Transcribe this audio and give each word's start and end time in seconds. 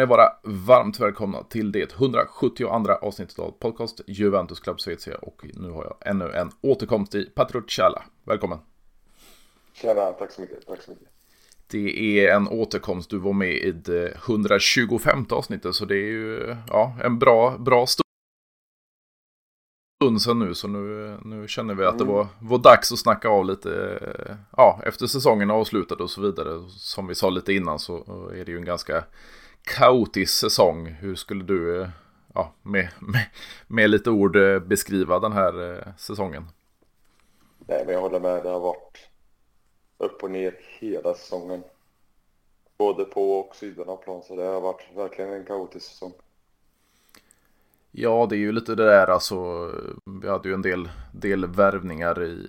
ni 0.00 0.06
vara 0.06 0.32
varmt 0.42 1.00
välkomna 1.00 1.42
till 1.42 1.72
det 1.72 1.92
172 1.92 2.92
avsnittet 3.02 3.38
av 3.38 3.50
podcast 3.50 4.00
Juventus 4.06 4.60
Club 4.60 4.80
Svezia 4.80 5.16
och 5.16 5.46
nu 5.54 5.70
har 5.70 5.84
jag 5.84 6.10
ännu 6.10 6.30
en 6.30 6.50
återkomst 6.60 7.14
i 7.14 7.24
Patrocciala. 7.24 8.02
Välkommen! 8.24 8.58
Tjena, 9.72 10.12
tack 10.12 10.32
så 10.32 10.40
mycket. 10.40 10.66
Tack 10.66 10.82
så 10.82 10.90
mycket. 10.90 11.08
Det 11.66 12.20
är 12.20 12.36
en 12.36 12.48
återkomst, 12.48 13.10
du 13.10 13.18
var 13.18 13.32
med 13.32 13.52
i 13.52 13.72
det 13.72 14.16
125 14.26 15.26
avsnittet 15.30 15.74
så 15.74 15.84
det 15.84 15.94
är 15.94 16.10
ju 16.10 16.56
ja, 16.68 16.96
en 17.04 17.18
bra, 17.18 17.58
bra 17.58 17.86
stund 17.86 18.04
sedan 20.22 20.38
nu 20.38 20.54
så 20.54 20.68
nu, 20.68 21.16
nu 21.24 21.48
känner 21.48 21.74
vi 21.74 21.84
att 21.84 21.98
det 21.98 22.04
mm. 22.04 22.14
var, 22.14 22.26
var 22.40 22.58
dags 22.58 22.92
att 22.92 22.98
snacka 22.98 23.28
av 23.28 23.44
lite 23.44 23.98
ja, 24.56 24.80
efter 24.84 25.06
säsongen 25.06 25.50
avslutad 25.50 25.94
och 25.94 26.10
så 26.10 26.20
vidare. 26.20 26.68
Som 26.68 27.06
vi 27.06 27.14
sa 27.14 27.30
lite 27.30 27.52
innan 27.52 27.78
så 27.78 28.28
är 28.34 28.44
det 28.44 28.52
ju 28.52 28.56
en 28.56 28.64
ganska 28.64 29.04
kaotisk 29.62 30.34
säsong. 30.34 30.86
Hur 30.86 31.14
skulle 31.14 31.44
du 31.44 31.88
ja, 32.34 32.52
med, 32.62 32.88
med, 32.98 33.26
med 33.66 33.90
lite 33.90 34.10
ord 34.10 34.36
beskriva 34.66 35.18
den 35.18 35.32
här 35.32 35.72
eh, 35.72 35.94
säsongen? 35.96 36.44
Nej, 37.58 37.82
men 37.84 37.94
jag 37.94 38.00
håller 38.00 38.20
med. 38.20 38.42
Det 38.42 38.48
har 38.48 38.60
varit 38.60 39.08
upp 39.98 40.22
och 40.22 40.30
ner 40.30 40.54
hela 40.60 41.14
säsongen. 41.14 41.62
Både 42.78 43.04
på 43.04 43.40
och 43.40 43.56
sidan 43.56 43.88
av 43.88 43.96
plan, 43.96 44.22
så 44.22 44.36
det 44.36 44.42
har 44.42 44.60
varit 44.60 44.88
verkligen 44.96 45.32
en 45.32 45.44
kaotisk 45.44 45.86
säsong. 45.86 46.12
Ja, 47.90 48.26
det 48.30 48.36
är 48.36 48.38
ju 48.38 48.52
lite 48.52 48.74
det 48.74 48.84
där 48.84 49.06
alltså. 49.06 49.70
Vi 50.22 50.28
hade 50.28 50.48
ju 50.48 50.54
en 50.54 50.62
del, 50.62 50.88
del 51.12 51.46
värvningar 51.46 52.22
i, 52.22 52.48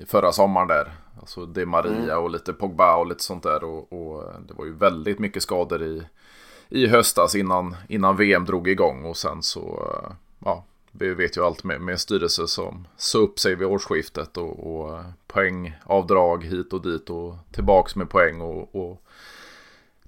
i 0.00 0.06
förra 0.06 0.32
sommaren 0.32 0.68
där. 0.68 0.92
Alltså 1.20 1.46
det 1.46 1.66
Maria 1.66 2.12
mm. 2.12 2.24
och 2.24 2.30
lite 2.30 2.52
Pogba 2.52 2.96
och 2.96 3.06
lite 3.06 3.22
sånt 3.22 3.42
där. 3.42 3.64
Och, 3.64 3.92
och, 3.92 4.24
det 4.48 4.54
var 4.54 4.64
ju 4.64 4.72
väldigt 4.72 5.18
mycket 5.18 5.42
skador 5.42 5.82
i, 5.82 6.02
i 6.74 6.86
höstas 6.86 7.34
innan, 7.34 7.76
innan 7.88 8.16
VM 8.16 8.44
drog 8.44 8.68
igång. 8.68 9.04
Och 9.04 9.16
sen 9.16 9.42
så, 9.42 9.60
eh, 9.60 10.12
ja, 10.44 10.64
vi 10.92 11.14
vet 11.14 11.36
ju 11.36 11.44
allt 11.44 11.64
med, 11.64 11.80
med 11.80 12.00
styrelse 12.00 12.48
som 12.48 12.88
sa 12.96 13.18
upp 13.18 13.38
sig 13.38 13.54
vid 13.54 13.68
årsskiftet 13.68 14.36
och, 14.36 14.76
och 14.76 14.98
eh, 14.98 15.04
poängavdrag 15.26 16.44
hit 16.44 16.72
och 16.72 16.82
dit 16.82 17.10
och 17.10 17.34
tillbaks 17.52 17.96
med 17.96 18.10
poäng 18.10 18.40
och, 18.40 18.74
och 18.74 19.02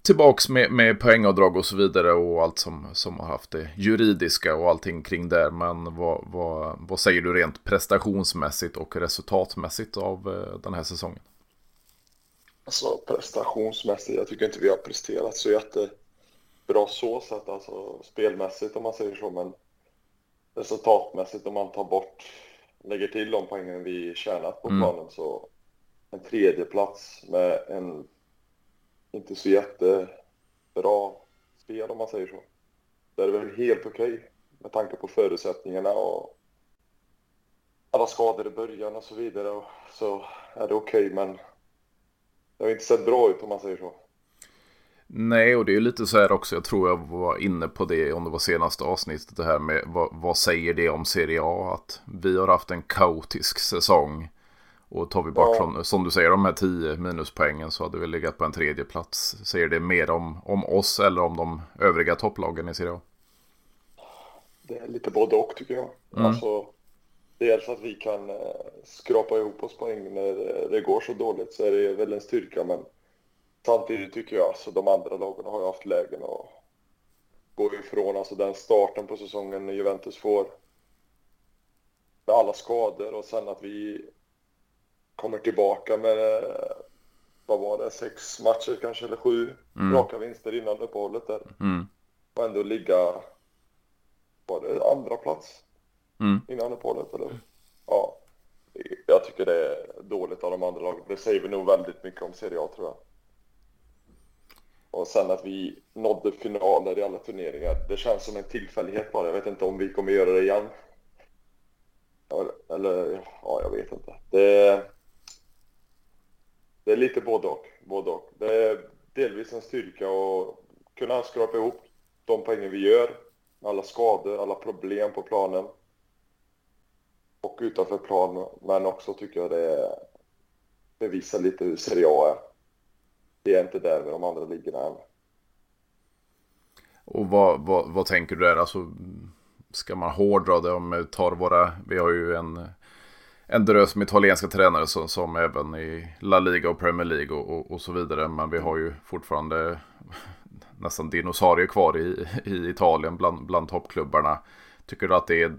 tillbaks 0.03 0.49
med, 0.49 0.73
med 0.73 1.01
poängavdrag 1.01 1.57
och 1.57 1.67
så 1.67 1.77
vidare 1.77 2.13
och 2.13 2.43
allt 2.43 2.59
som, 2.59 2.87
som 2.93 3.21
har 3.21 3.27
haft 3.27 3.51
det 3.51 3.71
juridiska 3.77 4.55
och 4.55 4.71
allting 4.71 5.03
kring 5.03 5.29
det. 5.29 5.51
Men 5.51 5.97
vad, 5.97 6.25
vad, 6.33 6.77
vad 6.81 7.01
säger 7.01 7.23
du 7.23 7.33
rent 7.33 7.65
prestationsmässigt 7.65 8.77
och 8.77 8.97
resultatmässigt 8.97 9.97
av 9.97 10.29
eh, 10.29 10.61
den 10.61 10.75
här 10.75 10.83
säsongen? 10.83 11.21
Alltså 12.65 12.99
prestationsmässigt, 13.07 14.19
jag 14.19 14.27
tycker 14.27 14.47
inte 14.47 14.59
vi 14.59 14.69
har 14.69 14.77
presterat 14.77 15.37
så 15.37 15.51
jätte 15.51 15.89
så 16.89 17.21
sett, 17.21 17.49
alltså 17.49 18.03
spelmässigt 18.03 18.77
om 18.77 18.83
man 18.83 18.93
säger 18.93 19.15
så, 19.15 19.31
men 19.31 19.53
resultatmässigt 20.55 21.47
om 21.47 21.55
man 21.55 21.73
tar 21.73 21.85
bort, 21.85 22.33
lägger 22.85 23.09
till 23.09 23.31
de 23.31 23.47
poängen 23.47 23.85
vi 23.85 24.15
tjänat 24.15 24.63
på 24.63 24.69
mm. 24.69 24.81
planen 24.81 25.11
så 25.11 25.49
en 26.11 26.21
tredje 26.21 26.65
plats 26.65 27.25
med 27.29 27.65
en 27.69 28.09
inte 29.13 29.35
så 29.35 29.49
jättebra 29.49 31.13
spel 31.59 31.91
om 31.91 31.99
man 31.99 32.09
säger 32.09 32.27
så. 32.27 32.43
Det 33.15 33.23
är 33.23 33.29
väl 33.29 33.57
helt 33.57 33.87
okej 33.87 34.13
okay, 34.13 34.29
med 34.59 34.73
tanke 34.73 34.97
på 34.97 35.09
förutsättningarna 35.09 35.93
och 35.93 36.39
alla 37.91 38.07
skador 38.07 38.47
i 38.47 38.51
början 38.51 38.97
och 38.97 39.05
så 39.05 39.15
vidare. 39.15 39.51
Och 39.51 39.65
så 39.91 40.25
är 40.55 40.69
det 40.69 40.75
okej, 40.75 41.07
okay, 41.07 41.15
men 41.15 41.39
det 42.57 42.65
har 42.65 42.71
inte 42.71 42.85
sett 42.85 43.05
bra 43.05 43.31
ut 43.31 43.43
om 43.43 43.49
man 43.49 43.61
säger 43.61 43.77
så. 43.77 43.95
Nej, 45.07 45.57
och 45.57 45.65
det 45.65 45.77
är 45.77 45.81
lite 45.81 46.07
så 46.07 46.19
här 46.19 46.33
också, 46.33 46.57
jag 46.57 46.65
tror 46.65 46.89
jag 46.89 46.97
var 46.97 47.39
inne 47.39 47.69
på 47.69 47.85
det 47.85 48.13
om 48.13 48.25
det 48.25 48.31
var 48.31 48.39
senaste 48.39 48.85
avsnittet, 48.85 49.37
det 49.37 49.45
här 49.45 49.59
med 49.59 49.83
vad, 49.87 50.09
vad 50.13 50.37
säger 50.37 50.75
det 50.75 50.89
om 50.89 51.05
Serie 51.05 51.41
A? 51.43 51.75
Att 51.75 52.01
vi 52.23 52.39
har 52.39 52.49
haft 52.49 52.71
en 52.71 52.83
kaotisk 52.83 53.59
säsong. 53.59 54.29
Och 54.89 55.11
tar 55.11 55.23
vi 55.23 55.31
bort, 55.31 55.57
från, 55.57 55.85
som 55.85 56.05
du 56.05 56.11
säger, 56.11 56.31
de 56.31 56.45
här 56.45 56.53
10 56.53 56.97
minuspoängen 56.97 57.71
så 57.71 57.85
hade 57.85 57.99
vi 57.99 58.07
legat 58.07 58.39
på 58.39 58.45
en 58.45 58.53
tredje 58.53 58.85
plats. 58.85 59.37
Säger 59.45 59.69
det 59.69 59.81
mer 59.81 60.11
om, 60.11 60.39
om 60.45 60.65
oss 60.65 61.01
eller 61.01 61.23
om 61.23 61.37
de 61.37 61.63
övriga 61.81 62.15
topplagen 62.15 62.69
i 62.69 62.75
Serie 62.75 62.93
A? 62.93 63.01
Det 64.63 64.79
är 64.79 64.89
lite 64.89 65.11
både 65.11 65.37
och 65.37 65.53
tycker 65.57 65.75
jag. 65.75 65.91
Mm. 66.13 66.27
Alltså, 66.27 66.67
dels 67.39 67.69
att 67.69 67.81
vi 67.81 67.95
kan 67.95 68.31
eh, 68.31 68.37
skrapa 68.85 69.39
ihop 69.39 69.63
oss 69.63 69.77
poäng 69.77 70.15
när 70.15 70.69
det 70.71 70.81
går 70.81 71.01
så 71.01 71.13
dåligt 71.13 71.53
så 71.55 71.65
är 71.65 71.71
det 71.71 71.93
väl 71.93 72.13
en 72.13 72.21
styrka 72.21 72.65
men 72.65 72.79
samtidigt 73.67 74.15
tycker 74.15 74.37
jag 74.37 74.47
alltså 74.47 74.71
de 74.71 74.89
andra 74.89 75.17
lagen 75.17 75.45
har 75.45 75.61
ju 75.61 75.67
haft 75.67 75.87
lägen 75.87 76.23
att 76.23 76.47
gå 77.55 77.75
ifrån. 77.75 78.17
Alltså 78.17 78.35
den 78.35 78.55
starten 78.55 79.07
på 79.07 79.17
säsongen 79.17 79.69
Juventus 79.69 80.17
får 80.17 80.47
med 82.27 82.35
alla 82.37 82.53
skador 82.53 83.15
och 83.15 83.25
sen 83.25 83.49
att 83.49 83.63
vi 83.63 84.11
kommer 85.17 85.39
tillbaka 85.39 85.97
med, 85.97 86.45
vad 87.47 87.61
var 87.61 87.79
det, 87.79 87.91
sex 87.91 88.41
matcher 88.41 88.79
kanske 88.81 89.05
eller 89.07 89.17
sju 89.17 89.55
mm. 89.77 89.95
raka 89.95 90.19
vinster 90.19 90.55
innan 90.55 90.79
uppehållet 90.79 91.27
där. 91.27 91.43
Mm. 91.61 91.87
Och 92.35 92.45
ändå 92.45 92.63
ligga, 92.63 93.15
var 94.47 94.61
det 94.61 94.91
andra 94.93 95.17
plats 95.17 95.65
mm. 96.21 96.41
innan 96.49 96.73
uppehållet 96.73 97.15
eller? 97.15 97.41
Ja, 97.87 98.19
jag 99.07 99.25
tycker 99.25 99.45
det 99.45 99.67
är 99.67 100.03
dåligt 100.03 100.45
av 100.45 100.51
de 100.51 100.63
andra 100.63 100.81
lagen. 100.81 101.05
Det 101.09 101.17
säger 101.17 101.41
vi 101.41 101.49
nog 101.49 101.67
väldigt 101.67 102.05
mycket 102.05 102.23
om 102.23 102.33
Serie 102.33 102.61
A 102.61 102.69
tror 102.77 102.87
jag. 102.87 102.97
Och 104.97 105.07
sen 105.07 105.31
att 105.31 105.45
vi 105.45 105.79
nådde 105.95 106.33
finaler 106.33 106.99
i 106.99 107.03
alla 107.03 107.19
turneringar. 107.19 107.77
Det 107.89 107.97
känns 107.97 108.25
som 108.25 108.37
en 108.37 108.45
tillfällighet 108.45 109.13
bara. 109.13 109.27
Jag 109.27 109.33
vet 109.33 109.47
inte 109.47 109.65
om 109.65 109.79
vi 109.79 109.93
kommer 109.93 110.13
göra 110.13 110.31
det 110.31 110.43
igen. 110.43 110.69
Eller, 112.69 113.21
ja, 113.43 113.61
jag 113.63 113.71
vet 113.71 113.93
inte. 113.93 114.15
Det, 114.31 114.83
det 116.85 116.93
är 116.93 116.97
lite 116.97 117.21
både 117.21 117.49
och. 117.49 117.67
Både 117.85 118.11
och. 118.11 118.31
Det 118.39 118.55
är 118.55 118.91
delvis 119.13 119.53
en 119.53 119.63
styrka 119.63 120.09
att 120.09 120.55
kunna 120.95 121.23
skrapa 121.23 121.57
ihop 121.57 121.81
de 122.25 122.45
poängen 122.45 122.71
vi 122.71 122.89
gör. 122.89 123.11
Alla 123.65 123.83
skador, 123.83 124.43
alla 124.43 124.55
problem 124.55 125.13
på 125.13 125.23
planen. 125.23 125.67
Och 127.41 127.59
utanför 127.63 127.99
planen. 127.99 128.49
Men 128.61 128.87
också 128.87 129.15
tycker 129.15 129.41
jag 129.41 129.51
det 129.51 129.99
bevisar 130.99 131.39
lite 131.39 131.65
hur 131.65 131.77
Serie 131.77 132.07
A 132.09 132.29
är. 132.29 132.46
Det 133.47 133.55
är 133.55 133.63
inte 133.63 133.79
där 133.79 134.03
med 134.03 134.13
de 134.13 134.25
andra 134.25 134.45
ligorna 134.45 134.79
än. 134.79 134.95
Och 137.05 137.29
vad, 137.29 137.67
vad, 137.67 137.91
vad 137.91 138.07
tänker 138.07 138.37
du 138.37 138.45
där? 138.45 138.57
Alltså, 138.57 138.93
ska 139.71 139.97
man 139.97 140.11
hårdra 140.11 140.61
det 140.61 140.73
om 140.73 140.91
vi 140.91 141.05
tar 141.05 141.33
våra... 141.33 141.73
Vi 141.89 141.99
har 141.99 142.11
ju 142.11 142.35
en 142.35 142.69
en 143.47 143.65
drös 143.65 143.97
med 143.97 144.05
italienska 144.05 144.49
tränare 144.49 144.87
som, 144.87 145.09
som 145.09 145.37
även 145.37 145.75
i 145.75 146.09
La 146.21 146.39
Liga 146.39 146.71
och 146.71 146.79
Premier 146.79 147.05
League 147.05 147.37
och, 147.37 147.51
och, 147.51 147.71
och, 147.71 147.81
så 147.81 147.93
vidare. 147.93 148.29
Men 148.29 148.51
vi 148.51 148.59
har 148.59 148.77
ju 148.77 148.95
fortfarande 149.05 149.81
nästan 150.79 151.11
dinosaurier 151.11 151.67
kvar 151.67 151.99
i, 151.99 152.27
i 152.45 152.69
Italien 152.71 153.17
bland, 153.17 153.47
bland 153.47 153.69
toppklubbarna. 153.69 154.39
Tycker 154.87 155.09
du 155.09 155.15
att 155.15 155.27
det 155.27 155.43
är 155.43 155.57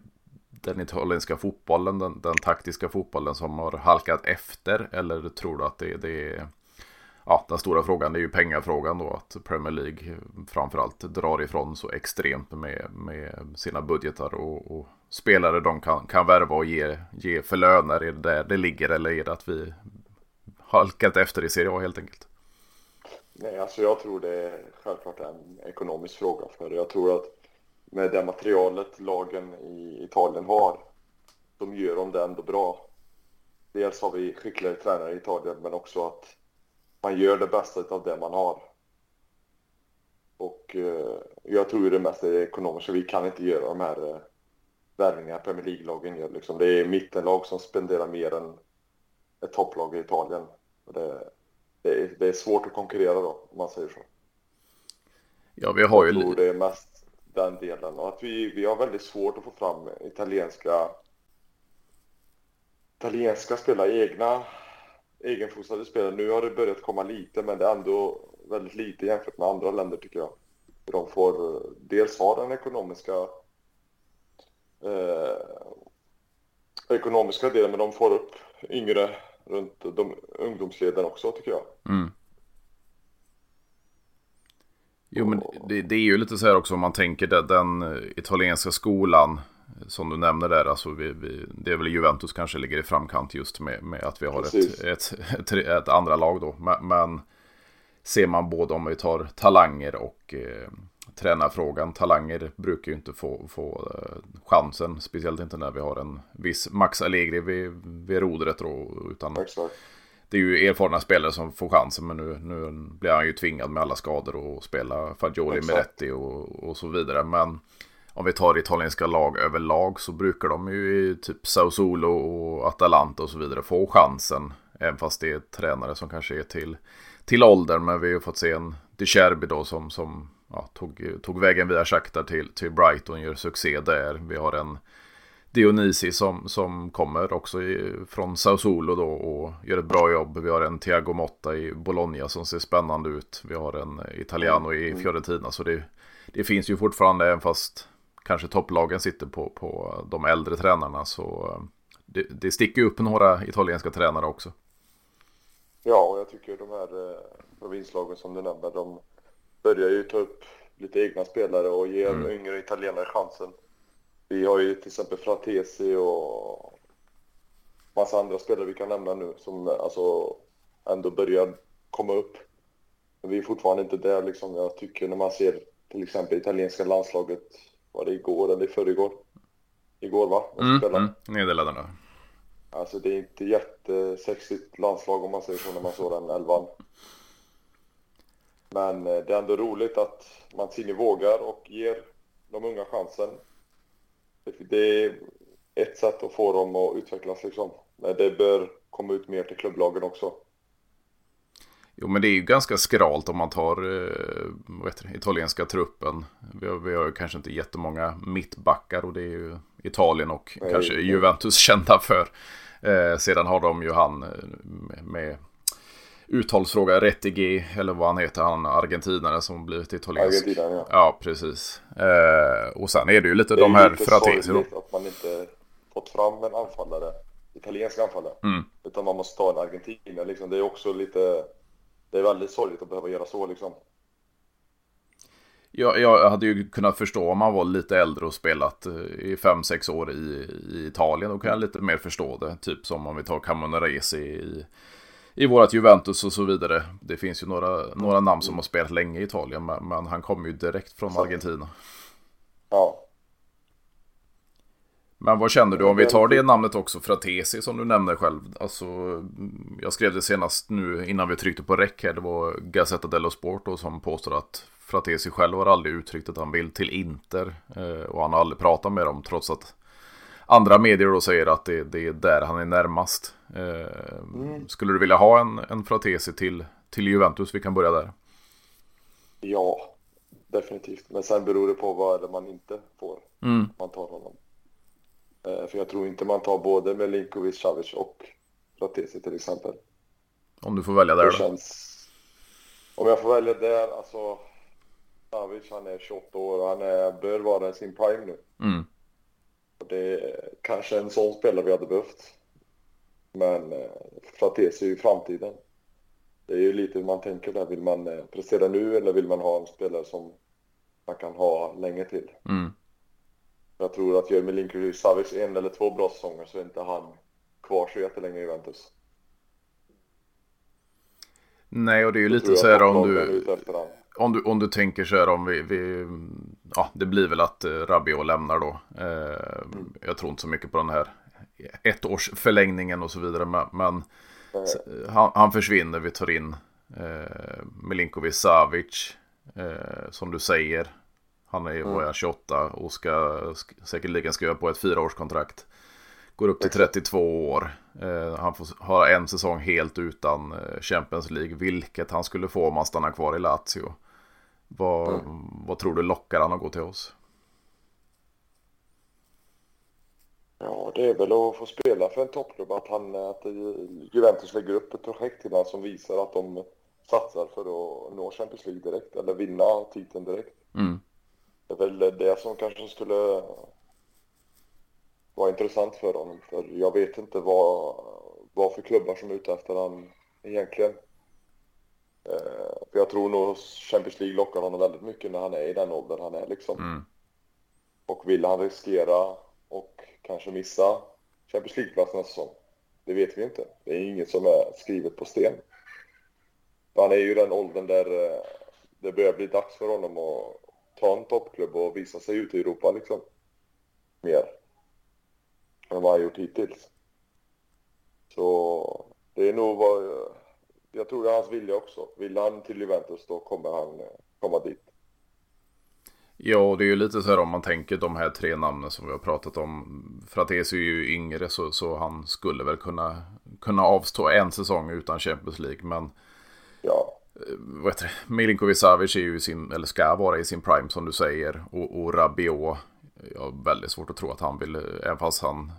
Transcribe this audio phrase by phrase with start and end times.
[0.50, 4.90] den italienska fotbollen, den, den taktiska fotbollen som har halkat efter?
[4.92, 6.48] Eller tror du att det, det är
[7.28, 9.10] ja, den stora frågan är ju pengafrågan då.
[9.10, 15.60] Att Premier League framförallt drar ifrån så extremt med, med sina budgetar och, och spelare
[15.60, 18.04] de kan, kan värva och ge, ge för löner?
[18.04, 19.74] Är det där det ligger eller är det att vi
[20.60, 22.28] halkat efter i Serie A helt enkelt?
[23.34, 27.26] Nej, alltså jag tror det är självklart en ekonomisk fråga för jag tror att
[27.86, 30.80] med det materialet lagen i Italien har,
[31.58, 32.86] de gör om det ändå bra.
[33.72, 36.36] Dels har vi skickligare tränare i Italien, men också att
[37.02, 38.62] man gör det bästa av det man har.
[40.38, 42.92] Och eh, jag tror det mest är det ekonomiska.
[42.92, 44.18] Vi kan inte göra de här eh,
[44.98, 46.30] värvningar Premier League-lagen gör.
[46.30, 46.58] Liksom.
[46.58, 48.58] Det är mittenlag som spenderar mer än
[49.42, 50.46] ett topplag i Italien.
[50.86, 51.32] Det,
[51.82, 54.00] det, är, det är svårt att konkurrera då, om man säger så.
[55.56, 56.12] Ja, vi har ju...
[56.12, 58.00] Jag tror det är mest den delen.
[58.00, 60.90] Och att vi, vi har väldigt svårt att få fram italienska
[62.98, 64.44] italienska spelare, egna
[65.24, 66.16] egenfostrade spelare.
[66.16, 68.20] Nu har det börjat komma lite, men det är ändå
[68.50, 70.30] väldigt lite jämfört med andra länder tycker jag.
[70.86, 73.14] de får dels ha den ekonomiska
[74.84, 75.38] eh,
[76.90, 78.32] ekonomiska delen, men de får upp
[78.70, 79.10] yngre
[79.46, 81.64] runt de ungdomsleden också tycker jag.
[81.90, 82.12] Mm.
[85.10, 87.84] Jo, men det, det, är ju lite så här också om man tänker det, den
[88.16, 89.40] italienska skolan
[89.88, 93.34] som du nämner där, alltså vi, vi, det är väl Juventus kanske ligger i framkant
[93.34, 96.56] just med, med att vi har ett, ett, ett, ett, andra lag då.
[96.60, 97.22] Men, men,
[98.04, 100.70] ser man både om vi tar talanger och eh,
[101.16, 101.94] tränarfrågan.
[101.94, 106.70] Talanger brukar ju inte få, få eh, chansen, speciellt inte när vi har en viss
[106.72, 108.58] Max Allegri vid, vid rodret.
[108.58, 109.74] Då, utan Exakt.
[110.30, 113.70] Det är ju erfarna spelare som får chansen, men nu, nu blir han ju tvingad
[113.70, 115.62] med alla skador och spela Fagioli.
[115.62, 117.24] Meretti och, och så vidare.
[117.24, 117.60] Men
[118.18, 122.68] om vi tar italienska lag överlag så brukar de ju i typ Sao Solo och
[122.68, 124.54] Atalanta och så vidare få chansen.
[124.80, 126.78] Även fast det är tränare som kanske är till,
[127.26, 127.86] till åldern.
[127.86, 131.68] Men vi har fått se en De Cherby då som, som ja, tog, tog vägen
[131.68, 134.22] via Shakhtar till, till Brighton, gör succé där.
[134.28, 134.78] Vi har en
[135.52, 140.38] Dionisi som, som kommer också i, från Sao Solo då och gör ett bra jobb.
[140.38, 143.44] Vi har en Thiago Motta i Bologna som ser spännande ut.
[143.50, 144.96] Vi har en Italiano i.
[144.96, 145.52] Fiorentina.
[145.52, 145.84] Så det,
[146.34, 147.88] det finns ju fortfarande, även fast
[148.28, 151.64] kanske topplagen sitter på, på de äldre tränarna, så eh,
[152.06, 154.52] det, det sticker upp några italienska tränare också.
[155.84, 157.20] Ja, och jag tycker de här eh,
[157.60, 159.00] provinslagen som du nämner, de
[159.64, 160.44] börjar ju ta upp
[160.78, 162.32] lite egna spelare och ge mm.
[162.32, 163.50] yngre italienare chansen.
[164.30, 166.80] Vi har ju till exempel Fratesi och
[167.96, 170.36] massa andra spelare vi kan nämna nu som alltså
[170.86, 171.58] ändå börjar
[171.92, 172.38] komma upp.
[173.22, 174.56] Men vi är fortfarande inte där liksom.
[174.56, 175.60] Jag tycker när man ser
[175.90, 177.44] till exempel italienska landslaget,
[177.98, 179.12] var det igår eller i förrgår?
[180.00, 180.46] Igår va?
[180.60, 181.10] Mm, mm.
[181.28, 181.90] Nederländerna.
[182.70, 186.66] Alltså det är inte jättesexigt landslag om man säger så när man såg den elvan.
[188.70, 191.98] Men eh, det är ändå roligt att Mancini vågar och ger
[192.50, 193.30] de unga chansen.
[194.60, 195.20] Det är
[195.76, 197.72] ett sätt att få dem att utvecklas liksom.
[197.96, 200.34] Men det bör komma ut mer till klubblagen också.
[202.02, 206.26] Jo, men det är ju ganska skralt om man tar eh, vet italienska truppen.
[206.62, 210.72] Vi har, vi har kanske inte jättemånga mittbackar och det är ju Italien och nej,
[210.72, 210.94] kanske.
[210.94, 212.28] Juventus kända för.
[212.82, 214.30] Eh, sedan har de ju han eh,
[215.04, 215.38] med
[216.28, 220.48] uttalsfråga Rettighi, eller vad han heter, han argentinare som blivit italiensk.
[220.48, 220.88] Argentinare, ja.
[220.90, 221.82] Ja, precis.
[221.96, 224.52] Eh, och sen är det ju lite det de här Fratesi.
[224.52, 225.46] Det är att man inte
[225.94, 227.14] fått fram en anfallare,
[227.54, 228.34] italiensk anfallare.
[228.44, 228.64] Mm.
[228.84, 230.50] Utan man måste ta en argentinare liksom.
[230.50, 231.44] Det är också lite,
[232.12, 233.74] det är väldigt sorgligt att behöva göra så liksom.
[235.72, 239.36] Jag, jag hade ju kunnat förstå om man var lite äldre och spelat eh, i
[239.36, 241.32] 5-6 år i, i Italien.
[241.32, 242.58] Då kan jag lite mer förstå det.
[242.62, 244.66] Typ som om vi tar Camonaresi i
[245.40, 246.84] i vårat Juventus och så vidare.
[247.02, 250.22] Det finns ju några, några namn som har spelat länge i Italien, men, men han
[250.22, 251.70] kommer ju direkt från Argentina.
[252.70, 253.07] Ja.
[255.28, 258.40] Men vad känner du om vi tar det namnet också, Fratesi som du nämner själv?
[258.60, 258.86] Alltså,
[259.82, 262.14] jag skrev det senast nu innan vi tryckte på räck här.
[262.14, 266.38] Det var Gazzetta dello Sport då, som påstår att Fratesi själv har aldrig uttryckt att
[266.38, 267.56] han vill till Inter.
[267.76, 269.76] Eh, och han har aldrig pratat med dem trots att
[270.46, 273.36] andra medier då säger att det, det är där han är närmast.
[273.56, 274.68] Eh, mm.
[274.68, 277.56] Skulle du vilja ha en, en Fratesi till, till Juventus?
[277.56, 278.12] Vi kan börja där.
[279.42, 279.96] Ja,
[280.48, 281.06] definitivt.
[281.10, 283.20] Men sen beror det på vad man inte får.
[283.42, 283.70] Mm.
[283.78, 284.34] Man tar honom.
[285.48, 288.26] Eh, för jag tror inte man tar både Melinkovic, Savic och
[288.80, 289.74] Fratesi till exempel.
[290.62, 291.38] Om du får välja där det då?
[291.38, 291.94] Känns...
[292.96, 294.40] Om jag får välja där, alltså
[295.30, 298.38] Savic han är 28 år, han är, bör vara i sin prime nu.
[298.60, 298.86] Mm.
[299.88, 302.34] Det är kanske en sån spelare vi hade behövt.
[303.32, 303.90] Men eh,
[304.40, 305.54] Fratesi är ju framtiden.
[306.46, 307.66] Det är ju lite hur man tänker där.
[307.66, 310.34] Vill man eh, prestera nu eller vill man ha en spelare som
[311.06, 312.32] man kan ha länge till?
[312.50, 312.72] Mm.
[313.78, 317.14] Jag tror att gör Milinkovic Savic en eller två bra säsonger så är inte han
[317.64, 318.92] kvar så jättelänge i Juventus.
[321.70, 323.44] Nej, och det är ju lite så här om du,
[324.16, 326.08] om du, om du tänker så här om vi, vi
[326.76, 328.80] ja, det blir väl att eh, Rabiot lämnar då.
[328.98, 329.94] Eh, mm.
[330.02, 331.08] Jag tror inte så mycket på den här
[331.84, 333.46] ettårsförlängningen och så vidare.
[333.46, 334.04] Men, men
[335.10, 336.56] han, han, försvinner, vi tar in
[336.98, 339.18] eh, Milinkovic Savic.
[339.56, 340.88] Eh, som du säger.
[341.58, 342.14] Han är ju mm.
[342.14, 343.42] 28 och ska
[343.84, 345.66] säkerligen skriva på ett fyraårskontrakt.
[346.36, 347.78] Går upp till 32 år.
[348.02, 351.56] Eh, han får ha en säsong helt utan eh, Champions League.
[351.56, 353.94] Vilket han skulle få om han stannar kvar i Lazio.
[354.68, 355.66] Vad, mm.
[355.68, 357.14] vad tror du lockar han att gå till oss?
[360.60, 362.72] Ja, det är väl att få spela för en toppklubb.
[362.72, 363.46] Att, han, att
[364.12, 366.64] Juventus lägger upp ett projekt till honom som visar att de
[367.10, 370.56] satsar för att nå Champions League direkt eller vinna titeln direkt.
[370.76, 371.00] Mm.
[371.68, 373.44] Det är väl det som kanske skulle
[375.36, 376.42] vara intressant för honom.
[376.50, 377.96] För jag vet inte vad,
[378.54, 380.10] vad för klubbar som är ute efter honom
[380.44, 380.94] egentligen.
[382.24, 385.74] Eh, för jag tror nog Champions League lockar honom väldigt mycket när han är i
[385.74, 386.78] den åldern han är liksom.
[386.78, 387.06] Mm.
[388.06, 391.02] Och vill han riskera och kanske missa
[391.48, 392.50] Champions League-plats nästa säsong?
[393.04, 393.68] Det vet vi inte.
[393.84, 395.54] Det är inget som är skrivet på sten.
[396.96, 398.42] Han är ju den åldern där eh,
[399.00, 400.67] det börjar bli dags för honom att
[401.00, 403.22] ta en toppklubb och visa sig ute i Europa liksom.
[404.22, 404.44] Mer.
[405.90, 406.90] Än vad han gjort hittills.
[408.36, 410.04] Så det är nog vad...
[410.92, 412.08] Jag tror det är hans vilja också.
[412.18, 414.06] Vill han till Juventus då kommer han eh,
[414.40, 414.84] komma dit.
[416.38, 418.92] Ja, och det är ju lite så här om man tänker de här tre namnen
[418.92, 420.02] som vi har pratat om.
[420.28, 423.22] Fratesi är ju yngre så, så han skulle väl kunna,
[423.62, 425.84] kunna avstå en säsong utan Champions League.
[425.84, 426.12] Men
[427.58, 428.34] vad heter det?
[428.34, 431.64] Milinkovic Savic är ju sin, eller ska vara i sin prime som du säger.
[431.72, 432.78] Och, och Rabiot,
[433.34, 435.72] jag har väldigt svårt att tro att han vill, även fast han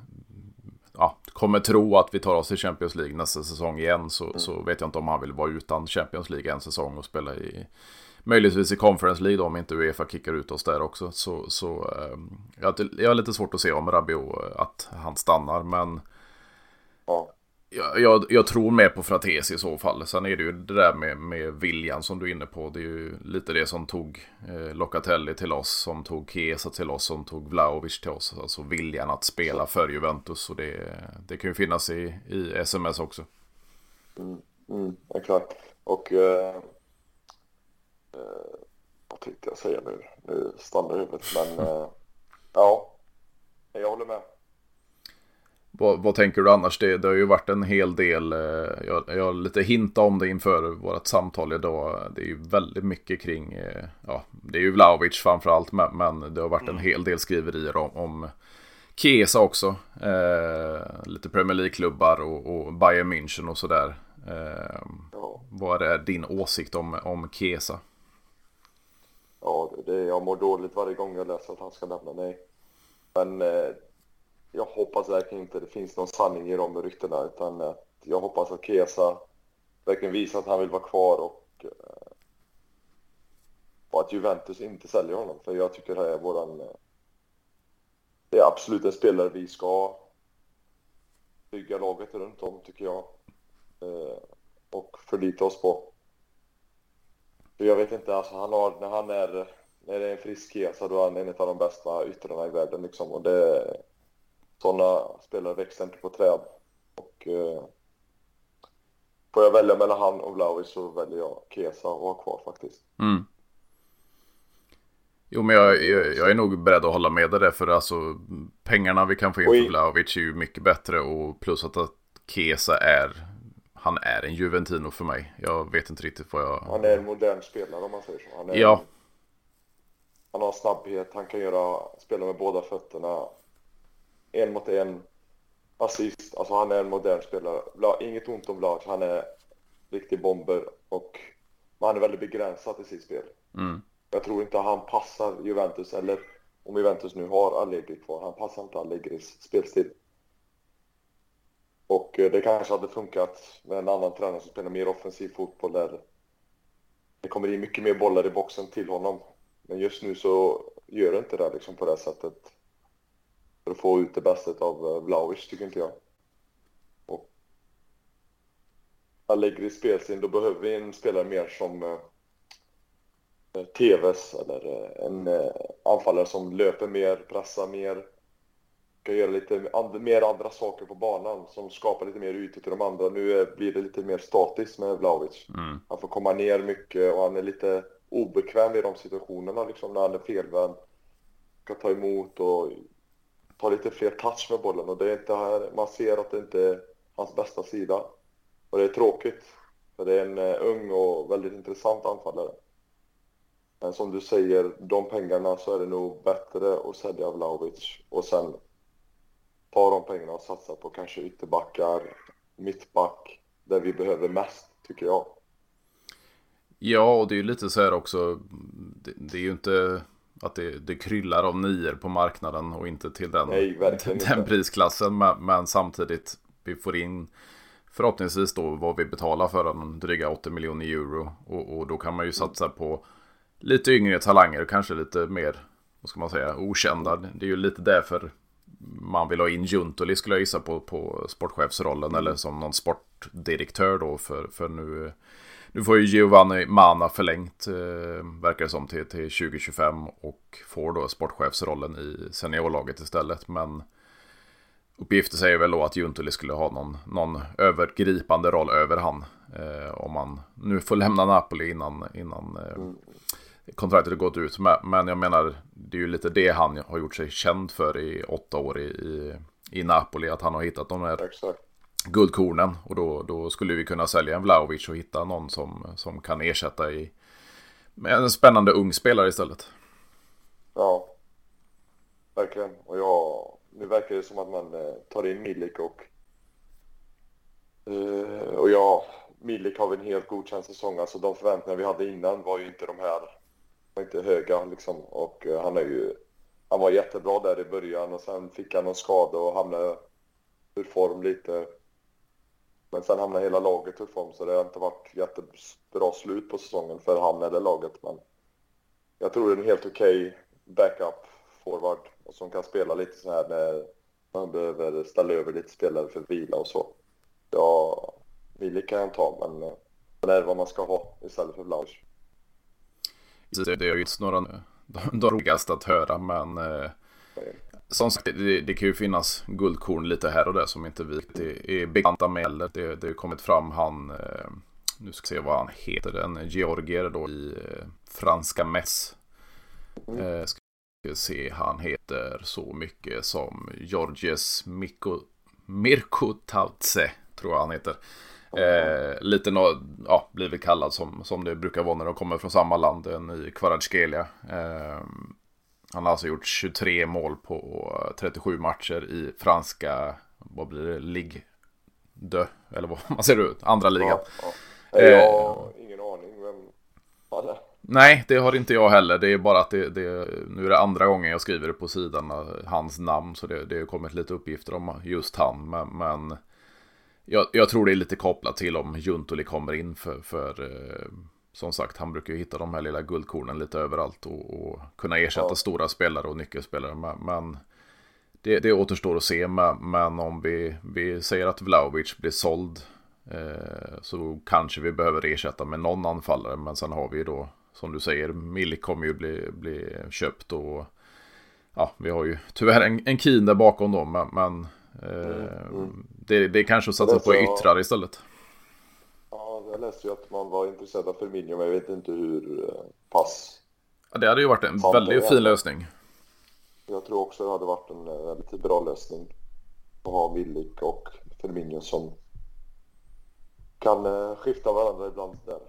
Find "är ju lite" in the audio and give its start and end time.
22.79-23.53, 217.35-217.71, 237.47-237.83, 265.97-266.29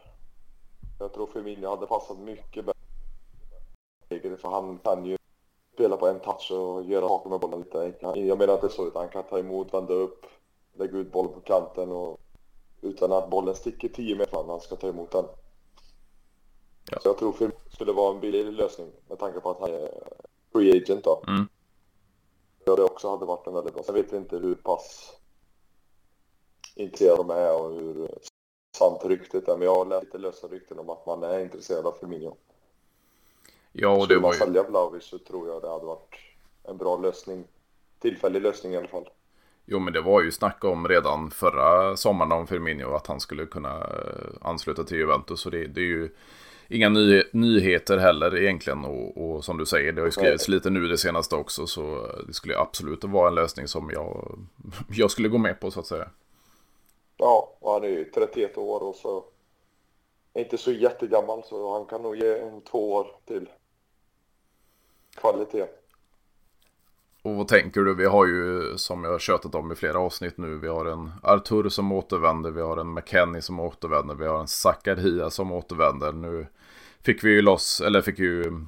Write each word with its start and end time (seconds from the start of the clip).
Jag 1.00 1.14
tror 1.14 1.28
Firmino 1.28 1.68
hade 1.68 1.88
passat 1.88 2.20
mycket 2.20 2.66
bättre. 2.66 4.38
För 4.38 4.50
han 4.50 4.78
kan 4.84 5.06
ju 5.06 5.18
spela 5.74 5.98
på 5.98 6.08
en 6.08 6.20
touch 6.20 6.52
och 6.52 6.84
göra 6.84 7.08
saker 7.08 7.30
med 7.30 7.40
bollen 7.40 7.60
lite. 7.60 7.94
Jag 8.02 8.38
menar 8.38 8.54
inte 8.54 8.70
så, 8.70 8.88
utan 8.88 9.02
han 9.02 9.10
kan 9.10 9.24
ta 9.24 9.40
emot, 9.40 9.74
vända 9.74 9.94
upp, 9.94 10.26
lägga 10.74 10.98
ut 10.98 11.12
bollen 11.12 11.34
på 11.34 11.40
kanten 11.40 11.92
och 11.92 12.20
utan 12.82 13.12
att 13.12 13.30
bollen 13.30 13.56
sticker 13.56 13.90
10 13.90 14.16
meter 14.16 14.32
fram 14.32 14.46
när 14.46 14.54
han 14.54 14.62
ska 14.62 14.76
ta 14.76 14.88
emot 14.88 15.12
den. 15.12 15.26
Ja. 16.92 17.00
Så 17.00 17.10
jag 17.10 17.18
tror 17.18 17.36
det 17.40 17.76
skulle 17.76 17.92
vara 17.92 18.14
en 18.14 18.20
billig 18.20 18.54
lösning 18.54 18.92
med 19.08 19.20
tanke 19.20 19.40
på 19.40 19.50
att 19.50 19.60
han 19.60 19.74
är 19.74 20.04
free 20.52 20.78
agent 20.78 21.04
då. 21.04 21.24
Mm. 21.28 21.48
Ja, 22.66 22.76
det 22.76 22.84
också 22.84 23.10
hade 23.10 23.26
varit 23.26 23.48
en 23.48 23.54
väldigt 23.54 23.74
bra. 23.74 23.84
Sen 23.84 23.96
vet 23.96 24.14
vi 24.14 24.18
inte 24.18 24.38
hur 24.38 24.56
pass 24.56 25.16
intresserade 26.76 27.18
de 27.18 27.30
är 27.30 27.62
och 27.62 27.72
hur 27.72 28.10
sant 28.78 29.06
ryktet 29.06 29.48
är. 29.48 29.58
Men 29.58 29.66
jag 29.66 29.76
har 29.76 29.86
läst 29.86 30.04
lite 30.04 30.18
lösa 30.18 30.48
rykten 30.48 30.80
om 30.80 30.90
att 30.90 31.06
man 31.06 31.24
är 31.24 31.40
intresserad 31.40 31.86
av 31.86 31.92
Firmino. 31.92 32.38
Ja, 33.72 34.02
och 34.02 34.08
det 34.08 34.20
var 34.20 34.30
ju... 34.30 34.36
Skulle 34.36 34.52
man 34.52 34.56
sälja 34.56 34.64
Vlahovic 34.64 35.04
så 35.04 35.18
tror 35.20 35.48
jag 35.48 35.62
det 35.62 35.70
hade 35.70 35.86
varit 35.86 36.16
en 36.64 36.78
bra 36.78 36.98
lösning. 36.98 37.48
Tillfällig 38.00 38.42
lösning 38.42 38.74
i 38.74 38.78
alla 38.78 38.88
fall. 38.88 39.10
Jo 39.72 39.80
men 39.80 39.94
det 39.94 40.02
var 40.02 40.22
ju 40.22 40.32
snack 40.32 40.64
om 40.64 40.88
redan 40.88 41.32
förra 41.32 41.98
sommaren 41.98 42.32
om 42.32 42.48
Firmino 42.48 42.96
att 42.96 43.08
han 43.08 43.20
skulle 43.20 43.46
kunna 43.46 43.78
eh, 43.78 44.32
ansluta 44.42 44.84
till 44.84 44.98
Juventus. 44.98 45.42
Så 45.42 45.50
det, 45.50 45.68
det 45.68 45.82
är 45.82 45.86
ju 45.86 46.10
inga 46.68 46.90
ny, 46.90 47.24
nyheter 47.32 47.98
heller 47.98 48.38
egentligen. 48.38 48.86
Och, 48.86 49.18
och, 49.18 49.44
som 49.44 49.58
du 49.58 49.66
säger, 49.66 49.92
det 49.92 50.02
har 50.02 50.06
ju 50.06 50.12
skrivits 50.12 50.48
lite 50.48 50.70
nu 50.70 50.88
det 50.88 50.98
senaste 50.98 51.36
också. 51.36 51.68
Så 51.68 52.12
det 52.28 52.34
skulle 52.34 52.58
absolut 52.58 53.04
vara 53.04 53.28
en 53.28 53.36
lösning 53.36 53.68
som 53.68 53.90
jag, 53.90 54.40
jag 54.90 55.12
skulle 55.12 55.28
gå 55.28 55.38
med 55.38 55.60
på 55.60 55.72
så 55.72 55.80
att 55.80 55.88
säga. 55.88 56.10
Ja, 57.18 57.58
och 57.60 57.74
han 57.74 57.84
är 57.84 57.88
ju 57.88 58.06
31 58.06 58.58
år 58.58 58.84
och 58.84 58.96
så 58.96 59.24
inte 60.34 60.58
så 60.58 60.72
jättegammal 60.72 61.44
så 61.44 61.74
han 61.74 61.86
kan 61.86 62.02
nog 62.02 62.16
ge 62.16 62.40
en 62.40 62.62
två 62.62 62.94
år 62.94 63.08
till 63.26 63.50
kvalitet. 65.16 65.68
Och 67.30 67.36
vad 67.36 67.48
tänker 67.48 67.82
du? 67.82 67.96
Vi 67.96 68.06
har 68.06 68.26
ju, 68.26 68.78
som 68.78 69.04
jag 69.04 69.12
har 69.12 69.20
tjötat 69.20 69.56
om 69.56 69.72
i 69.72 69.76
flera 69.76 70.00
avsnitt 70.00 70.38
nu, 70.38 70.58
vi 70.58 70.68
har 70.68 70.86
en 70.86 71.12
Artur 71.24 71.70
som 71.70 71.92
återvänder, 71.92 72.52
vi 72.52 72.62
har 72.62 72.78
en 72.78 72.94
McKennie 72.94 73.42
som 73.42 73.60
återvänder, 73.60 74.16
vi 74.16 74.28
har 74.28 74.40
en 74.40 74.48
Zakaria 74.48 75.30
som 75.30 75.52
återvänder. 75.52 76.12
Nu 76.12 76.48
fick 77.02 77.24
vi 77.24 77.30
ju 77.30 77.42
loss, 77.42 77.82
eller 77.82 78.02
fick 78.02 78.20
ju 78.20 78.66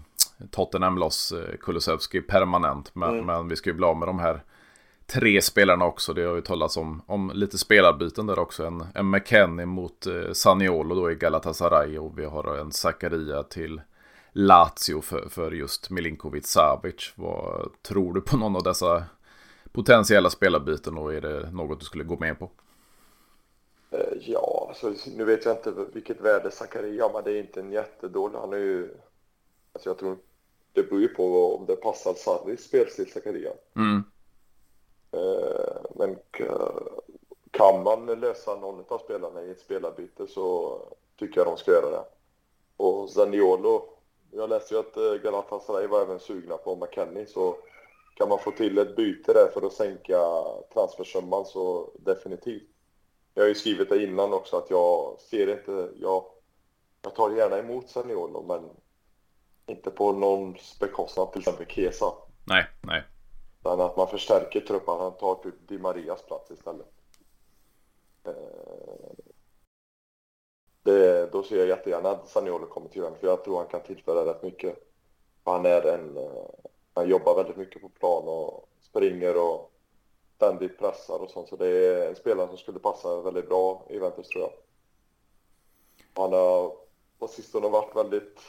Tottenham 0.51 0.97
loss 0.97 1.31
eh, 1.31 1.57
Kulusevski 1.57 2.21
permanent, 2.21 2.95
men, 2.95 3.09
mm. 3.09 3.25
men 3.25 3.47
vi 3.47 3.55
ska 3.55 3.69
ju 3.69 3.75
bli 3.75 3.85
av 3.85 3.97
med 3.97 4.07
de 4.07 4.19
här 4.19 4.43
tre 5.07 5.41
spelarna 5.41 5.85
också. 5.85 6.13
Det 6.13 6.23
har 6.23 6.35
ju 6.35 6.41
talats 6.41 6.77
om, 6.77 7.01
om 7.05 7.31
lite 7.33 7.57
spelarbyten 7.57 8.27
där 8.27 8.39
också. 8.39 8.65
En, 8.65 8.85
en 8.95 9.09
McKennie 9.09 9.65
mot 9.65 10.07
eh, 10.07 10.31
Saniolo 10.33 10.95
då 10.95 11.11
i 11.11 11.15
Galatasaray 11.15 11.97
och 11.97 12.19
vi 12.19 12.25
har 12.25 12.57
en 12.57 12.71
Zakaria 12.71 13.43
till 13.43 13.81
Lazio 14.31 15.01
för, 15.01 15.29
för 15.29 15.51
just 15.51 15.89
Milinkovic 15.89 16.47
Savic. 16.47 17.13
Vad 17.15 17.69
tror 17.81 18.13
du 18.13 18.21
på 18.21 18.37
någon 18.37 18.55
av 18.55 18.63
dessa 18.63 19.03
potentiella 19.71 20.29
spelarbyten 20.29 20.97
och 20.97 21.13
är 21.13 21.21
det 21.21 21.51
något 21.51 21.79
du 21.79 21.85
skulle 21.85 22.03
gå 22.03 22.17
med 22.17 22.39
på? 22.39 22.49
Eh, 23.91 24.17
ja, 24.19 24.65
alltså, 24.69 25.11
nu 25.17 25.25
vet 25.25 25.45
jag 25.45 25.57
inte 25.57 25.73
vilket 25.93 26.21
värde 26.21 26.51
Zakaria 26.51 27.09
men 27.13 27.23
det 27.23 27.31
är 27.31 27.39
inte 27.39 27.59
en 27.59 27.71
jättedålig. 27.71 28.39
Han 28.39 28.53
är 28.53 28.57
ju... 28.57 28.97
Alltså 29.73 29.89
jag 29.89 29.97
tror 29.97 30.17
det 30.73 30.83
beror 30.83 31.01
ju 31.01 31.07
på 31.07 31.55
om 31.55 31.65
det 31.65 31.75
passar 31.75 32.13
Sarris 32.13 32.63
spelstil 32.63 33.11
Zakaria. 33.11 33.51
Mm. 33.75 34.03
Eh, 35.11 35.81
men 35.95 36.17
kan 37.51 37.83
man 37.83 38.05
lösa 38.05 38.55
någon 38.55 38.85
av 38.87 38.97
spelarna 38.97 39.43
i 39.43 39.51
ett 39.51 39.61
spelarbyte 39.61 40.27
så 40.27 40.77
tycker 41.15 41.39
jag 41.39 41.47
de 41.47 41.57
ska 41.57 41.71
göra 41.71 41.89
det. 41.89 42.03
Och 42.77 43.09
Zaniolo, 43.09 43.90
jag 44.31 44.49
läste 44.49 44.73
ju 44.73 44.79
att 44.79 44.97
eh, 44.97 45.13
Galatasaray 45.13 45.87
var 45.87 46.01
även 46.01 46.19
sugna 46.19 46.57
på 46.57 46.75
McKennie 46.75 47.25
så 47.25 47.57
kan 48.15 48.29
man 48.29 48.39
få 48.39 48.51
till 48.51 48.77
ett 48.77 48.95
byte 48.95 49.33
där 49.33 49.47
för 49.53 49.67
att 49.67 49.73
sänka 49.73 50.19
transfersumman 50.73 51.45
så 51.45 51.91
definitivt. 51.99 52.69
Jag 53.33 53.43
har 53.43 53.47
ju 53.47 53.55
skrivit 53.55 53.89
det 53.89 54.03
innan 54.03 54.33
också 54.33 54.57
att 54.57 54.69
jag 54.69 55.19
ser 55.19 55.47
inte, 55.49 55.89
jag, 55.99 56.25
jag 57.01 57.15
tar 57.15 57.31
gärna 57.31 57.57
emot 57.57 57.89
Zaniolo 57.89 58.43
men 58.47 58.69
inte 59.65 59.91
på 59.91 60.11
någons 60.11 60.79
bekostnad, 60.79 61.31
till 61.31 61.41
exempel 61.41 61.65
Kesa. 61.65 62.13
Nej, 62.47 62.65
nej. 62.81 63.03
Utan 63.59 63.81
att 63.81 63.97
man 63.97 64.07
förstärker 64.07 64.61
truppen, 64.61 64.99
han 64.99 65.17
tar 65.17 65.35
typ 65.35 65.67
Di 65.67 65.77
Marias 65.77 66.25
plats 66.25 66.51
istället. 66.51 66.87
Det, 70.83 71.31
då 71.31 71.43
ser 71.43 71.57
jag 71.57 71.67
jättegärna 71.67 72.09
att 72.09 72.27
Saniolo 72.27 72.67
kommer 72.67 72.89
till 72.89 72.97
Juventus, 72.97 73.19
för 73.19 73.27
jag 73.27 73.43
tror 73.43 73.57
han 73.57 73.67
kan 73.67 73.81
tillföra 73.81 74.25
rätt 74.25 74.43
mycket. 74.43 74.91
Han 75.43 75.65
är 75.65 75.81
en, 75.81 76.17
eh, 76.17 76.49
han 76.93 77.09
jobbar 77.09 77.35
väldigt 77.35 77.57
mycket 77.57 77.81
på 77.81 77.89
plan 77.89 78.27
och 78.27 78.69
springer 78.81 79.37
och 79.37 79.71
ständigt 80.35 80.79
pressar 80.79 81.19
och 81.19 81.29
sånt, 81.29 81.49
så 81.49 81.55
det 81.55 81.67
är 81.67 82.09
en 82.09 82.15
spelare 82.15 82.47
som 82.47 82.57
skulle 82.57 82.79
passa 82.79 83.21
väldigt 83.21 83.49
bra 83.49 83.85
i 83.89 83.93
Juventus 83.93 84.27
tror 84.27 84.43
jag. 84.43 84.51
Han 86.23 86.33
har 86.33 86.75
på 87.19 87.27
sistone 87.27 87.69
varit 87.69 87.95
väldigt 87.95 88.39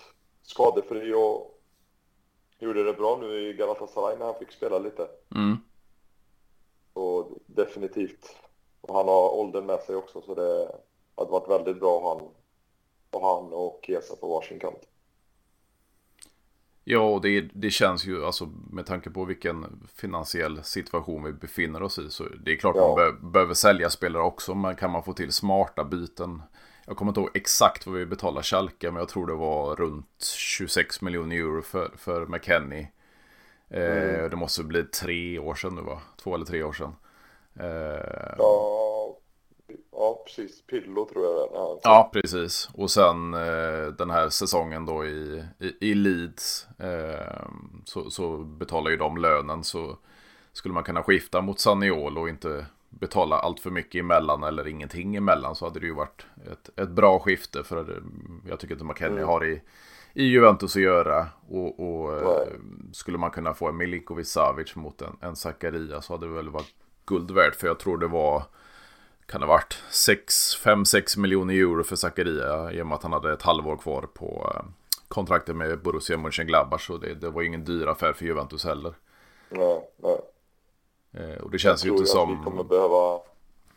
skadefri 0.43 1.15
och 1.15 1.61
gjorde 2.59 2.85
det 2.85 2.93
bra 2.93 3.17
nu 3.21 3.49
i 3.49 3.53
Galatasaray 3.53 4.17
när 4.19 4.27
han 4.27 4.39
fick 4.39 4.53
spela 4.53 4.79
lite. 4.79 5.09
Mm. 5.35 5.57
Och 6.93 7.31
definitivt. 7.47 8.37
Och 8.81 8.95
han 8.95 9.09
har 9.09 9.35
åldern 9.35 9.67
med 9.67 9.81
sig 9.81 9.97
också 9.97 10.21
så 10.21 10.35
det 10.35 10.77
hade 11.17 11.31
varit 11.31 11.51
väldigt 11.51 11.81
bra 11.81 12.09
han 12.09 12.29
och 13.11 13.29
han 13.29 13.53
och 13.53 13.81
Kesa 13.83 14.17
på 14.17 14.29
varsin 14.29 14.59
kant. 14.59 14.89
Ja, 16.85 17.01
och 17.01 17.21
det, 17.21 17.41
det 17.41 17.71
känns 17.71 18.07
ju, 18.07 18.25
alltså 18.25 18.49
med 18.71 18.87
tanke 18.87 19.11
på 19.11 19.25
vilken 19.25 19.89
finansiell 19.95 20.65
situation 20.65 21.25
vi 21.25 21.33
befinner 21.33 21.83
oss 21.83 21.99
i, 21.99 22.11
så 22.11 22.25
det 22.25 22.53
är 22.53 22.57
klart 22.57 22.77
ja. 22.77 22.89
man 22.89 22.97
be 22.97 23.31
behöver 23.31 23.55
sälja 23.55 23.91
spelare 23.91 24.23
också, 24.23 24.55
men 24.55 24.77
kan 24.77 24.91
man 24.91 25.03
få 25.03 25.13
till 25.13 25.33
smarta 25.33 25.85
byten 25.85 26.43
jag 26.87 26.97
kommer 26.97 27.11
inte 27.11 27.21
ihåg 27.21 27.31
exakt 27.35 27.87
vad 27.87 27.95
vi 27.97 28.07
betalar 28.07 28.43
Schalke, 28.43 28.91
men 28.91 29.01
jag 29.01 29.09
tror 29.09 29.27
det 29.27 29.35
var 29.35 29.77
runt 29.77 30.25
26 30.37 31.01
miljoner 31.01 31.37
euro 31.37 31.63
för, 31.63 31.91
för 31.97 32.27
McKennie. 32.27 32.89
Eh, 33.69 34.15
mm. 34.15 34.31
Det 34.31 34.37
måste 34.37 34.65
bli 34.65 34.85
tre 34.85 35.39
år 35.39 35.55
sedan 35.55 35.75
nu 35.75 35.83
va? 35.83 36.01
Två 36.23 36.35
eller 36.35 36.45
tre 36.45 36.63
år 36.63 36.73
sedan. 36.73 36.97
Eh, 37.61 37.67
ja, 38.39 38.72
ja, 39.93 40.23
precis. 40.27 40.63
Pillo 40.63 41.09
tror 41.09 41.25
jag 41.25 41.35
det 41.35 41.57
är. 41.57 41.79
Ja, 41.83 42.11
precis. 42.13 42.69
Och 42.75 42.91
sen 42.91 43.35
eh, 43.35 43.87
den 43.99 44.11
här 44.11 44.29
säsongen 44.29 44.87
då 44.87 45.05
i, 45.07 45.45
i, 45.59 45.91
i 45.91 45.95
Leeds 45.95 46.67
eh, 46.79 47.47
så, 47.85 48.11
så 48.11 48.37
betalar 48.37 48.91
ju 48.91 48.97
de 48.97 49.17
lönen. 49.17 49.65
Så 49.65 49.97
skulle 50.53 50.75
man 50.75 50.85
kunna 50.85 51.03
skifta 51.03 51.41
mot 51.41 51.61
Saniolo 51.61 52.21
och 52.21 52.29
inte 52.29 52.67
betala 52.91 53.39
allt 53.39 53.61
för 53.61 53.71
mycket 53.71 54.01
emellan 54.01 54.43
eller 54.43 54.69
ingenting 54.69 55.17
emellan 55.17 55.57
så 55.57 55.65
hade 55.65 55.81
det 55.81 55.87
ju 55.87 55.95
varit 55.95 56.27
ett, 56.53 56.79
ett 56.79 56.89
bra 56.89 57.19
skifte 57.19 57.65
för 57.65 58.03
jag 58.49 58.61
tycker 58.61 58.75
inte 58.75 58.85
McKennie 58.85 59.17
mm. 59.17 59.29
har 59.29 59.45
i, 59.45 59.63
i 60.15 60.25
Juventus 60.25 60.77
att 60.77 60.83
göra 60.83 61.29
och, 61.49 61.81
och 61.81 62.19
eh, 62.19 62.49
skulle 62.93 63.19
man 63.19 63.31
kunna 63.31 63.55
få 63.55 63.69
en 63.69 63.77
Milinkovic 63.77 64.29
Savic 64.29 64.77
mot 64.77 65.03
en, 65.03 65.17
en 65.21 65.37
Zakaria 65.37 66.03
så 66.03 66.13
hade 66.13 66.27
det 66.27 66.33
väl 66.33 66.49
varit 66.49 66.75
guld 67.07 67.31
värt 67.31 67.55
för 67.55 67.67
jag 67.67 67.79
tror 67.79 67.99
det 67.99 68.07
var 68.07 68.43
kan 69.27 69.41
det 69.41 69.47
varit 69.47 69.83
5-6 69.91 71.19
miljoner 71.19 71.55
euro 71.55 71.85
för 71.85 71.97
Zakaria 71.97 72.73
i 72.73 72.83
och 72.83 72.87
med 72.87 72.95
att 72.95 73.03
han 73.03 73.13
hade 73.13 73.33
ett 73.33 73.43
halvår 73.43 73.77
kvar 73.77 74.03
på 74.15 74.53
eh, 74.55 74.63
kontraktet 75.09 75.57
med 75.57 75.83
Borussia 75.83 76.17
Mönchengladbach 76.17 76.87
så 76.87 76.97
det, 76.97 77.15
det 77.15 77.31
var 77.31 77.43
ingen 77.43 77.65
dyr 77.65 77.87
affär 77.87 78.13
för 78.13 78.25
Juventus 78.25 78.65
heller. 78.65 78.95
Nej, 79.49 79.91
nej. 79.97 80.21
Eh, 81.13 81.43
och 81.43 81.51
det 81.51 81.59
känns 81.59 81.87
ju 81.87 81.91
inte 81.91 82.07
som... 82.07 82.19
Jag 82.19 82.27
tror 82.27 82.35
att 82.35 82.41
vi 82.41 82.45
kommer 82.45 82.65
behöva 82.65 83.21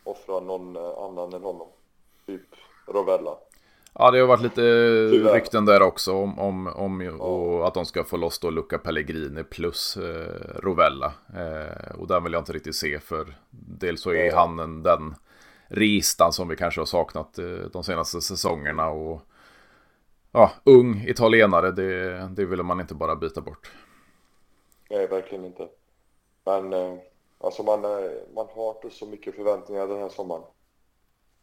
offra 0.04 0.40
någon 0.40 0.76
eh, 0.76 0.82
annan 0.82 1.32
än 1.32 1.42
honom. 1.42 1.68
Typ 2.26 2.42
Rovella. 2.86 3.36
Ja, 3.98 4.10
det 4.10 4.20
har 4.20 4.26
varit 4.26 4.42
lite 4.42 4.54
Tyvärr. 5.10 5.34
rykten 5.34 5.64
där 5.64 5.82
också 5.82 6.12
om, 6.12 6.38
om, 6.38 6.66
om 6.66 7.00
ja. 7.00 7.12
och 7.12 7.68
att 7.68 7.74
de 7.74 7.86
ska 7.86 8.04
få 8.04 8.16
loss 8.16 8.38
då 8.38 8.50
Luca 8.50 8.78
Pellegrini 8.78 9.44
plus 9.44 9.96
eh, 9.96 10.60
Rovella. 10.62 11.12
Eh, 11.34 11.98
och 11.98 12.06
den 12.06 12.24
vill 12.24 12.32
jag 12.32 12.40
inte 12.40 12.52
riktigt 12.52 12.76
se 12.76 13.00
för 13.00 13.36
dels 13.50 14.00
så 14.00 14.10
är 14.10 14.24
ja. 14.24 14.38
han 14.38 14.58
en, 14.58 14.82
den 14.82 15.14
ristan 15.68 16.32
som 16.32 16.48
vi 16.48 16.56
kanske 16.56 16.80
har 16.80 16.86
saknat 16.86 17.38
eh, 17.38 17.44
de 17.72 17.84
senaste 17.84 18.20
säsongerna. 18.20 18.88
Och 18.88 19.20
ja, 20.32 20.50
ung 20.64 21.04
italienare, 21.06 21.70
det, 21.70 22.28
det 22.28 22.44
vill 22.44 22.62
man 22.62 22.80
inte 22.80 22.94
bara 22.94 23.16
byta 23.16 23.40
bort. 23.40 23.70
Nej, 24.90 25.06
verkligen 25.06 25.44
inte. 25.44 25.68
Men 26.44 26.72
eh, 26.72 26.98
Alltså 27.38 27.62
man, 27.62 27.80
man 28.34 28.46
har 28.54 28.70
inte 28.74 28.90
så 28.90 29.06
mycket 29.06 29.34
förväntningar 29.34 29.86
den 29.86 30.00
här 30.00 30.08
sommaren. 30.08 30.42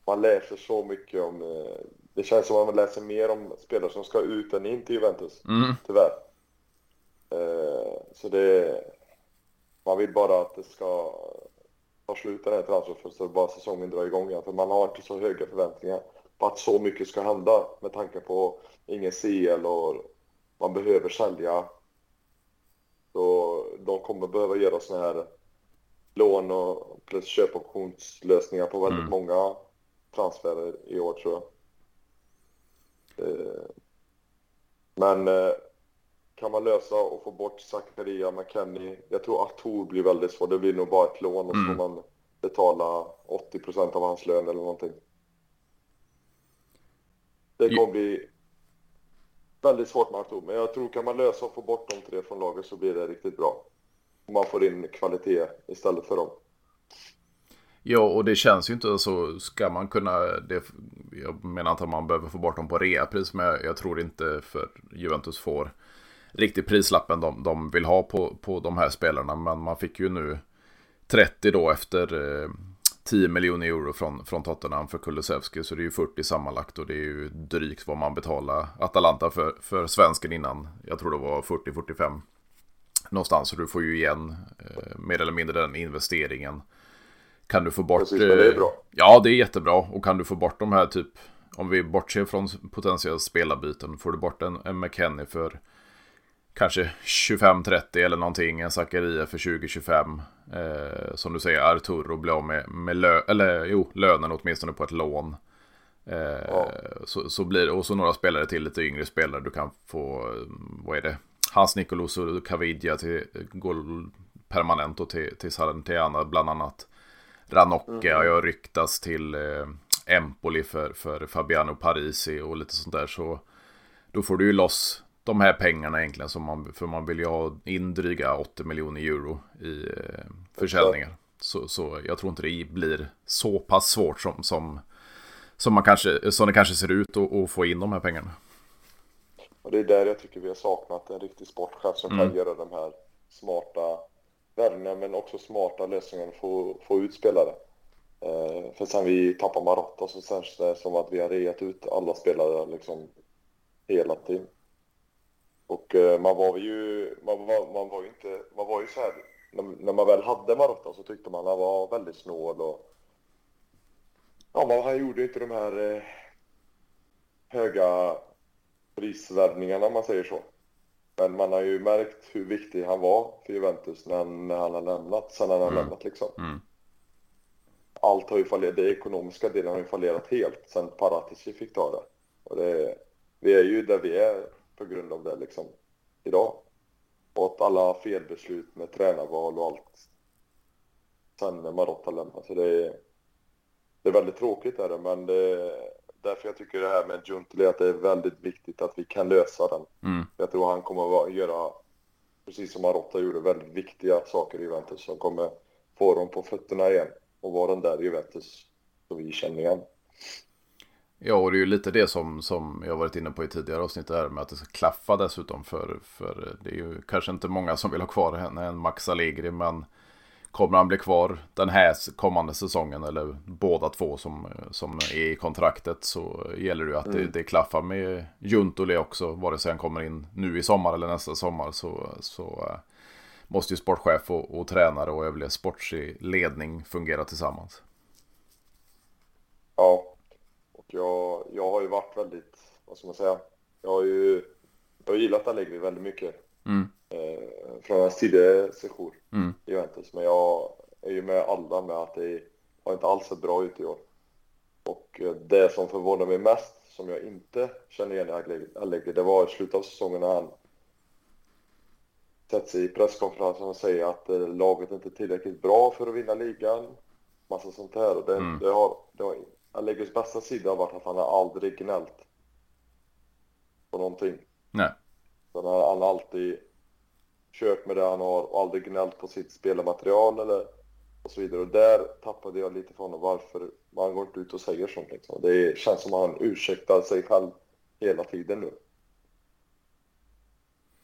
Man 0.06 0.22
läser 0.22 0.58
så 0.58 0.84
mycket 0.84 1.22
om... 1.22 1.42
Eh, 1.42 1.86
det 2.14 2.24
känns 2.24 2.48
som 2.48 2.58
att 2.58 2.66
man 2.66 2.76
läser 2.76 3.02
mer 3.02 3.30
om 3.30 3.54
spelare 3.60 3.92
som 3.92 4.04
ska 4.04 4.20
ut 4.20 4.54
än 4.54 4.66
in 4.66 4.86
till 4.86 4.96
Juventus. 4.96 5.46
Mm. 5.46 5.74
Tyvärr. 5.88 6.12
Eh, 7.30 7.94
så 8.14 8.30
det... 8.30 8.84
Man 9.86 9.98
vill 9.98 10.14
bara 10.14 10.42
att 10.42 10.56
det 10.56 10.64
ska 10.64 11.16
ta 12.06 12.16
slut 12.16 12.44
den 12.44 12.54
här 12.54 12.62
transferfönstret 12.62 13.32
bara 13.32 13.48
säsongen 13.48 13.90
drar 13.90 14.06
igång 14.06 14.30
igen. 14.30 14.44
För 14.44 14.52
man 14.52 14.72
har 14.72 14.88
inte 14.88 15.02
så 15.02 15.20
höga 15.20 15.46
förväntningar 15.46 16.02
på 16.38 16.46
att 16.46 16.60
så 16.60 16.80
mycket 16.80 17.08
ska 17.08 17.22
hända 17.22 17.68
med 17.82 17.94
tanke 17.94 18.20
på 18.20 18.60
ingen 18.86 19.12
CL 19.12 19.66
och 19.66 19.96
man 20.58 20.74
behöver 20.74 21.10
sälja. 21.10 21.66
Så 23.14 23.66
de 23.80 24.00
kommer 24.00 24.28
behöva 24.28 24.56
göra 24.56 24.80
såna 24.80 25.00
här 25.00 25.26
lån 26.14 26.52
och 26.52 27.06
plus 27.06 27.26
köpoptionslösningar 27.26 28.66
på 28.66 28.80
väldigt 28.80 29.00
mm. 29.00 29.10
många 29.10 29.56
transferer 30.16 30.76
i 30.86 31.00
år 31.00 31.14
tror 31.14 31.34
jag. 31.34 31.44
Men 34.96 35.28
eh, 35.28 35.52
kan 36.36 36.52
man 36.52 36.64
lösa 36.64 36.96
och 36.96 37.24
få 37.24 37.32
bort 37.32 37.62
Zakaria, 37.62 38.32
McKennie. 38.32 38.98
Jag 39.10 39.24
tror 39.24 39.44
att 39.44 39.58
Tor 39.58 39.86
blir 39.86 40.04
väldigt 40.04 40.32
svårt. 40.32 40.50
Det 40.50 40.60
blir 40.60 40.74
nog 40.74 40.90
bara 40.90 41.08
ett 41.08 41.22
lån 41.22 41.46
och 41.46 41.56
så 41.56 41.62
får 41.62 41.74
mm. 41.74 41.78
man 41.78 42.04
betala 42.42 43.06
80 43.26 43.60
procent 43.60 43.96
av 43.96 44.02
hans 44.02 44.26
lön 44.26 44.44
eller 44.44 44.54
någonting. 44.54 44.92
Det 47.58 47.76
kommer 47.76 47.92
bli 47.92 48.30
väldigt 49.62 49.88
svårt 49.88 50.12
med 50.12 50.20
Artur, 50.20 50.42
men 50.42 50.56
jag 50.56 50.74
tror 50.74 50.94
kan 50.94 51.06
man 51.06 51.18
lösa 51.18 51.46
och 51.46 51.54
få 51.54 51.62
bort 51.62 51.90
de 51.90 52.12
tre 52.12 52.22
från 52.22 52.40
laget 52.40 52.66
så 52.66 52.78
blir 52.78 52.94
det 52.94 53.08
riktigt 53.08 53.38
bra 53.38 53.66
man 54.32 54.46
får 54.46 54.64
in 54.64 54.88
kvalitet 54.94 55.48
istället 55.68 56.06
för 56.06 56.16
dem. 56.16 56.30
Ja, 57.84 58.00
och 58.00 58.26
det 58.26 58.36
känns 58.36 58.70
ju 58.70 58.74
inte 58.74 58.98
så. 58.98 59.40
Ska 59.40 59.70
man 59.70 59.88
kunna... 59.88 60.20
Det, 60.20 60.64
jag 61.12 61.44
menar 61.44 61.72
inte 61.72 61.84
att 61.84 61.90
man 61.90 62.08
behöver 62.08 62.30
få 62.30 62.38
bort 62.38 62.56
dem 62.56 62.68
på 62.68 62.78
reapris, 62.78 63.34
men 63.34 63.46
jag, 63.46 63.64
jag 63.64 63.78
tror 63.78 64.00
inte 64.00 64.42
för 64.44 64.70
Juventus 64.92 65.40
får 65.40 65.74
riktigt 66.34 66.68
prislappen 66.68 67.20
de, 67.20 67.44
de 67.44 67.70
vill 67.70 67.86
ha 67.86 68.04
på, 68.04 68.38
på 68.42 68.60
de 68.60 68.78
här 68.78 68.90
spelarna. 68.90 69.36
Men 69.36 69.60
man 69.60 69.78
fick 69.78 70.00
ju 70.00 70.10
nu 70.10 70.40
30 71.08 71.52
då 71.52 71.72
efter 71.72 72.42
eh, 72.44 72.50
10 73.04 73.28
miljoner 73.28 73.68
euro 73.68 73.94
från, 73.94 74.26
från 74.26 74.44
Tottenham 74.44 74.88
för 74.88 74.98
Kulusevski. 74.98 75.64
Så 75.64 75.76
det 75.76 75.82
är 75.82 75.84
ju 75.84 75.92
40 75.92 76.24
sammanlagt 76.24 76.80
och 76.80 76.86
det 76.86 76.94
är 76.94 76.98
ju 76.98 77.30
drygt 77.30 77.88
vad 77.88 77.98
man 77.98 78.14
betalar 78.14 78.68
Atalanta 78.80 79.32
för, 79.32 79.56
för 79.62 79.88
svensken 79.88 80.32
innan. 80.32 80.68
Jag 80.84 81.00
tror 81.00 81.12
det 81.12 81.18
var 81.18 81.42
40-45 81.42 82.22
någonstans. 83.10 83.50
Så 83.50 83.56
du 83.56 83.68
får 83.68 83.84
ju 83.84 83.98
igen 83.98 84.36
eh, 84.60 85.00
mer 85.00 85.22
eller 85.22 85.32
mindre 85.32 85.62
den 85.62 85.76
investeringen. 85.76 86.62
Kan 87.48 87.64
du 87.64 87.72
få 87.72 87.84
bort... 87.84 88.00
Precis, 88.00 88.20
det 88.20 88.48
är 88.48 88.56
bra. 88.56 88.66
Eh, 88.66 88.90
ja, 88.92 89.22
det 89.24 89.30
är 89.30 89.36
jättebra. 89.36 89.74
Och 89.74 90.04
kan 90.04 90.18
du 90.18 90.24
få 90.24 90.36
bort 90.36 90.60
de 90.60 90.72
här 90.72 90.86
typ... 90.86 91.08
Om 91.56 91.70
vi 91.70 91.84
bortser 91.84 92.26
från 92.26 92.48
potentiella 92.72 93.20
spelarbyten. 93.20 93.98
Får 93.98 94.12
du 94.12 94.18
bort 94.18 94.42
en, 94.42 94.60
en 94.66 94.80
McKennie 94.80 95.26
för 95.26 95.60
kanske 96.54 96.92
25-30 97.04 97.98
eller 97.98 98.18
någonting. 98.18 98.60
En 98.60 98.72
Zakaria 98.72 99.26
för 99.26 99.38
20-25. 99.38 100.22
Eh, 100.54 101.16
som 101.16 101.34
du 101.34 101.40
säger, 101.40 101.76
Arturo 101.76 102.18
blir 102.18 102.34
av 102.34 102.44
med, 102.44 102.70
med 102.70 102.96
lö 102.96 103.22
eller, 103.28 103.66
jo, 103.66 103.92
lönen 103.94 104.32
åtminstone 104.32 104.74
på 104.74 104.84
ett 104.84 104.92
lån. 104.92 105.36
Eh, 106.06 106.18
ja. 106.48 106.72
så, 107.06 107.30
så 107.30 107.44
blir 107.44 107.66
det, 107.66 107.72
och 107.72 107.86
så 107.86 107.96
några 107.96 108.14
spelare 108.14 108.46
till, 108.46 108.64
lite 108.64 108.82
yngre 108.82 109.06
spelare. 109.06 109.42
Du 109.42 109.50
kan 109.50 109.72
få, 109.88 110.20
eh, 110.20 110.44
vad 110.86 110.98
är 110.98 111.02
det, 111.02 111.18
Hans 111.54 111.76
Nikolos 111.76 112.18
och 112.18 112.48
Kavidja 112.48 112.98
till, 112.98 113.24
går 113.52 113.76
permanent 114.48 115.00
och 115.00 115.10
till, 115.10 115.36
till 115.38 115.52
Salernitana 115.52 116.26
bland 116.26 116.50
annat. 116.50 116.88
Ranocchia 117.50 118.16
mm. 118.16 118.28
jag 118.28 118.46
ryktas 118.46 119.00
till 119.00 119.36
eh, 119.36 119.68
Empoli 120.06 120.64
för, 120.64 120.94
för 120.94 121.26
Fabiano 121.26 121.76
Parisi 121.76 122.42
och 122.42 122.58
lite 122.58 122.74
sånt 122.74 122.96
där 122.96 123.08
så 123.08 123.40
då 124.12 124.22
får 124.22 124.38
du 124.38 124.46
ju 124.46 124.54
loss 124.54 125.03
de 125.24 125.42
här 125.42 125.54
pengarna 125.54 126.00
egentligen 126.00 126.30
som 126.30 126.44
man, 126.44 126.74
för 126.74 126.86
man 126.86 127.06
vill 127.06 127.20
ju 127.20 127.26
ha 127.26 127.58
in 127.66 127.94
dryga 127.94 128.38
80 128.38 128.64
miljoner 128.64 129.02
euro 129.02 129.40
i 129.62 129.84
eh, 129.84 130.26
försäljningar. 130.54 131.16
Så, 131.42 131.68
så 131.68 132.00
jag 132.06 132.18
tror 132.18 132.30
inte 132.30 132.42
det 132.42 132.70
blir 132.70 133.10
så 133.26 133.60
pass 133.60 133.90
svårt 133.90 134.22
som, 134.22 134.44
som, 134.44 134.80
som, 135.58 135.74
man 135.74 135.84
kanske, 135.84 136.32
som 136.32 136.48
det 136.48 136.54
kanske 136.54 136.76
ser 136.76 136.92
ut 136.92 137.18
att 137.18 137.52
få 137.52 137.66
in 137.66 137.80
de 137.80 137.94
här 137.94 138.00
pengarna. 138.00 138.32
Och 139.62 139.72
det 139.72 139.80
är 139.80 139.84
där 139.84 140.06
jag 140.06 140.20
tycker 140.20 140.40
vi 140.40 140.48
har 140.48 140.56
saknat 140.56 141.10
en 141.10 141.20
riktig 141.20 141.48
sportchef 141.48 141.98
som 141.98 142.12
mm. 142.14 142.28
kan 142.28 142.38
göra 142.38 142.54
de 142.54 142.72
här 142.72 142.92
smarta 143.30 144.00
värvningarna 144.56 145.00
men 145.00 145.16
också 145.16 145.38
smarta 145.38 145.86
lösningar 145.86 146.32
för 146.42 146.72
att 146.72 146.84
få 146.88 147.00
ut 147.00 147.14
spelare. 147.14 147.54
Eh, 148.20 148.74
för 148.74 148.86
sen 148.86 149.06
vi 149.06 149.34
tappar 149.34 149.62
Marotta 149.62 150.08
så 150.08 150.22
känns 150.22 150.58
det 150.58 150.76
som 150.76 150.96
att 150.96 151.08
vi 151.12 151.20
har 151.20 151.30
reat 151.30 151.62
ut 151.62 151.88
alla 151.88 152.14
spelare 152.14 152.66
liksom 152.66 153.08
hela 153.88 154.16
tiden. 154.16 154.48
Och 155.68 155.96
eh, 155.96 156.20
man 156.20 156.38
var 156.38 156.58
ju, 156.58 157.16
man 157.26 157.46
var, 157.46 157.74
man 157.74 157.90
var 157.90 158.02
ju 158.02 158.08
inte, 158.08 158.42
man 158.56 158.68
var 158.68 158.82
ju 158.82 158.88
så 158.88 159.00
här, 159.00 159.14
när, 159.52 159.64
när 159.64 159.94
man 159.94 160.08
väl 160.08 160.24
hade 160.24 160.56
Marotta 160.56 160.94
så 160.94 161.04
tyckte 161.04 161.30
man 161.30 161.48
han 161.48 161.60
var 161.60 161.88
väldigt 161.88 162.16
snål 162.16 162.62
och 162.62 162.94
ja, 164.54 164.66
man, 164.68 164.84
han 164.84 164.98
gjorde 164.98 165.24
inte 165.24 165.40
de 165.40 165.52
här 165.52 165.96
eh, 165.96 166.04
höga 167.48 168.18
prisvärvningarna 168.96 169.86
om 169.86 169.94
man 169.94 170.04
säger 170.04 170.24
så. 170.24 170.40
Men 171.16 171.38
man 171.38 171.52
har 171.52 171.62
ju 171.62 171.80
märkt 171.80 172.26
hur 172.32 172.46
viktig 172.46 172.84
han 172.84 173.00
var 173.00 173.34
för 173.46 173.54
Juventus 173.54 174.06
när 174.06 174.26
när 174.26 174.58
han 174.58 174.74
har 174.74 174.82
lämnat, 174.82 175.32
sen 175.32 175.50
han 175.50 175.62
har 175.62 175.68
mm. 175.68 175.80
lämnat 175.80 176.04
liksom. 176.04 176.28
Mm. 176.38 176.62
Allt 178.02 178.30
har 178.30 178.38
ju 178.38 178.46
fallerat, 178.46 178.76
det 178.76 178.92
ekonomiska 178.92 179.50
delen 179.50 179.72
har 179.72 179.78
ju 179.78 179.86
fallerat 179.86 180.28
helt 180.28 180.64
sen 180.66 180.92
Paratici 180.98 181.54
fick 181.54 181.74
ta 181.74 181.92
det. 181.92 182.04
Och 182.44 182.56
det, 182.56 182.96
vi 183.40 183.54
är 183.54 183.64
ju 183.64 183.82
där 183.82 184.00
vi 184.00 184.18
är 184.18 184.44
på 184.76 184.86
grund 184.86 185.14
av 185.14 185.24
det 185.24 185.36
liksom 185.36 185.68
idag. 186.24 186.56
Och 187.34 187.46
att 187.46 187.62
alla 187.62 187.94
felbeslut 187.94 188.76
med 188.76 188.92
tränarval 188.92 189.60
och 189.60 189.66
allt 189.66 190.10
sen 191.40 191.62
när 191.62 191.72
Marotta 191.72 192.12
lämnade. 192.12 192.48
Så 192.48 192.54
det 192.54 192.86
är, 192.86 193.00
det 194.02 194.10
är 194.10 194.14
väldigt 194.14 194.38
tråkigt 194.38 194.80
är 194.80 194.90
det, 194.90 194.98
men 194.98 195.26
det 195.26 195.52
är 195.52 195.90
därför 196.22 196.48
jag 196.48 196.58
tycker 196.58 196.82
det 196.82 196.88
här 196.88 197.06
med 197.06 197.22
Junteli 197.26 197.66
att 197.66 197.78
det 197.78 197.88
är 197.88 197.94
väldigt 197.94 198.40
viktigt 198.40 198.82
att 198.82 198.94
vi 198.96 199.06
kan 199.06 199.30
lösa 199.30 199.68
den. 199.68 199.86
Mm. 200.04 200.26
Jag 200.38 200.52
tror 200.52 200.66
han 200.66 200.82
kommer 200.82 201.24
att 201.24 201.34
göra, 201.34 201.72
precis 202.46 202.74
som 202.74 202.82
Marotta 202.82 203.20
gjorde, 203.20 203.40
väldigt 203.40 203.74
viktiga 203.74 204.26
saker 204.26 204.60
i 204.60 204.62
Juventus 204.62 205.06
som 205.06 205.18
kommer 205.18 205.50
få 205.98 206.16
dem 206.16 206.30
på 206.30 206.44
fötterna 206.44 206.90
igen 206.90 207.08
och 207.42 207.52
vara 207.52 207.72
den 207.72 207.82
där 207.82 208.02
Juventus 208.02 208.66
som 209.08 209.18
vi 209.18 209.32
känner 209.32 209.60
igen. 209.60 209.82
Ja, 211.26 211.36
och 211.36 211.52
det 211.52 211.58
är 211.58 211.60
ju 211.60 211.66
lite 211.66 211.92
det 211.92 212.08
som, 212.08 212.42
som 212.42 212.84
jag 212.88 212.96
varit 212.96 213.16
inne 213.16 213.32
på 213.32 213.44
i 213.44 213.48
tidigare 213.48 213.82
avsnitt 213.82 214.08
där 214.08 214.30
med 214.30 214.42
att 214.42 214.50
det 214.50 214.56
ska 214.56 214.66
klaffa 214.66 215.18
dessutom 215.18 215.64
för, 215.64 216.00
för 216.04 216.56
det 216.62 216.70
är 216.70 216.74
ju 216.74 217.02
kanske 217.02 217.32
inte 217.32 217.48
många 217.48 217.78
som 217.78 217.92
vill 217.92 218.02
ha 218.02 218.08
kvar 218.08 218.38
henne 218.38 218.66
än 218.66 218.78
Max 218.78 219.10
Allegri, 219.10 219.52
men 219.52 219.86
kommer 220.52 220.78
han 220.78 220.88
bli 220.88 220.98
kvar 220.98 221.38
den 221.54 221.70
här 221.70 222.16
kommande 222.16 222.54
säsongen 222.54 223.04
eller 223.04 223.38
båda 223.46 223.90
två 223.90 224.18
som, 224.18 224.48
som 224.72 224.98
är 224.98 225.32
i 225.32 225.36
kontraktet 225.36 226.04
så 226.04 226.48
gäller 226.58 226.86
det 226.86 226.92
ju 226.92 226.98
att 226.98 227.06
mm. 227.06 227.18
det, 227.18 227.28
det 227.28 227.44
klaffar 227.44 227.82
med 227.82 228.26
Juntoli 228.40 228.98
också, 228.98 229.32
vare 229.32 229.58
sig 229.58 229.72
han 229.72 229.80
kommer 229.80 230.02
in 230.02 230.28
nu 230.36 230.60
i 230.60 230.64
sommar 230.64 230.94
eller 230.94 231.08
nästa 231.08 231.36
sommar 231.36 231.72
så, 231.72 232.10
så 232.20 232.66
äh, 232.70 232.80
måste 233.48 233.74
ju 233.74 233.78
sportchef 233.78 234.32
och, 234.32 234.60
och 234.60 234.68
tränare 234.68 235.12
och 235.12 235.26
övrig 235.26 235.52
sportslig 235.52 236.18
ledning 236.20 236.84
fungera 236.84 237.26
tillsammans. 237.26 237.82
Ja, 239.76 240.13
jag, 240.94 241.48
jag 241.54 241.72
har 241.72 241.82
ju 241.82 241.88
varit 241.88 242.18
väldigt, 242.18 242.58
vad 242.86 242.98
ska 242.98 243.08
man 243.08 243.16
säga, 243.16 243.40
jag 243.82 243.90
har 243.90 244.04
ju 244.04 244.44
jag 245.06 245.14
har 245.14 245.20
gillat 245.20 245.48
Allegri 245.48 245.78
väldigt 245.78 246.04
mycket. 246.04 246.36
Mm. 246.66 246.88
Eh, 247.10 247.50
från 247.82 248.00
hans 248.00 248.16
tidigare 248.16 248.72
session 248.72 249.12
mm. 249.34 249.54
i 249.66 249.72
Juventus. 249.72 250.14
Men 250.14 250.24
jag 250.24 250.72
är 251.02 251.12
ju 251.12 251.22
med 251.22 251.42
alla 251.42 251.82
med 251.82 251.96
att 251.96 252.16
det 252.16 252.44
har 252.84 252.94
inte 252.94 253.08
alls 253.08 253.26
sett 253.26 253.42
bra 253.42 253.64
ut 253.64 253.80
i 253.80 253.86
år. 253.86 253.98
Och 254.84 255.22
eh, 255.22 255.36
det 255.36 255.74
som 255.74 255.88
förvånar 255.88 256.26
mig 256.26 256.38
mest, 256.38 256.96
som 256.96 257.10
jag 257.10 257.24
inte 257.24 257.70
känner 257.90 258.16
igen 258.16 258.30
i 258.30 258.78
Allegri, 258.80 259.14
det 259.14 259.24
var 259.24 259.48
i 259.48 259.50
slutet 259.50 259.76
av 259.76 259.82
säsongen 259.82 260.22
när 260.22 260.34
han 260.34 260.50
sätter 262.52 262.68
sig 262.68 262.84
i 262.84 262.88
presskonferensen 262.88 263.68
och 263.68 263.76
säger 263.76 264.06
att 264.06 264.30
eh, 264.30 264.48
laget 264.48 264.92
inte 264.92 265.08
är 265.08 265.12
tillräckligt 265.12 265.62
bra 265.62 265.92
för 265.92 266.08
att 266.08 266.16
vinna 266.16 266.34
ligan. 266.34 266.86
Massa 267.48 267.72
sånt 267.72 267.96
här. 267.96 268.18
Och 268.18 268.26
det, 268.26 268.36
mm. 268.36 268.60
det 268.60 268.70
har, 268.70 268.98
det 269.12 269.24
har 269.24 269.36
Allegris 269.74 270.14
bästa 270.14 270.42
sida 270.42 270.70
har 270.70 270.78
varit 270.78 270.94
att 270.94 271.04
han 271.04 271.16
har 271.16 271.42
aldrig 271.42 271.78
gnällt 271.78 272.26
på 273.92 273.98
någonting. 273.98 274.38
Nej. 274.72 274.92
Han 275.54 275.66
har, 275.66 275.90
han 275.90 276.02
har 276.02 276.10
alltid 276.10 276.60
kört 277.52 277.86
med 277.86 277.96
det 277.96 278.04
han 278.04 278.22
har 278.22 278.42
och 278.42 278.62
aldrig 278.62 278.84
gnällt 278.84 279.18
på 279.18 279.28
sitt 279.28 279.52
spelarmaterial 279.52 280.40
eller 280.40 280.68
och 281.24 281.32
så 281.32 281.42
vidare. 281.42 281.62
Och 281.62 281.68
där 281.68 282.00
tappade 282.24 282.60
jag 282.60 282.74
lite 282.74 282.94
från 282.94 283.22
varför 283.22 283.72
man 283.90 284.16
går 284.16 284.28
inte 284.28 284.40
ut 284.40 284.54
och 284.54 284.62
säger 284.62 284.88
sånt 284.88 285.12
liksom. 285.12 285.42
Det 285.42 285.78
känns 285.78 286.02
som 286.02 286.14
att 286.14 286.30
han 286.30 286.38
ursäktar 286.40 287.02
sig 287.02 287.24
själv 287.24 287.52
hela 288.00 288.24
tiden 288.24 288.60
nu. 288.60 288.74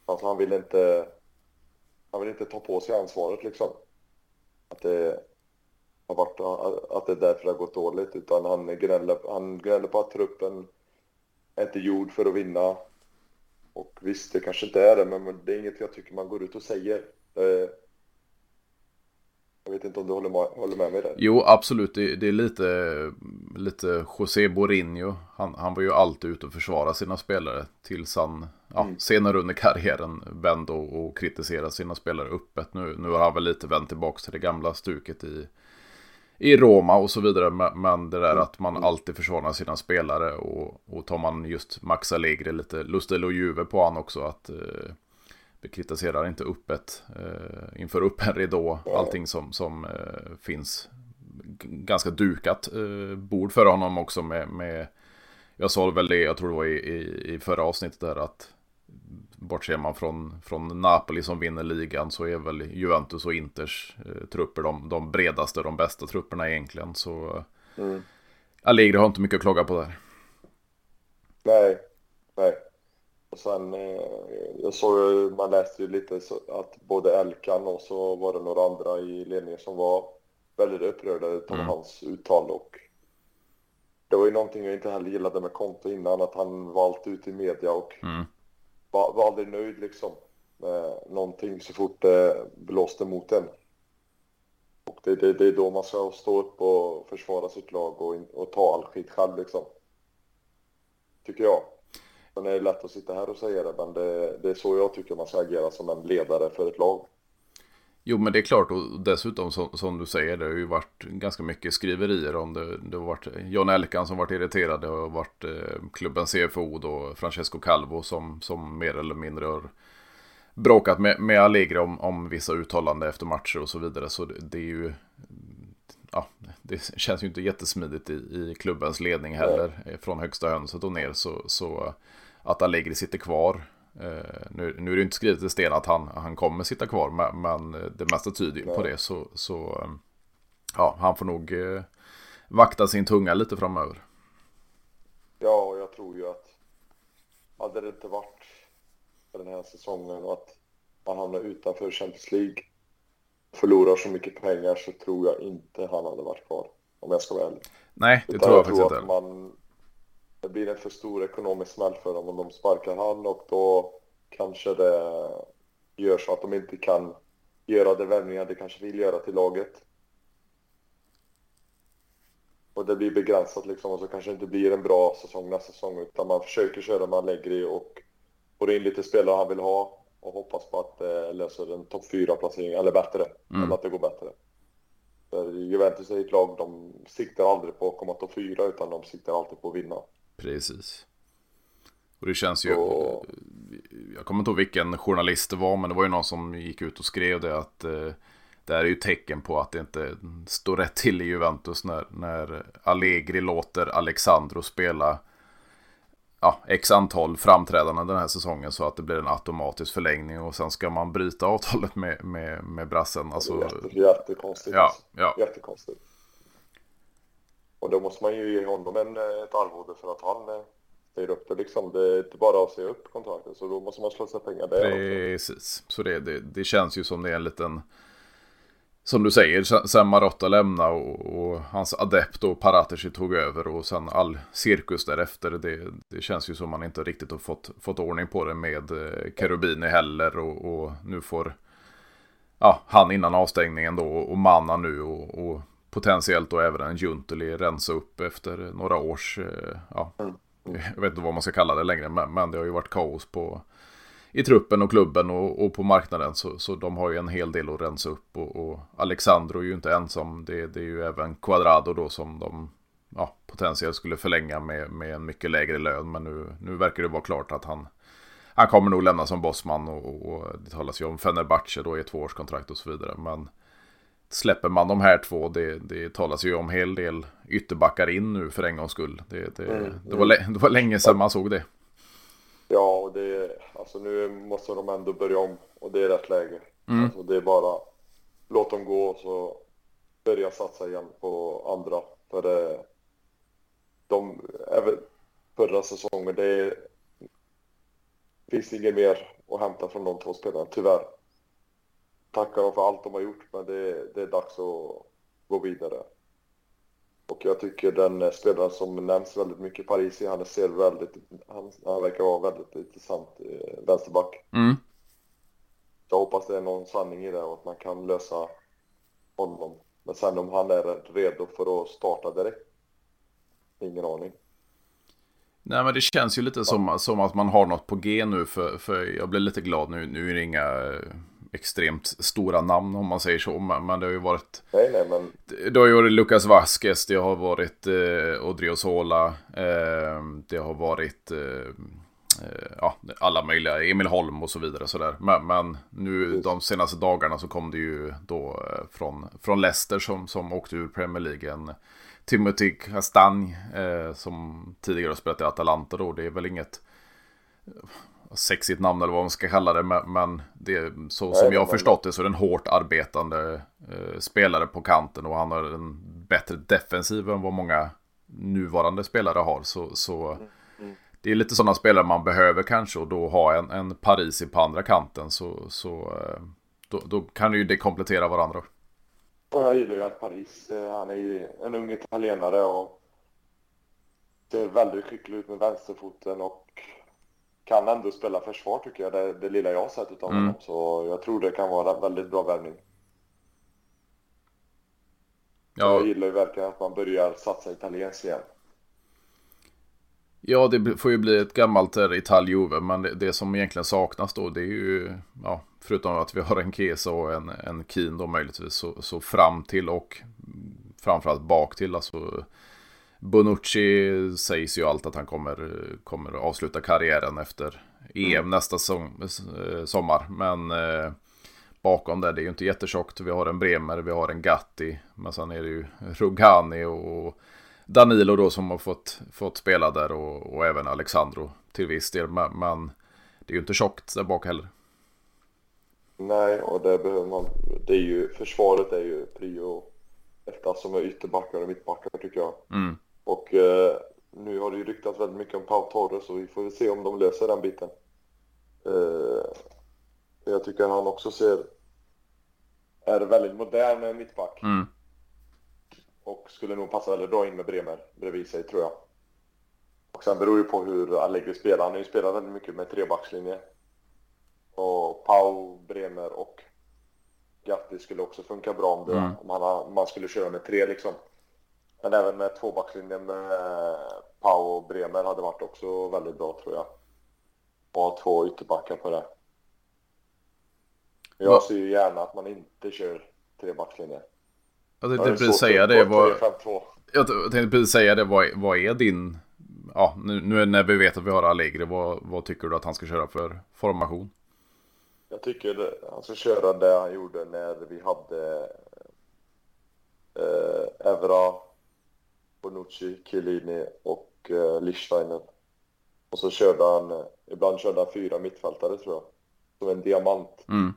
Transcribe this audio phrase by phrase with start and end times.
[0.06, 1.10] Alltså han vill inte,
[2.12, 3.70] han vill inte ta på sig ansvaret liksom.
[4.68, 5.24] Att det,
[6.10, 6.40] har varit,
[6.90, 8.16] att det är därför det har gått dåligt.
[8.16, 10.68] Utan han gnäller, han gnäller på att truppen
[11.56, 12.78] är inte gjord för att vinna.
[13.74, 16.44] Och visst, det kanske inte är det, men det är inget jag tycker man går
[16.44, 17.02] ut och säger.
[17.34, 17.70] Det,
[19.64, 21.16] jag vet inte om du håller med, håller med mig där?
[21.18, 21.94] Jo, absolut.
[21.94, 23.12] Det, det, är lite,
[23.56, 25.14] lite José Mourinho.
[25.36, 29.00] Han, han var ju alltid ute och försvara sina spelare tills han ja, mm.
[29.00, 32.74] senare under karriären vände och, och kritiserade sina spelare öppet.
[32.74, 35.48] Nu, nu har han väl lite vänt tillbaka till det gamla stuket i,
[36.40, 37.72] i Roma och så vidare.
[37.76, 38.44] Men det där mm.
[38.44, 43.26] att man alltid försvarar sina spelare och, och tar man just Max Allegri lite Lustel
[43.26, 44.56] och Juve på han också att eh,
[45.62, 50.90] vi kritiserar inte öppet eh, inför upp en ridå allting som, som eh, finns
[51.64, 54.88] ganska dukat eh, bord för honom också med, med
[55.56, 58.54] jag sa väl det, jag tror det var i, i, i förra avsnittet där att
[59.40, 64.28] bortser man från, från Napoli som vinner ligan så är väl Juventus och Inters eh,
[64.28, 66.96] trupper de, de bredaste, de bästa trupperna egentligen.
[66.96, 67.44] Så
[67.78, 68.04] mm.
[68.64, 70.00] Allegri har inte mycket att klaga på där.
[71.44, 71.78] Nej,
[72.36, 72.54] nej.
[73.30, 74.02] Och sen, eh,
[74.58, 79.00] jag såg man läste ju lite att både Elkan och så var det några andra
[79.00, 80.06] i ledningen som var
[80.58, 81.66] väldigt upprörda av mm.
[81.66, 82.80] hans uttal och
[84.08, 87.14] det var ju någonting jag inte heller gillade med Konto innan, att han var alltid
[87.14, 88.26] ute i media och mm
[88.92, 90.12] var, var aldrig nöjd liksom
[90.58, 93.50] med någonting så fort det blåste mot en.
[94.84, 98.16] Och det, det, det är då man ska stå upp och försvara sitt lag och,
[98.34, 99.66] och ta all skit själv liksom.
[101.24, 101.62] Tycker jag.
[102.34, 104.78] Sen är det lätt att sitta här och säga det, men det, det är så
[104.78, 107.06] jag tycker man ska agera som en ledare för ett lag.
[108.10, 111.04] Jo men det är klart och dessutom som, som, du säger det har ju varit
[111.04, 112.78] ganska mycket skriverier om det.
[112.78, 114.82] Det har varit John Elkan som varit irriterad.
[114.82, 119.70] Det har varit eh, klubben CFO då Francesco Calvo som, som mer eller mindre har
[120.54, 124.10] bråkat med, med Allegri om, om vissa uttalanden efter matcher och så vidare.
[124.10, 124.94] Så det, det är ju
[126.12, 126.28] ja,
[126.62, 129.98] det känns ju inte jättesmidigt i, i klubbens ledning heller.
[130.02, 131.94] Från högsta hönset och ner så, så
[132.44, 133.62] att Allegri sitter kvar.
[134.00, 137.10] Eh, nu, nu är det inte skrivet i sten att han, han kommer sitta kvar,
[137.10, 138.98] men, men det mesta tyder ju på det.
[138.98, 139.88] Så, så
[140.78, 141.82] ja, han får nog eh,
[142.48, 144.04] vakta sin tunga lite framöver.
[145.40, 146.46] Ja, och jag tror ju att
[147.58, 148.44] hade det inte varit
[149.32, 150.58] för den här säsongen och att
[151.06, 152.56] man hamnar utanför Champions League
[153.52, 156.68] förlorar så mycket pengar så tror jag inte han hade varit kvar.
[157.00, 157.62] Om jag ska vara ärlig.
[157.94, 159.06] Nej, det Utan tror jag, jag faktiskt inte.
[159.06, 159.52] Man,
[160.42, 163.94] det blir en för stor ekonomisk smäll för dem om de sparkar han och då
[164.30, 165.32] kanske det
[165.96, 167.16] gör så att de inte kan
[167.66, 169.84] göra de värvningar de kanske vill göra till laget.
[172.74, 175.74] Och det blir begränsat liksom och så kanske det inte blir en bra säsong nästa
[175.74, 178.02] säsong utan man försöker köra med Allegri och
[178.60, 182.04] får in lite spelare han vill ha och hoppas på att det löser en topp
[182.12, 183.64] 4-placering, eller bättre, mm.
[183.64, 184.32] eller att det går bättre.
[185.30, 189.04] För Juventus är ett lag, de siktar aldrig på att komma topp 4 utan de
[189.04, 189.96] siktar alltid på att vinna.
[190.40, 191.06] Precis.
[192.20, 193.26] Och det känns ju, och...
[194.16, 196.82] jag kommer inte ihåg vilken journalist det var, men det var ju någon som gick
[196.82, 198.12] ut och skrev det att eh,
[198.66, 200.16] det här är ju tecken på att det inte
[200.48, 205.20] står rätt till i Juventus när, när Allegri låter Alexandro spela
[206.40, 210.56] ja, x antal framträdanden den här säsongen så att det blir en automatisk förlängning och
[210.56, 213.34] sen ska man bryta avtalet med, med, med brassen.
[213.34, 214.76] Alltså, Jätte, jättekonstigt.
[214.76, 215.36] Ja, ja.
[215.38, 216.09] Jättekonstigt.
[217.80, 220.62] Och då måste man ju ge honom en, eh, ett arvode för att han eh,
[221.16, 221.92] säger upp det liksom.
[221.92, 224.92] Det är inte bara att säga upp kontraktet så då måste man slösa pengar där
[224.92, 225.94] Precis, också.
[225.94, 227.82] så det, det, det känns ju som det är en liten
[229.04, 233.86] som du säger, sen Marotta lämnade och, och, hans adept och Paratici tog över och
[233.86, 235.52] sen all cirkus därefter.
[235.52, 238.90] Det, det känns ju som man inte riktigt har fått, fått ordning på det med
[238.90, 241.56] Kerubini Cherubini heller och, och, nu får
[242.60, 247.58] ja, han innan avstängningen då och Manna nu och, och potentiellt då även en Junteli
[247.58, 250.14] rensa upp efter några års, eh, ja,
[250.96, 252.90] jag vet inte vad man ska kalla det längre, men, men det har ju varit
[252.90, 253.62] kaos på
[254.32, 256.36] i truppen och klubben och, och på marknaden.
[256.36, 258.38] Så, så de har ju en hel del att rensa upp.
[258.38, 260.46] Och, och Alexandro är ju inte ensam.
[260.46, 262.72] Det, det är ju även Quadrado då som de
[263.16, 266.12] ja, potentiellt skulle förlänga med, med en mycket lägre lön.
[266.12, 267.88] Men nu, nu verkar det vara klart att han,
[268.54, 269.88] han kommer nog lämna som bossman.
[269.88, 273.16] Och, och det talas ju om Fenerbahce då i ett tvåårskontrakt och så vidare.
[273.18, 273.50] Men
[274.30, 278.52] släpper man de här två, det, det talas ju om hel del ytterbackar in nu
[278.52, 279.22] för en gångs skull.
[279.30, 281.64] Det, det, mm, det, var, det var länge sedan man såg det.
[282.68, 286.60] Ja, och det alltså nu måste de ändå börja om och det är rätt läge.
[286.88, 287.04] Mm.
[287.04, 287.80] Alltså det är bara
[288.50, 289.58] låt dem gå och så
[290.24, 292.02] börja satsa igen på andra.
[292.32, 292.86] För det,
[294.08, 294.98] de, även
[295.56, 296.74] förra säsongen, det är,
[298.48, 301.19] finns inget mer att hämta från de två spelarna, tyvärr.
[302.32, 305.06] Tackar dem för allt de har gjort, men det, det är dags att
[305.48, 306.04] gå vidare.
[307.28, 311.14] Och jag tycker den spelaren som nämns väldigt mycket, Parisi, han ser väldigt,
[311.48, 314.46] han, han verkar vara väldigt intressant eh, vänsterback.
[314.52, 314.76] Mm.
[316.10, 318.48] Jag hoppas det är någon sanning i det och att man kan lösa
[319.36, 319.76] honom.
[320.04, 322.68] Men sen om han är redo för att starta direkt,
[323.80, 324.32] ingen aning.
[325.64, 328.46] Nej men det känns ju lite som, som att man har något på G nu
[328.46, 330.08] för, för jag blir lite glad nu.
[330.08, 330.94] Nu är det inga
[331.52, 333.60] extremt stora namn om man säger så.
[333.60, 334.64] Men det har ju varit...
[334.74, 335.32] Nej, nej, men...
[335.72, 341.32] Det har ju varit Lucas Vasquez, det har varit eh, Odriozola, eh, det har varit
[341.32, 341.68] eh,
[342.42, 344.88] eh, ja, alla möjliga, Emil Holm och så vidare.
[344.88, 345.16] Så där.
[345.20, 350.00] Men, men nu de senaste dagarna så kom det ju då eh, från, från Leicester
[350.00, 351.52] som, som åkte ur Premier League.
[351.52, 351.72] En
[352.26, 356.14] Timothy Castagne eh, som tidigare spelat i Atalanta då.
[356.14, 356.82] Det är väl inget
[358.32, 359.84] sexigt namn eller vad man ska kalla det.
[360.08, 363.62] Men det, så Nej, som jag har förstått det så är det en hårt arbetande
[363.92, 367.90] eh, spelare på kanten och han har en bättre defensiv än vad många
[368.26, 369.64] nuvarande spelare har.
[369.64, 370.48] Så, så mm,
[370.80, 370.96] mm.
[371.22, 374.62] det är lite sådana spelare man behöver kanske och då ha en, en Parisi på
[374.62, 376.42] andra kanten så, så eh,
[376.90, 378.62] då, då kan ju det komplettera varandra.
[379.52, 383.02] Jag gillar ju att Paris, eh, han är ju en ung italienare och
[384.52, 386.66] ser väldigt skicklig ut med vänsterfoten och
[387.70, 390.44] kan ändå spela försvar tycker jag, det, det lilla jag har sett utav mm.
[390.44, 390.62] honom.
[390.62, 392.74] Så jag tror det kan vara en väldigt bra värvning.
[395.76, 395.94] Ja.
[395.94, 398.40] Jag gillar ju verkligen att man börjar satsa italienskt igen.
[400.42, 404.50] Ja, det får ju bli ett gammalt Italjuve, men det, det, som egentligen saknas då
[404.50, 405.14] det är ju,
[405.44, 409.22] ja, förutom att vi har en Kesa och en, en Keen då möjligtvis, så, så
[409.22, 410.22] fram till och
[411.02, 412.46] framförallt bak till, alltså
[413.20, 415.72] Bonucci sägs ju allt att han kommer,
[416.04, 417.84] kommer avsluta karriären efter
[418.16, 418.50] EM mm.
[418.50, 420.26] nästa som, eh, sommar.
[420.30, 421.12] Men eh,
[421.82, 422.34] bakom där.
[422.34, 423.22] Det är ju inte jättetjockt.
[423.22, 425.00] Vi har en Bremer, vi har en Gatti.
[425.16, 427.38] Men sen är det ju Rugani och
[427.86, 432.28] Danilo då som har fått, fått spela där och, och även Alexandro till viss del.
[432.28, 432.92] Men, men
[433.40, 434.68] det är ju inte tjockt där bak heller.
[436.18, 437.46] Nej, och det behöver man.
[437.88, 439.84] Det är ju, försvaret är ju prio
[440.46, 442.54] etta som är ytterbackar och mittbackar tycker jag.
[442.72, 442.98] Mm.
[443.30, 443.98] Och eh,
[444.32, 446.90] nu har det ju ryktats väldigt mycket om Pau Torres och vi får väl se
[446.90, 447.90] om de löser den biten.
[448.86, 449.46] Eh,
[450.46, 451.64] jag tycker han också ser
[453.06, 454.64] är väldigt modern mittback.
[454.64, 454.86] Mm.
[456.24, 458.92] Och skulle nog passa väldigt bra in med Bremer bredvid sig tror jag.
[460.12, 461.84] Och sen beror det på hur Allegri spelar.
[461.84, 463.60] Han har ju spelat väldigt mycket med trebackslinje.
[464.76, 466.64] Och Pau, Bremer och
[467.64, 469.32] Gatti skulle också funka bra om, det, Mm.
[469.42, 471.14] om han, om man skulle köra med tre liksom.
[472.02, 473.52] Men även med tvåbackslinjen med
[474.40, 476.86] Pau och Bremer hade varit också väldigt bra tror jag.
[477.92, 479.26] Och ha två ytterbackar på det.
[481.38, 481.62] Jag Ja.
[481.68, 483.30] ser ju gärna att man inte kör
[483.62, 484.22] trebackslinje.
[485.00, 486.04] Jag tänkte precis säga det.
[486.04, 486.82] Vad, 3-5-2.
[487.14, 488.24] jag tänkte precis säga det.
[488.24, 489.38] Vad, vad är din...
[489.94, 491.86] Ja, nu, nu när vi vet att vi har Allegri.
[491.86, 494.30] Vad, vad tycker du att han ska köra för formation?
[495.30, 498.70] Jag tycker han ska köra det han gjorde när vi hade
[500.36, 501.54] eh, Evra,
[502.62, 505.42] Bonucci, Chiellini och eh, Lichsteiner.
[506.30, 509.24] Och så körde han, eh, ibland körde han fyra mittfältare tror jag.
[509.80, 510.66] Som en diamant.
[510.68, 510.94] Mm.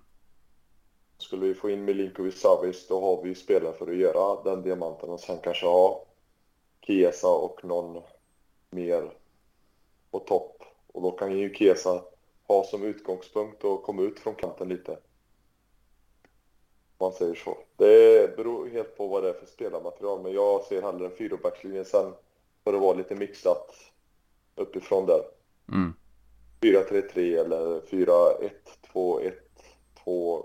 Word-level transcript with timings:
Skulle 1.19 1.47
vi 1.47 1.55
få 1.55 1.71
in 1.71 1.85
Milinkovic 1.85 2.41
Savic 2.41 2.89
då 2.89 3.01
har 3.01 3.23
vi 3.23 3.29
ju 3.29 3.35
spelare 3.35 3.73
för 3.73 3.91
att 3.91 3.97
göra 3.97 4.43
den 4.43 4.63
diamanten 4.63 5.11
och 5.11 5.21
sen 5.21 5.39
kanske 5.39 5.67
ha 5.67 6.05
Chiesa 6.81 7.29
och 7.29 7.65
någon 7.65 8.03
mer 8.71 9.13
på 10.11 10.19
topp. 10.19 10.63
Och 10.87 11.03
då 11.03 11.11
kan 11.11 11.39
ju 11.39 11.55
Chiesa 11.55 12.03
ha 12.47 12.65
som 12.65 12.83
utgångspunkt 12.83 13.65
och 13.65 13.83
komma 13.83 14.03
ut 14.03 14.21
från 14.21 14.35
kanten 14.35 14.69
lite. 14.69 14.99
Man 17.03 17.13
säger 17.13 17.35
så. 17.35 17.59
Det 17.77 18.37
beror 18.37 18.69
helt 18.69 18.97
på 18.97 19.07
vad 19.07 19.23
det 19.23 19.29
är 19.29 19.33
för 19.33 19.47
spelarmaterial 19.47 20.23
men 20.23 20.33
jag 20.33 20.63
ser 20.63 20.83
hellre 20.83 21.07
en 21.07 21.17
fyrabackslinje 21.17 21.85
sen 21.85 22.13
för 22.65 22.75
att 22.75 22.81
vara 22.81 22.97
lite 22.97 23.15
mixat 23.15 23.75
uppifrån 24.55 25.07
där. 25.07 25.23
Mm. 25.69 25.93
4-3-3 26.61 27.41
eller 27.41 27.81
4-1-2-1-2. 27.81 30.45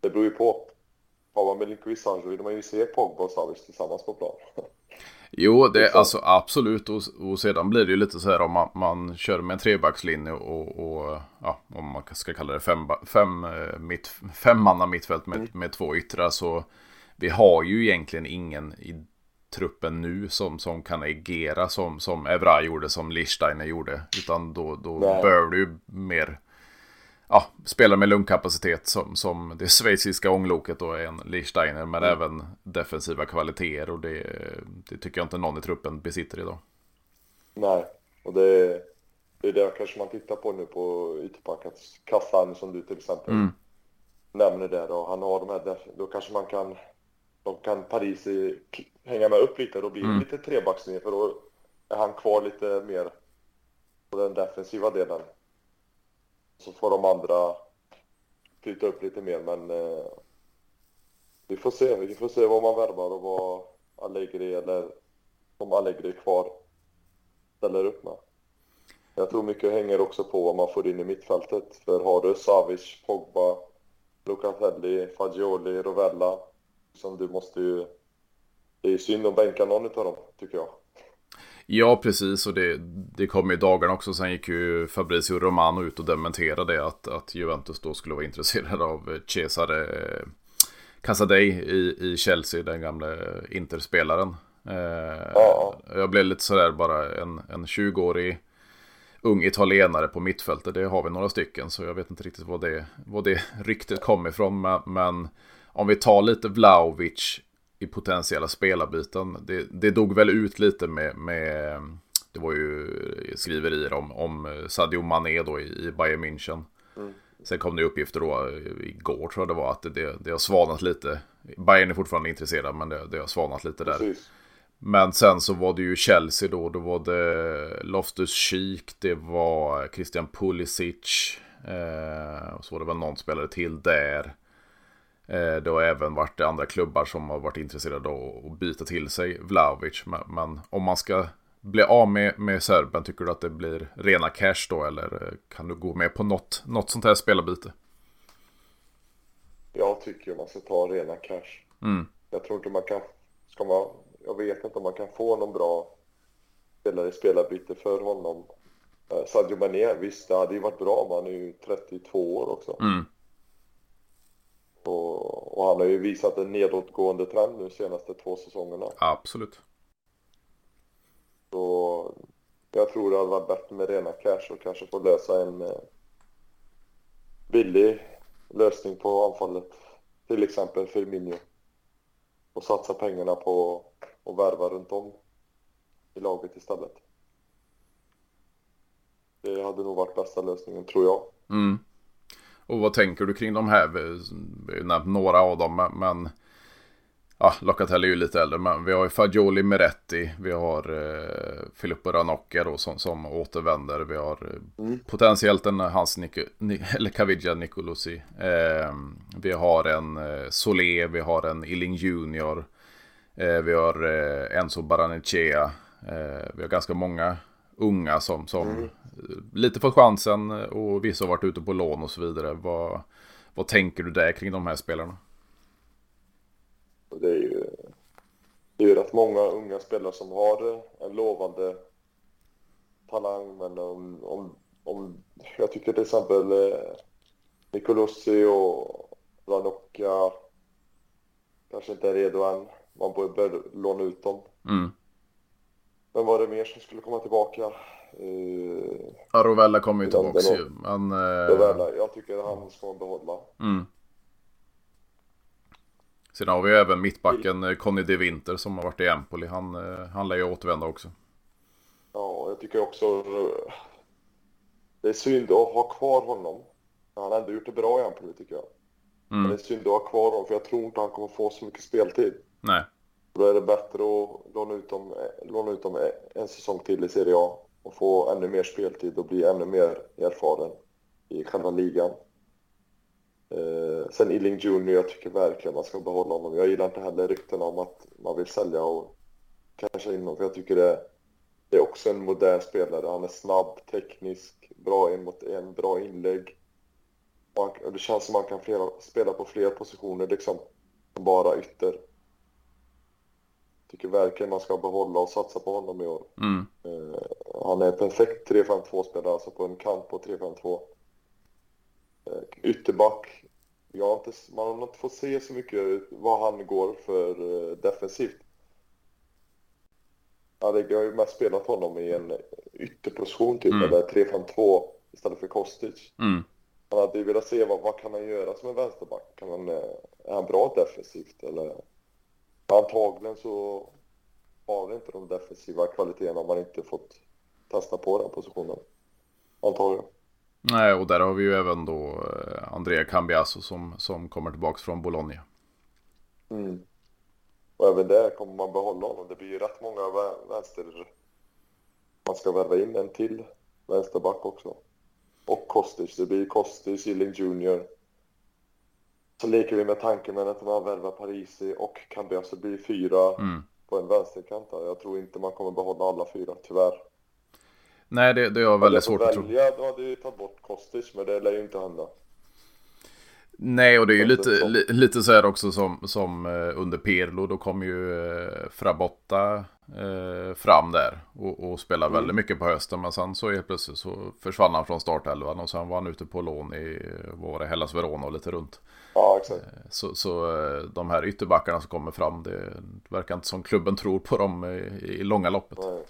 Det 0.00 0.10
beror 0.10 0.24
ju 0.24 0.30
på. 0.30 0.68
Har 1.32 1.44
man 1.44 1.58
Milinkovic 1.58 2.02
Savic 2.02 2.26
vill 2.26 2.42
man 2.42 2.54
ju 2.54 2.62
se 2.62 2.86
Pogba 2.86 3.24
och 3.24 3.30
Savic 3.30 3.64
tillsammans 3.64 4.02
på 4.02 4.14
plan. 4.14 4.36
Jo, 5.38 5.68
det 5.68 5.80
Liksom. 5.80 5.98
alltså 5.98 6.20
absolut. 6.22 6.88
Och, 6.88 7.02
och 7.20 7.40
sedan 7.40 7.70
blir 7.70 7.84
det 7.84 7.90
ju 7.90 7.96
lite 7.96 8.20
så 8.20 8.30
här 8.30 8.40
om 8.40 8.52
man, 8.52 8.68
man 8.74 9.16
kör 9.16 9.40
med 9.42 9.54
en 9.54 9.58
trebackslinje 9.58 10.32
och, 10.32 10.78
och 10.78 11.18
ja, 11.42 11.60
om 11.74 11.84
man 11.84 12.02
ska 12.12 12.34
kalla 12.34 12.52
det 12.52 12.60
fem, 12.60 12.78
fem, 13.06 13.44
eh, 13.44 13.78
mitt, 13.78 14.06
femmanna 14.34 14.86
mittfält 14.86 15.26
med, 15.26 15.54
med 15.54 15.72
två 15.72 15.96
yttrar 15.96 16.30
så 16.30 16.64
vi 17.16 17.28
har 17.28 17.62
ju 17.62 17.86
egentligen 17.86 18.26
ingen 18.26 18.72
i 18.72 19.04
truppen 19.54 20.00
nu 20.00 20.28
som, 20.28 20.58
som 20.58 20.82
kan 20.82 21.02
agera 21.02 21.68
som, 21.68 22.00
som 22.00 22.26
Evra 22.26 22.62
gjorde, 22.62 22.88
som 22.88 23.10
Lichsteiner 23.10 23.64
gjorde. 23.64 24.00
Utan 24.18 24.52
då, 24.52 24.76
då 24.76 24.98
Nej. 24.98 25.22
behöver 25.22 25.50
du 25.50 25.78
mer 25.86 26.38
ja, 27.28 27.46
spela 27.64 27.96
med 27.96 28.08
lungkapacitet 28.08 28.86
som, 28.86 29.16
som 29.16 29.54
det 29.58 29.68
schweiziska 29.68 30.30
ångloket 30.30 30.82
och 30.82 31.00
en 31.00 31.20
Lichsteiner. 31.24 31.86
Men 31.86 32.02
även 32.02 32.42
defensiva 32.62 33.26
kvaliteter 33.26 33.90
och 33.90 34.00
det, 34.00 34.22
det 34.90 34.96
tycker 34.98 35.20
jag 35.20 35.24
inte 35.24 35.38
någon 35.38 35.58
i 35.58 35.60
truppen 35.60 36.00
besitter 36.00 36.38
idag. 36.40 36.58
Nej, 37.54 37.84
och 38.22 38.32
det, 38.34 38.82
det 39.40 39.48
är 39.48 39.52
det 39.52 39.74
kanske 39.78 39.98
man 39.98 40.08
tittar 40.08 40.36
på 40.36 40.52
nu 40.52 40.66
på 40.66 41.16
ytterbacken. 41.24 41.72
Kassan 42.04 42.54
som 42.54 42.72
du 42.72 42.82
till 42.82 42.98
exempel 42.98 43.34
Mm. 43.34 43.52
nämner 44.32 44.68
där 44.68 44.90
och 44.90 45.08
han 45.08 45.22
har 45.22 45.40
de 45.40 45.48
här, 45.48 45.78
då 45.96 46.06
kanske 46.06 46.32
man 46.32 46.46
kan, 46.46 46.74
då 47.42 47.54
kan 47.54 47.82
Paris 47.84 48.26
i, 48.26 48.58
hänga 49.04 49.28
med 49.28 49.38
upp 49.38 49.58
lite. 49.58 49.80
Då 49.80 49.90
blir 49.90 50.02
det 50.02 50.08
Mm. 50.08 50.20
lite 50.20 50.38
trebackslinje 50.38 51.00
för 51.00 51.10
då 51.10 51.34
är 51.88 51.96
han 51.96 52.12
kvar 52.12 52.42
lite 52.42 52.84
mer 52.86 53.10
på 54.10 54.18
den 54.18 54.34
defensiva 54.34 54.90
delen. 54.90 55.20
Så 56.58 56.72
får 56.72 56.90
de 56.90 57.04
andra 57.04 57.56
flytta 58.60 58.86
upp 58.86 59.02
lite 59.02 59.22
mer 59.22 59.40
men 59.40 59.70
eh, 59.70 60.06
vi 61.46 61.56
får 61.56 61.70
se. 61.70 61.96
Vi 61.96 62.14
får 62.14 62.28
se 62.28 62.46
vad 62.46 62.62
man 62.62 62.76
värvar 62.76 63.10
och 63.10 63.22
vad 63.22 63.62
Allegri 63.96 64.54
eller 64.54 64.90
om 65.58 65.72
Allegri 65.72 66.08
är 66.08 66.12
kvar 66.12 66.52
ställer 67.56 67.84
upp 67.84 68.04
med. 68.04 68.16
Jag 69.14 69.30
tror 69.30 69.42
mycket 69.42 69.72
hänger 69.72 70.00
också 70.00 70.24
på 70.24 70.42
vad 70.42 70.56
man 70.56 70.68
får 70.68 70.86
in 70.86 71.00
i 71.00 71.04
mittfältet. 71.04 71.76
För 71.76 72.04
har 72.04 72.20
du 72.20 72.34
Savic, 72.34 73.02
Pogba, 73.06 73.58
Lucatelli, 74.24 75.06
Fagioli, 75.06 75.82
Rovella. 75.82 76.38
Som 76.94 77.16
du 77.16 77.28
måste 77.28 77.60
ju... 77.60 77.86
Det 78.80 78.92
är 78.92 78.98
synd 78.98 79.26
att 79.26 79.36
bänka 79.36 79.64
någon 79.64 79.84
av 79.84 80.04
dem, 80.04 80.16
tycker 80.38 80.58
jag. 80.58 80.68
Ja, 81.66 81.96
precis. 81.96 82.46
Och 82.46 82.54
det, 82.54 82.76
det 83.16 83.26
kom 83.26 83.50
i 83.50 83.56
dagarna 83.56 83.94
också. 83.94 84.14
Sen 84.14 84.30
gick 84.32 84.48
ju 84.48 84.86
Fabrizio 84.86 85.38
Romano 85.38 85.82
ut 85.82 85.98
och 85.98 86.04
dementerade 86.04 86.86
att, 86.86 87.08
att 87.08 87.34
Juventus 87.34 87.80
då 87.80 87.94
skulle 87.94 88.14
vara 88.14 88.24
intresserade 88.24 88.84
av 88.84 89.18
Cesare 89.26 89.86
Casadei 91.00 91.48
i, 91.48 91.96
i 92.00 92.16
Chelsea, 92.16 92.62
den 92.62 92.80
gamla 92.80 93.16
Interspelaren. 93.50 94.28
Eh, 94.68 95.30
Ja. 95.34 95.78
Jag 95.94 96.10
blev 96.10 96.24
lite 96.24 96.44
sådär 96.44 96.72
bara 96.72 97.22
en, 97.22 97.40
en 97.48 97.66
20-årig 97.66 98.38
ung 99.20 99.42
italienare 99.42 100.08
på 100.08 100.20
mittfältet. 100.20 100.74
Det 100.74 100.84
har 100.84 101.02
vi 101.02 101.10
några 101.10 101.28
stycken, 101.28 101.70
så 101.70 101.82
jag 101.84 101.94
vet 101.94 102.10
inte 102.10 102.22
riktigt 102.22 102.46
vad 102.46 102.60
det, 102.60 102.86
vad 103.06 103.24
det 103.24 103.42
ryktet 103.64 104.00
kom 104.00 104.26
ifrån. 104.26 104.60
Men, 104.60 104.80
men 104.86 105.28
om 105.66 105.86
vi 105.86 105.96
tar 105.96 106.22
lite 106.22 106.48
Vlaovic 106.48 107.40
i 107.78 107.86
potentiella 107.86 108.48
spelarbyten. 108.48 109.36
Det, 109.46 109.66
det 109.70 109.90
dog 109.90 110.14
väl 110.14 110.30
ut 110.30 110.58
lite 110.58 110.86
med, 110.86 111.16
med 111.16 111.80
det 112.32 112.38
var 112.38 112.52
ju 112.52 112.86
skriverier 113.36 113.92
om, 113.92 114.12
om 114.12 114.64
Sadio 114.68 115.02
Mané 115.02 115.42
då 115.42 115.60
i, 115.60 115.64
i 115.64 115.92
Bayern 115.92 116.24
München. 116.24 116.64
Mm. 116.96 117.14
Sen 117.44 117.58
kom 117.58 117.76
det 117.76 117.84
uppgifter 117.84 118.20
då 118.20 118.50
igår 118.80 119.28
tror 119.28 119.42
jag 119.42 119.48
det 119.48 119.54
var 119.54 119.70
att 119.70 119.82
det, 119.82 120.16
det 120.20 120.30
har 120.30 120.38
svalnat 120.38 120.82
lite. 120.82 121.20
Bayern 121.56 121.90
är 121.90 121.94
fortfarande 121.94 122.28
intresserad 122.28 122.74
men 122.74 122.88
det, 122.88 123.06
det 123.10 123.18
har 123.18 123.26
svalnat 123.26 123.64
lite 123.64 123.84
där. 123.84 123.98
Precis. 123.98 124.30
Men 124.78 125.12
sen 125.12 125.40
så 125.40 125.54
var 125.54 125.74
det 125.74 125.82
ju 125.82 125.96
Chelsea 125.96 126.48
då. 126.48 126.68
Då 126.68 126.78
var 126.78 126.98
det 126.98 127.82
Loftus 127.82 128.34
Cheek, 128.34 128.94
det 128.98 129.14
var 129.14 129.88
Christian 129.94 130.26
Pulisic. 130.26 131.38
Eh, 131.64 132.54
och 132.54 132.64
så 132.64 132.74
var 132.74 132.80
det 132.80 132.86
väl 132.86 132.96
någon 132.96 133.16
spelare 133.16 133.48
till 133.48 133.80
där. 133.82 134.34
Eh, 135.26 135.56
det 135.56 135.70
har 135.70 135.82
även 135.82 136.14
varit 136.14 136.40
andra 136.40 136.66
klubbar 136.66 137.04
som 137.04 137.30
har 137.30 137.38
varit 137.38 137.56
intresserade 137.56 138.08
av 138.08 138.46
att 138.52 138.58
byta 138.58 138.84
till 138.84 139.10
sig 139.10 139.38
Vlahovic. 139.40 140.04
Men, 140.26 140.60
om 140.70 140.82
man 140.82 140.96
ska 140.96 141.26
bli 141.60 141.82
av 141.82 142.08
med, 142.08 142.38
med 142.38 142.62
Serben, 142.62 143.04
tycker 143.04 143.24
du 143.24 143.30
att 143.30 143.40
det 143.40 143.50
blir 143.50 143.88
rena 143.94 144.28
cash 144.28 144.66
då? 144.70 144.84
Eller 144.84 145.22
eh, 145.22 145.56
kan 145.56 145.68
du 145.68 145.74
gå 145.74 145.94
med 145.94 146.14
på 146.14 146.22
något, 146.22 146.62
något 146.66 146.90
sånt 146.90 147.04
här 147.04 147.14
spelarbyte? 147.14 147.72
Jag 149.72 150.00
tycker 150.00 150.34
man 150.34 150.48
ska 150.48 150.60
ta 150.60 150.86
rena 150.86 151.16
cash. 151.16 151.62
Mm. 151.82 152.06
Jag 152.30 152.44
tror 152.44 152.56
inte 152.56 152.70
man 152.70 152.82
kan... 152.82 153.00
Ska 153.48 153.64
man, 153.64 153.86
jag 154.24 154.36
vet 154.36 154.64
inte 154.64 154.78
om 154.78 154.82
man 154.82 154.92
kan 154.92 155.08
få 155.16 155.36
någon 155.36 155.52
bra 155.52 155.96
spelare 156.80 157.08
i 157.08 157.12
spelarbyte 157.12 157.74
för 157.74 158.00
honom. 158.00 158.44
Eh, 159.08 159.24
Sadio 159.26 159.56
Mané, 159.56 159.94
visst 159.94 160.28
det 160.28 160.36
hade 160.36 160.54
ju 160.54 160.60
varit 160.60 160.78
bra 160.78 161.06
men 161.08 161.16
han 161.16 161.26
är 161.26 161.30
ju 161.30 161.52
32 161.52 162.36
år 162.36 162.48
också. 162.48 162.76
Mm. 162.80 163.04
Och, 164.86 165.58
och 165.58 165.66
han 165.66 165.76
har 165.76 165.86
ju 165.86 165.98
visat 165.98 166.38
en 166.38 166.52
nedåtgående 166.52 167.26
trend 167.26 167.58
nu 167.58 167.70
senaste 167.70 168.14
två 168.14 168.36
säsongerna. 168.36 168.86
Absolut. 168.96 169.60
Så 171.50 172.14
jag 172.70 172.88
tror 172.88 173.10
det 173.10 173.16
hade 173.16 173.30
varit 173.30 173.48
bättre 173.48 173.76
med 173.76 173.88
rena 173.88 174.12
cash 174.12 174.50
och 174.50 174.60
kanske 174.60 174.86
få 174.86 174.98
lösa 174.98 175.42
en 175.42 175.62
eh, 175.62 175.80
billig 177.48 178.00
lösning 178.48 178.96
på 178.96 179.24
anfallet. 179.24 179.72
Till 180.26 180.42
exempel 180.42 180.86
Firmino. 180.86 181.34
Och 182.52 182.64
satsa 182.64 182.94
pengarna 182.94 183.34
på 183.34 183.84
att 184.24 184.38
värva 184.38 184.68
runt 184.68 184.92
om 184.92 185.12
i 186.14 186.20
laget 186.20 186.56
istället. 186.56 186.94
Det 189.40 189.62
hade 189.62 189.82
nog 189.82 189.96
varit 189.96 190.14
bästa 190.14 190.42
lösningen 190.42 190.84
tror 190.84 191.04
jag. 191.04 191.22
Mm. 191.50 191.78
Och 192.66 192.78
vad 192.78 192.92
tänker 192.92 193.26
du 193.26 193.34
kring 193.34 193.54
de 193.54 193.68
här? 193.68 193.88
Vi 193.88 194.78
har 194.78 194.84
nämnt 194.84 195.06
några 195.06 195.40
av 195.40 195.58
dem 195.58 195.90
men 195.94 196.28
Ja, 197.38 197.54
Locatelli 197.60 198.06
är 198.06 198.10
ju 198.10 198.16
lite 198.16 198.42
äldre, 198.42 198.58
men 198.58 198.84
vi 198.84 198.92
har 198.92 199.04
ju 199.04 199.10
Fagioli 199.10 199.62
Meretti, 199.62 200.30
vi 200.40 200.52
har 200.52 200.90
eh, 200.90 201.68
Filippo 201.74 202.12
Ranocchia 202.12 202.64
då 202.64 202.76
som, 202.76 202.98
som 202.98 203.26
återvänder, 203.26 204.00
vi 204.00 204.16
har 204.16 204.38
eh, 204.42 204.84
mm. 204.84 204.98
potentiellt 204.98 205.66
en 205.66 205.80
Hans 205.80 206.18
Nico, 206.18 206.40
eller 206.96 207.10
Caviglia 207.10 207.54
Nicolosi. 207.54 208.22
Eh, 208.38 208.94
vi 209.36 209.52
har 209.52 209.84
en 209.84 210.16
eh, 210.16 210.48
Solé, 210.50 211.06
vi 211.06 211.20
har 211.20 211.46
en 211.46 211.64
Illing 211.64 211.94
Junior, 211.94 212.64
eh, 213.34 213.62
vi 213.62 213.74
har 213.74 214.04
eh, 214.04 214.58
Enzo 214.58 214.82
Baranechea, 214.82 215.70
eh, 216.08 216.48
vi 216.54 216.62
har 216.62 216.68
ganska 216.68 216.94
många 216.94 217.36
unga 217.76 218.20
som, 218.20 218.46
som 218.46 218.68
mm. 218.68 218.90
lite 219.52 219.80
fått 219.80 219.94
chansen 219.94 220.50
och 220.50 221.04
vissa 221.04 221.24
har 221.24 221.28
varit 221.28 221.44
ute 221.44 221.60
på 221.60 221.72
lån 221.72 222.02
och 222.02 222.10
så 222.10 222.20
vidare. 222.20 222.54
Vad, 222.54 223.00
vad 223.54 223.66
tänker 223.68 224.02
du 224.02 224.10
där 224.10 224.32
kring 224.32 224.52
de 224.52 224.66
här 224.66 224.76
spelarna? 224.76 225.16
Det 227.10 227.30
är 227.30 227.34
ju, 227.34 227.64
det 228.76 228.84
är 228.84 228.88
ju 228.88 228.94
rätt 228.94 229.12
många 229.12 229.40
unga 229.40 229.78
spelare 229.78 230.12
som 230.12 230.32
har 230.32 230.82
en 231.00 231.12
lovande 231.16 231.76
talang, 233.10 233.58
men 233.58 233.78
om, 233.78 234.24
om, 234.24 234.54
om 234.84 235.16
jag 235.58 235.72
tycker 235.72 235.92
till 235.92 236.02
exempel 236.02 236.52
eh, 236.52 238.50
och 238.50 239.10
Ranocchia 239.46 240.30
kanske 241.70 241.92
inte 241.92 242.08
är 242.08 242.14
redo 242.14 242.42
än. 242.42 242.66
Man 242.92 243.12
bör 243.12 243.62
låna 243.74 244.02
ut 244.02 244.22
dem. 244.22 244.40
Mm. 244.68 244.92
Men 246.16 246.26
var 246.26 246.38
det 246.38 246.48
mer 246.48 246.64
som 246.64 246.80
skulle 246.80 247.00
komma 247.00 247.18
tillbaka? 247.18 247.72
Uh, 248.20 249.06
ja, 249.32 249.42
Rovella 249.42 249.80
kommer 249.80 250.04
ju 250.04 250.10
tillbaka 250.10 250.40
ju. 250.40 250.70
Men, 250.82 251.12
uh... 251.12 251.48
Rovella, 251.48 251.96
jag 251.96 252.14
tycker 252.14 252.42
han 252.42 252.70
ska 252.70 252.94
behålla. 252.94 253.38
Mm. 253.60 253.86
Sen 256.32 256.48
har 256.48 256.62
vi 256.62 256.70
ju 256.70 256.76
även 256.76 257.00
mittbacken 257.00 257.64
eh, 257.64 257.74
Conny 257.74 258.02
De 258.02 258.16
Winter 258.16 258.56
som 258.56 258.76
har 258.76 258.84
varit 258.84 259.00
i 259.00 259.06
Empoli. 259.06 259.46
Han, 259.46 259.74
eh, 259.74 260.06
han 260.06 260.28
lär 260.28 260.36
ju 260.36 260.52
återvända 260.52 260.86
också. 260.86 261.08
Ja, 262.12 262.48
jag 262.48 262.60
tycker 262.60 262.80
också 262.80 263.06
eh, 263.06 263.72
det 265.00 265.08
är 265.08 265.12
synd 265.12 265.50
att 265.50 265.74
ha 265.74 265.88
kvar 265.88 266.20
honom. 266.20 266.62
Han 267.14 267.32
har 267.32 267.40
ändå 267.40 267.52
gjort 267.52 267.66
det 267.66 267.72
bra 267.72 268.00
i 268.00 268.04
Empoli 268.04 268.32
tycker 268.32 268.54
jag. 268.54 268.64
Mm. 269.30 269.42
Men 269.42 269.48
det 269.48 269.54
är 269.54 269.64
synd 269.64 269.80
att 269.80 269.92
ha 269.92 269.98
kvar 269.98 270.30
honom 270.30 270.46
för 270.46 270.54
jag 270.54 270.64
tror 270.64 270.84
inte 270.84 271.00
han 271.00 271.10
kommer 271.10 271.28
få 271.28 271.50
så 271.50 271.64
mycket 271.64 271.82
speltid. 271.82 272.34
Nej. 272.60 272.84
Då 273.38 273.46
är 273.46 273.54
det 273.54 273.60
bättre 273.60 274.02
att 274.02 274.54
låna 274.54 274.74
ut 274.74 274.88
dem, 274.88 275.12
eh, 275.12 275.50
låna 275.50 275.72
ut 275.72 275.82
dem 275.82 275.96
eh, 275.96 276.42
en 276.42 276.48
säsong 276.48 276.78
till 276.78 277.04
i 277.04 277.08
Serie 277.08 277.36
A 277.36 277.58
och 277.82 277.94
få 277.94 278.30
ännu 278.30 278.48
mer 278.48 278.62
speltid 278.62 279.18
och 279.18 279.26
bli 279.26 279.44
ännu 279.44 279.64
mer 279.64 280.02
erfaren 280.16 280.70
i 281.28 281.44
själva 281.44 281.70
ligan. 281.70 282.10
Eh, 283.50 284.10
sen 284.10 284.30
Illing 284.30 284.58
Junior, 284.58 284.94
jag 284.94 285.08
tycker 285.08 285.30
verkligen 285.30 285.74
man 285.74 285.84
ska 285.84 286.00
behålla 286.00 286.34
honom. 286.34 286.56
Jag 286.56 286.68
gillar 286.68 286.84
inte 286.84 287.00
heller 287.00 287.28
ryktena 287.28 287.64
om 287.64 287.78
att 287.78 288.06
man 288.18 288.36
vill 288.36 288.46
sälja 288.46 288.82
och 288.82 289.16
kanske 289.76 290.14
in 290.14 290.20
honom, 290.20 290.36
för 290.36 290.44
jag 290.44 290.54
tycker 290.54 290.76
det, 290.76 291.00
det 291.68 291.76
är 291.76 291.80
också 291.80 292.10
en 292.10 292.24
modern 292.24 292.60
spelare. 292.60 293.06
Han 293.06 293.24
är 293.24 293.28
snabb, 293.28 293.80
teknisk, 293.90 294.72
bra 294.76 295.10
en 295.10 295.24
mot 295.24 295.42
en, 295.42 295.72
bra 295.72 296.00
inlägg. 296.00 296.56
Och 297.54 297.92
det 297.92 297.98
känns 297.98 298.24
som 298.24 298.32
man 298.32 298.44
kan 298.44 298.60
flera, 298.60 298.90
spela 299.00 299.32
på 299.32 299.44
fler 299.44 299.70
positioner 299.70 300.26
liksom, 300.26 300.58
bara 301.14 301.58
ytter. 301.58 302.00
Tycker 303.90 304.08
verkligen 304.08 304.50
man 304.50 304.60
ska 304.60 304.76
behålla 304.76 305.20
och 305.20 305.28
satsa 305.28 305.60
på 305.60 305.80
honom 305.80 306.00
i 306.00 306.06
år. 306.06 306.22
Mm. 306.40 306.66
Eh, 306.82 307.20
han 307.64 307.82
är 307.82 307.92
perfekt 307.92 308.50
3-5-2-spelare, 308.50 309.32
alltså 309.32 309.50
på 309.50 309.64
en 309.64 309.76
kant 309.76 310.08
på 310.08 310.18
3-5-2. 310.18 310.80
Eh, 312.24 312.42
ytterback. 312.62 313.44
Jag 313.92 314.06
har 314.06 314.14
inte, 314.14 314.32
man 314.56 314.66
har 314.66 314.82
inte 314.82 314.98
fått 314.98 315.12
se 315.12 315.40
så 315.40 315.52
mycket 315.52 316.02
vad 316.10 316.40
han 316.40 316.66
går 316.66 316.92
för 316.92 317.30
eh, 317.30 317.76
defensivt. 317.76 318.36
Jag 320.58 320.72
har 320.72 321.02
ju 321.02 321.14
mest 321.14 321.36
spelat 321.36 321.66
honom 321.66 321.98
i 321.98 322.12
en 322.12 322.32
ytterposition 322.72 323.58
typ, 323.58 323.72
mm. 323.72 323.82
eller 323.82 324.02
3-5-2 324.02 324.82
istället 325.12 325.38
för 325.38 325.46
Kostic. 325.46 326.12
Mm. 326.18 326.44
Man 326.90 327.00
hade 327.00 327.18
ju 327.18 327.24
velat 327.24 327.46
se 327.46 327.64
vad, 327.64 327.80
vad 327.80 327.98
kan 327.98 328.12
han 328.12 328.28
göra 328.28 328.54
som 328.54 328.68
en 328.68 328.74
vänsterback? 328.74 329.36
Kan 329.36 329.50
han, 329.50 329.68
eh, 329.68 329.94
är 330.24 330.34
han 330.34 330.46
bra 330.46 330.72
defensivt 330.76 331.42
eller? 331.42 331.80
Antagligen 332.66 333.36
så 333.36 333.86
har 334.66 334.86
han 334.86 334.94
inte 334.94 335.12
de 335.12 335.28
defensiva 335.28 335.86
kvaliteterna 335.86 336.40
om 336.40 336.46
man 336.46 336.58
inte 336.58 336.82
fått 336.82 337.14
testa 337.68 337.96
på 337.96 338.22
den 338.22 338.30
positionen. 338.30 338.76
Antagligen. 339.60 340.04
Nej, 340.60 340.94
och 340.94 341.06
där 341.06 341.20
har 341.20 341.34
vi 341.34 341.44
ju 341.44 341.54
även 341.54 341.84
då 341.84 342.08
eh, 342.08 342.72
Andrea 342.72 343.04
Cambiasso 343.04 343.60
som, 343.60 343.94
som 343.98 344.28
kommer 344.28 344.50
tillbaka 344.50 344.78
från 344.78 345.02
Bologna. 345.02 345.42
Mm. 346.48 346.82
Och 347.76 347.88
även 347.88 348.08
där 348.08 348.30
kommer 348.30 348.54
man 348.54 348.72
behålla 348.72 349.06
honom. 349.06 349.26
Det 349.28 349.34
blir 349.34 349.48
ju 349.48 349.58
rätt 349.58 349.80
många 349.80 350.02
vänster... 350.48 350.84
Man 352.26 352.36
ska 352.36 352.52
värva 352.52 352.76
in 352.76 352.96
en 352.96 353.08
till 353.08 353.44
vänsterback 353.86 354.46
också. 354.46 354.76
Och 355.44 355.68
Kostic. 355.68 356.16
Det 356.16 356.26
blir 356.26 356.46
Kostic, 356.46 357.06
Gilling 357.06 357.32
Junior. 357.32 357.86
Så 359.40 359.46
leker 359.46 359.76
vi 359.76 359.84
med 359.84 360.00
tanken 360.00 360.34
med 360.34 360.48
att 360.48 360.62
man 360.62 360.84
värvar 360.84 361.10
Parisi 361.10 361.74
och 361.78 361.98
Cambiasso. 362.08 362.56
Det 362.56 362.68
blir 362.68 362.78
fyra 362.78 363.34
mm. 363.38 363.62
på 363.88 363.98
en 363.98 364.08
vänsterkant. 364.08 364.68
Jag 364.70 365.00
tror 365.00 365.18
inte 365.18 365.38
man 365.38 365.52
kommer 365.52 365.70
behålla 365.70 366.04
alla 366.04 366.26
fyra, 366.32 366.54
tyvärr. 366.62 366.92
Nej, 368.08 368.34
det, 368.34 368.50
det 368.50 368.60
är 368.60 368.78
väldigt 368.78 369.04
svårt 369.04 369.22
att 369.22 369.32
tro. 369.32 369.42
Välja, 369.42 369.70
då 369.76 369.84
hade 369.84 370.02
ju 370.02 370.16
tagit 370.16 370.38
bort 370.38 370.56
Kostic, 370.62 371.14
men 371.14 371.26
det 371.26 371.40
lär 371.40 371.52
ju 371.52 371.60
inte 371.60 371.78
hända. 371.78 372.06
Nej, 373.58 373.98
och 373.98 374.06
det 374.06 374.14
är 374.14 374.16
ju 374.16 374.24
lite, 374.24 374.68
li, 374.68 374.84
lite 374.88 375.22
så 375.22 375.32
här 375.32 375.44
också 375.44 375.72
som, 375.72 376.00
som 376.04 376.46
eh, 376.46 376.80
under 376.80 376.98
Pirlo. 376.98 377.46
Då 377.46 377.56
kom 377.56 377.82
ju 377.82 378.26
eh, 378.26 378.68
Frabotta 378.70 379.64
eh, 379.88 380.54
fram 380.54 380.92
där 380.92 381.18
och, 381.38 381.70
och 381.70 381.80
spelade 381.80 382.10
mm. 382.10 382.20
väldigt 382.20 382.36
mycket 382.36 382.58
på 382.58 382.64
hösten. 382.64 383.00
Men 383.00 383.12
sen 383.12 383.34
så 383.34 383.50
helt 383.50 383.66
plötsligt 383.66 383.98
så 383.98 384.32
försvann 384.40 384.74
han 384.74 384.86
från 384.86 385.00
startelvan 385.00 385.60
och 385.60 385.70
sen 385.70 385.88
var 385.88 385.96
han 385.96 386.06
ute 386.06 386.26
på 386.26 386.40
lån 386.40 386.74
i 386.74 387.12
vad 387.32 387.52
var 387.52 387.58
det, 387.58 387.66
Hellas 387.66 387.94
Verona 387.94 388.26
och 388.26 388.32
lite 388.32 388.50
runt. 388.50 388.80
Ja, 389.14 389.38
exakt. 389.40 389.62
Eh, 389.62 389.90
så, 389.90 390.14
så 390.14 390.58
eh, 390.58 390.82
de 390.82 391.10
här 391.10 391.24
ytterbackarna 391.24 391.80
som 391.80 391.88
kommer 391.88 392.10
fram, 392.10 392.42
det 392.42 392.72
verkar 393.08 393.34
inte 393.34 393.46
som 393.46 393.62
klubben 393.62 393.96
tror 393.96 394.18
på 394.18 394.36
dem 394.36 394.64
i, 394.64 395.04
i 395.04 395.24
långa 395.24 395.50
loppet. 395.50 395.78
Nej. 395.78 396.04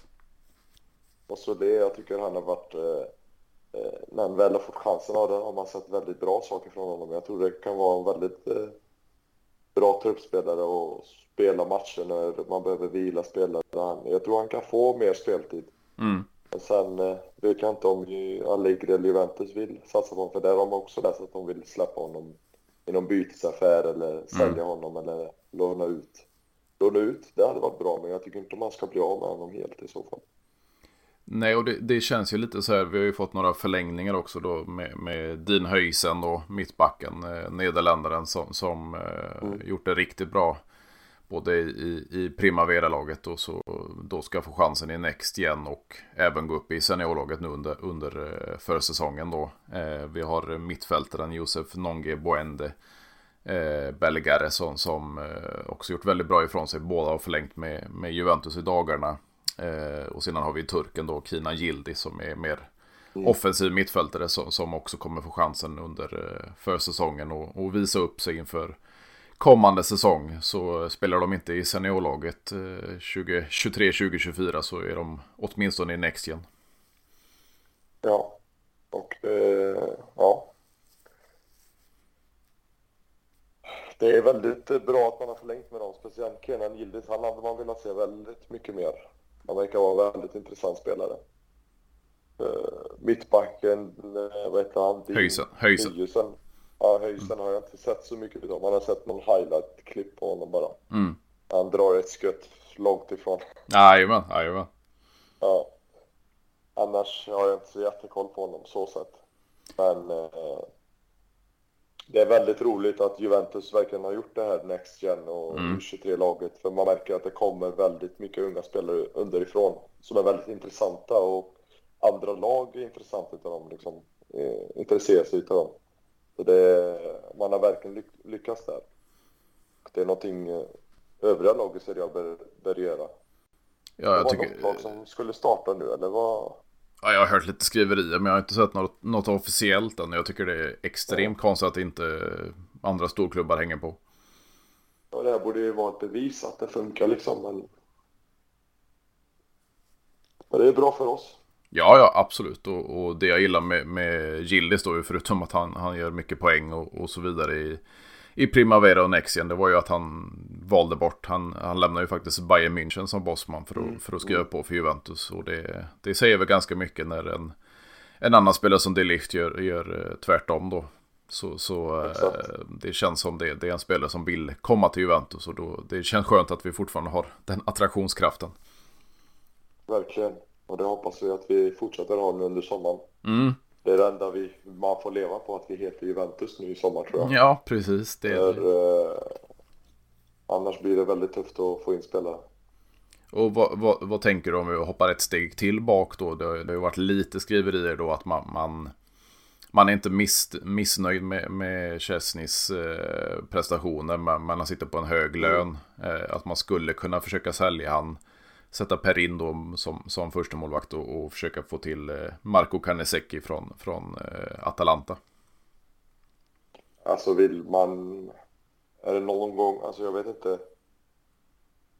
Och 1.27 1.37
så 1.37 1.53
det, 1.53 1.69
jag 1.69 1.95
tycker 1.95 2.19
han 2.19 2.35
har 2.35 2.41
varit, 2.41 2.73
eh, 2.73 3.81
eh, 3.81 3.99
när 4.07 4.23
han 4.23 4.35
väl 4.35 4.53
har 4.53 4.59
fått 4.59 4.75
chansen 4.75 5.15
har 5.15 5.53
man 5.53 5.67
sett 5.67 5.89
väldigt 5.89 6.19
bra 6.19 6.41
saker 6.43 6.69
från 6.69 6.87
honom. 6.87 7.11
Jag 7.11 7.25
tror 7.25 7.39
det 7.39 7.51
kan 7.51 7.77
vara 7.77 7.97
en 7.97 8.19
väldigt 8.19 8.47
eh, 8.47 8.67
bra 9.79 9.99
truppspelare 10.03 10.61
och 10.61 11.05
spela 11.33 11.65
matcher 11.65 12.05
när 12.05 12.49
man 12.49 12.63
behöver 12.63 12.87
vila 12.87 13.23
spelare. 13.23 13.63
Jag 14.05 14.23
tror 14.23 14.37
han 14.37 14.47
kan 14.47 14.61
få 14.61 14.97
mer 14.97 15.13
speltid. 15.13 15.65
Mm. 15.99 16.23
Men 16.49 16.59
sen 16.59 16.99
eh, 16.99 17.17
vet 17.35 17.61
jag 17.61 17.69
inte 17.71 17.87
om 17.87 18.01
Allegri 18.45 18.93
eller 18.93 19.07
Juventus 19.07 19.55
vill 19.55 19.79
satsa 19.85 20.15
på 20.15 20.21
honom, 20.21 20.33
för 20.33 20.41
där 20.41 20.55
har 20.55 20.65
man 20.65 20.79
också 20.79 21.01
läst 21.01 21.21
att 21.21 21.33
de 21.33 21.47
vill 21.47 21.63
släppa 21.65 22.01
honom 22.01 22.33
i 22.85 22.91
någon 22.91 23.07
bytesaffär 23.07 23.83
eller 23.83 24.25
sälja 24.27 24.63
mm. 24.63 24.67
honom 24.67 24.97
eller 24.97 25.31
låna 25.51 25.85
ut. 25.85 26.25
Låna 26.79 26.99
ut, 26.99 27.31
det 27.35 27.47
hade 27.47 27.59
varit 27.59 27.79
bra, 27.79 27.99
men 28.01 28.11
jag 28.11 28.23
tycker 28.23 28.39
inte 28.39 28.55
man 28.55 28.71
ska 28.71 28.87
bli 28.87 28.99
av 28.99 29.19
med 29.19 29.29
honom 29.29 29.51
helt 29.51 29.83
i 29.83 29.87
så 29.87 30.03
fall. 30.03 30.19
Nej, 31.29 31.55
och 31.55 31.65
det, 31.65 31.79
det, 31.79 32.01
känns 32.01 32.33
ju 32.33 32.37
lite 32.37 32.61
så 32.61 32.73
här. 32.73 32.85
Vi 32.85 32.97
har 32.97 33.05
ju 33.05 33.13
fått 33.13 33.33
några 33.33 33.53
förlängningar 33.53 34.13
också 34.13 34.39
då 34.39 34.63
med, 34.65 34.97
med 34.97 35.39
Dean 35.39 35.65
Höjsen 35.65 36.21
då, 36.21 36.43
mittbacken, 36.49 37.23
eh, 37.23 37.51
nederländaren 37.51 38.25
som, 38.25 38.53
som 38.53 38.95
eh, 38.95 39.47
mm. 39.47 39.61
gjort 39.67 39.85
det 39.85 39.93
riktigt 39.93 40.31
bra. 40.31 40.57
Både 41.27 41.55
i, 41.55 42.07
i 42.11 42.29
Primavera-laget 42.37 43.27
och 43.27 43.39
så 43.39 43.61
då 44.03 44.21
ska 44.21 44.41
få 44.41 44.51
chansen 44.51 44.91
i 44.91 44.97
Next 44.97 45.37
igen 45.37 45.67
och 45.67 45.95
även 46.15 46.47
gå 46.47 46.55
upp 46.55 46.71
i 46.71 46.81
seniorlaget 46.81 47.39
nu 47.39 47.47
under, 47.47 47.85
under 47.85 48.25
eh, 48.25 48.57
försäsongen 48.57 49.31
då. 49.31 49.51
Eh, 49.73 50.07
vi 50.07 50.21
har 50.21 50.57
mittfältaren 50.57 51.31
Josef 51.31 51.75
Nonge 51.75 52.15
Boende 52.15 52.73
eh, 53.43 53.91
Belgare 53.99 54.49
som, 54.49 54.77
som 54.77 55.17
eh, 55.17 55.69
också 55.71 55.93
gjort 55.93 56.05
väldigt 56.05 56.27
bra 56.27 56.43
ifrån 56.43 56.67
sig. 56.67 56.79
Båda 56.79 57.11
har 57.11 57.17
förlängt 57.17 57.55
med, 57.55 57.87
med 57.89 58.13
Juventus 58.13 58.57
i 58.57 58.61
dagarna. 58.61 59.17
Eh, 59.57 60.05
och 60.05 60.23
sedan 60.23 60.43
har 60.43 60.53
vi 60.53 60.63
turken 60.63 61.07
då, 61.07 61.21
Kina 61.25 61.53
Gildi, 61.53 61.95
som 61.95 62.19
är 62.19 62.35
mer 62.35 62.69
mm. 63.15 63.27
offensiv 63.27 63.71
mittfältare 63.71 64.29
som, 64.29 64.51
som 64.51 64.73
också 64.73 64.97
kommer 64.97 65.21
få 65.21 65.31
chansen 65.31 65.79
under 65.79 66.13
eh, 66.13 66.51
försäsongen 66.57 67.31
och, 67.31 67.57
och 67.57 67.75
visa 67.75 67.99
upp 67.99 68.21
sig 68.21 68.37
inför 68.37 68.77
kommande 69.37 69.83
säsong. 69.83 70.37
Så 70.41 70.89
spelar 70.89 71.19
de 71.19 71.33
inte 71.33 71.53
i 71.53 71.65
seniorlaget 71.65 72.51
eh, 72.51 72.55
2023-2024 72.55 74.61
så 74.61 74.79
är 74.79 74.95
de 74.95 75.21
åtminstone 75.37 75.93
i 75.93 75.97
Next 75.97 76.27
Gen. 76.27 76.45
Ja, 78.01 78.37
och 78.89 79.25
eh, 79.25 79.93
ja. 80.15 80.53
Det 83.97 84.17
är 84.17 84.21
väldigt 84.21 84.65
bra 84.65 85.07
att 85.07 85.19
man 85.19 85.29
har 85.29 85.35
förlängt 85.35 85.71
med 85.71 85.81
dem, 85.81 85.93
speciellt 85.99 86.45
Kenan 86.45 86.77
Yildiz. 86.77 87.05
Han 87.07 87.23
hade 87.23 87.41
man 87.41 87.57
velat 87.57 87.81
se 87.81 87.93
väldigt 87.93 88.49
mycket 88.49 88.75
mer. 88.75 88.93
Han 89.47 89.55
verkar 89.55 89.79
vara 89.79 90.07
en 90.07 90.13
väldigt 90.13 90.35
intressant 90.35 90.77
spelare. 90.77 91.17
Uh, 92.41 92.97
mittbacken, 92.99 93.95
uh, 94.03 94.51
vad 94.51 94.65
heter 94.65 94.81
han? 94.81 95.15
Höjsen. 95.15 95.45
Höjsen. 95.53 96.33
Ja, 96.79 96.99
Höjsen 97.01 97.31
mm. 97.31 97.39
har 97.39 97.51
jag 97.51 97.63
inte 97.63 97.77
sett 97.77 98.03
så 98.03 98.17
mycket 98.17 98.49
av. 98.49 98.61
Man 98.61 98.73
har 98.73 98.79
sett 98.79 99.05
någon 99.05 99.21
highlight-klipp 99.21 100.15
på 100.15 100.29
honom 100.29 100.51
bara. 100.51 100.69
Mm. 100.91 101.15
Han 101.47 101.69
drar 101.69 101.99
ett 101.99 102.09
skott 102.09 102.49
långt 102.75 103.11
ifrån. 103.11 103.39
Jajamän, 103.73 104.23
jajamän. 104.29 104.65
Ja. 105.39 105.67
Annars 106.73 107.27
har 107.27 107.47
jag 107.47 107.53
inte 107.53 107.71
så 107.71 107.81
jättekoll 107.81 108.27
på 108.27 108.41
honom 108.45 108.61
så 108.65 108.87
sett. 108.87 109.13
Men 109.77 110.11
uh, 110.11 110.59
det 112.07 112.21
är 112.21 112.25
väldigt 112.25 112.61
roligt 112.61 113.01
att 113.01 113.19
Juventus 113.19 113.73
verkligen 113.73 114.03
har 114.03 114.13
gjort 114.13 114.35
det 114.35 114.43
här 114.43 114.63
Next 114.63 115.03
Gen 115.03 115.27
och 115.27 115.59
mm. 115.59 115.79
23-laget. 115.79 116.57
För 116.57 116.71
man 116.71 116.85
märker 116.85 117.15
att 117.15 117.23
det 117.23 117.29
kommer 117.29 117.71
väldigt 117.71 118.19
mycket 118.19 118.43
unga 118.43 118.61
spelare 118.61 119.05
underifrån 119.13 119.77
som 120.01 120.17
är 120.17 120.23
väldigt 120.23 120.47
intressanta 120.47 121.19
och 121.19 121.55
andra 121.99 122.33
lag 122.33 122.75
är 122.75 122.81
intressanta 122.81 123.35
utav 123.35 123.51
dem, 123.51 123.69
liksom, 123.69 123.93
eh, 124.33 124.81
intresserar 124.81 125.23
sig 125.23 125.39
utav 125.39 125.57
dem. 125.57 125.71
Så 126.35 126.43
det, 126.43 126.99
man 127.37 127.51
har 127.51 127.59
verkligen 127.59 128.03
lyckats 128.23 128.65
där. 128.65 128.81
Det 129.93 130.01
är 130.01 130.05
någonting 130.05 130.49
eh, 130.49 130.65
övriga 131.21 131.53
lag 131.53 131.75
i 131.75 131.79
Serie 131.79 132.03
A 132.03 132.09
bör, 132.13 132.37
bör 132.63 132.75
göra. 132.75 133.07
Ja, 133.95 134.15
jag 134.15 134.17
det 134.19 134.23
var 134.23 134.29
tycker... 134.29 134.49
något 134.49 134.61
lag 134.61 134.79
som 134.79 135.05
skulle 135.05 135.33
starta 135.33 135.73
nu, 135.73 135.93
eller 135.93 136.09
vad? 136.09 136.53
Ja, 137.01 137.13
jag 137.13 137.19
har 137.19 137.27
hört 137.27 137.47
lite 137.47 137.65
skriverier 137.65 138.19
men 138.19 138.25
jag 138.25 138.33
har 138.33 138.39
inte 138.39 138.53
sett 138.53 138.73
något, 138.73 139.03
något 139.03 139.27
officiellt 139.27 139.99
än. 139.99 140.11
Jag 140.11 140.25
tycker 140.25 140.45
det 140.45 140.63
är 140.63 140.75
extremt 140.83 141.37
ja. 141.37 141.41
konstigt 141.41 141.67
att 141.67 141.77
inte 141.77 142.31
andra 142.81 143.07
storklubbar 143.07 143.57
hänger 143.57 143.77
på. 143.77 143.95
Ja, 145.11 145.23
det 145.23 145.31
här 145.31 145.39
borde 145.39 145.59
ju 145.59 145.71
vara 145.71 145.93
ett 145.93 145.99
bevis 145.99 146.43
att 146.43 146.59
det 146.59 146.67
funkar 146.67 147.07
liksom. 147.07 147.41
Men, 147.43 147.69
men 150.49 150.59
det 150.59 150.67
är 150.67 150.73
bra 150.73 150.91
för 150.91 151.07
oss. 151.07 151.37
Ja, 151.69 151.97
ja, 151.97 152.11
absolut. 152.15 152.67
Och, 152.67 153.05
och 153.05 153.19
det 153.19 153.27
jag 153.27 153.41
gillar 153.41 153.61
med, 153.61 153.87
med 153.87 154.41
Gillis 154.43 154.83
då, 154.83 155.03
förutom 155.03 155.43
att 155.43 155.51
han, 155.51 155.73
han 155.73 155.97
gör 155.97 156.11
mycket 156.11 156.39
poäng 156.39 156.73
och, 156.73 157.01
och 157.01 157.09
så 157.09 157.21
vidare 157.21 157.55
i, 157.55 157.79
i 158.37 158.47
Primavera 158.47 159.03
och 159.03 159.09
Nexien, 159.09 159.47
det 159.47 159.55
var 159.55 159.69
ju 159.69 159.77
att 159.77 159.87
han 159.87 160.33
valde 160.69 160.95
bort, 160.95 161.25
han, 161.25 161.55
han 161.61 161.79
lämnade 161.79 162.03
ju 162.03 162.07
faktiskt 162.07 162.39
Bayern 162.39 162.77
München 162.77 163.05
som 163.05 163.23
bossman 163.23 163.65
för 163.65 163.75
att, 163.75 163.87
mm. 163.87 163.99
för 163.99 164.15
att 164.15 164.21
skriva 164.21 164.43
på 164.43 164.63
för 164.63 164.75
Juventus. 164.75 165.31
Och 165.31 165.43
det, 165.43 165.85
det 166.01 166.15
säger 166.15 166.37
väl 166.37 166.47
ganska 166.47 166.75
mycket 166.75 167.07
när 167.07 167.33
en, 167.35 167.53
en 168.19 168.33
annan 168.33 168.53
spelare 168.53 168.79
som 168.79 168.93
Delift 168.93 169.33
gör, 169.33 169.59
gör 169.59 170.05
eh, 170.05 170.15
tvärtom 170.25 170.69
då. 170.69 170.85
Så, 171.29 171.57
så 171.57 172.05
eh, 172.05 172.11
det 172.81 172.93
känns 172.93 173.19
som 173.19 173.37
det, 173.37 173.53
det 173.53 173.67
är 173.67 173.71
en 173.71 173.79
spelare 173.79 174.09
som 174.09 174.25
vill 174.25 174.53
komma 174.61 174.89
till 174.89 175.01
Juventus 175.01 175.47
och 175.47 175.55
då, 175.55 175.83
det 175.89 176.03
känns 176.03 176.25
skönt 176.25 176.51
att 176.51 176.65
vi 176.65 176.71
fortfarande 176.71 177.11
har 177.11 177.25
den 177.45 177.61
attraktionskraften. 177.65 178.49
Verkligen, 179.87 180.33
och 180.65 180.77
det 180.77 180.83
hoppas 180.83 181.23
vi 181.23 181.31
att 181.31 181.45
vi 181.49 181.71
fortsätter 181.71 182.17
ha 182.17 182.31
nu 182.31 182.43
under 182.43 182.61
sommaren. 182.61 182.99
Mm. 183.23 183.53
Det 183.83 183.91
är 183.91 183.97
det 183.97 184.07
enda 184.07 184.31
vi, 184.31 184.51
man 184.63 185.01
får 185.03 185.11
leva 185.11 185.39
på, 185.39 185.55
att 185.55 185.65
vi 185.67 185.75
heter 185.75 186.07
Juventus 186.07 186.59
nu 186.59 186.67
i 186.67 186.75
sommar 186.75 187.03
tror 187.03 187.21
jag. 187.21 187.31
Ja, 187.31 187.63
precis. 187.65 188.15
Det 188.15 188.29
För, 188.29 189.11
eh, 189.11 189.17
annars 190.47 190.79
blir 190.79 190.95
det 190.95 191.05
väldigt 191.05 191.33
tufft 191.33 191.59
att 191.59 191.83
få 191.83 191.93
in 191.93 192.03
spelare. 192.03 192.37
Och 193.31 193.53
vad, 193.53 193.79
vad, 193.79 193.97
vad, 194.01 194.21
tänker 194.21 194.51
du 194.51 194.57
om 194.57 194.67
vi 194.67 194.75
hoppar 194.75 195.09
ett 195.09 195.21
steg 195.21 195.57
till 195.57 195.81
bak 195.81 196.17
då? 196.17 196.35
Det, 196.35 196.45
har, 196.45 196.57
det 196.57 196.73
har 196.73 196.79
varit 196.79 196.97
lite 196.97 197.39
skriverier 197.39 197.95
då 197.95 198.11
att 198.11 198.25
man, 198.25 198.49
man, 198.53 198.89
man 199.71 199.89
är 199.89 199.93
inte 199.93 200.09
miss, 200.09 200.55
missnöjd 200.63 201.23
med, 201.23 201.51
med 201.51 202.01
Chesneys 202.01 202.69
eh, 202.69 203.43
prestationer, 203.49 204.17
men 204.17 204.41
man 204.41 204.67
sitter 204.67 204.85
på 204.85 204.97
en 204.97 205.05
hög 205.05 205.35
lön. 205.35 205.77
Eh, 206.03 206.35
att 206.35 206.45
man 206.45 206.55
skulle 206.55 206.93
kunna 206.93 207.21
försöka 207.21 207.53
sälja 207.53 207.91
han 207.91 208.17
sätta 208.71 208.97
Perin 208.97 209.37
då 209.37 209.77
som, 209.77 210.03
som 210.07 210.31
första 210.31 210.57
målvakt 210.57 210.93
och, 210.93 211.15
och 211.15 211.33
försöka 211.33 211.63
få 211.63 211.77
till 211.77 212.09
eh, 212.09 212.15
Marco 212.41 212.79
Carnesecchi 212.79 213.41
från, 213.41 213.73
från 213.77 214.17
eh, 214.17 214.67
Atalanta. 214.67 215.17
Alltså 217.03 217.33
vill 217.33 217.63
man, 217.63 218.31
är 219.01 219.13
det 219.13 219.19
någon 219.19 219.55
gång, 219.55 219.79
alltså 219.83 220.03
jag 220.03 220.11
vet 220.11 220.27
inte. 220.27 220.59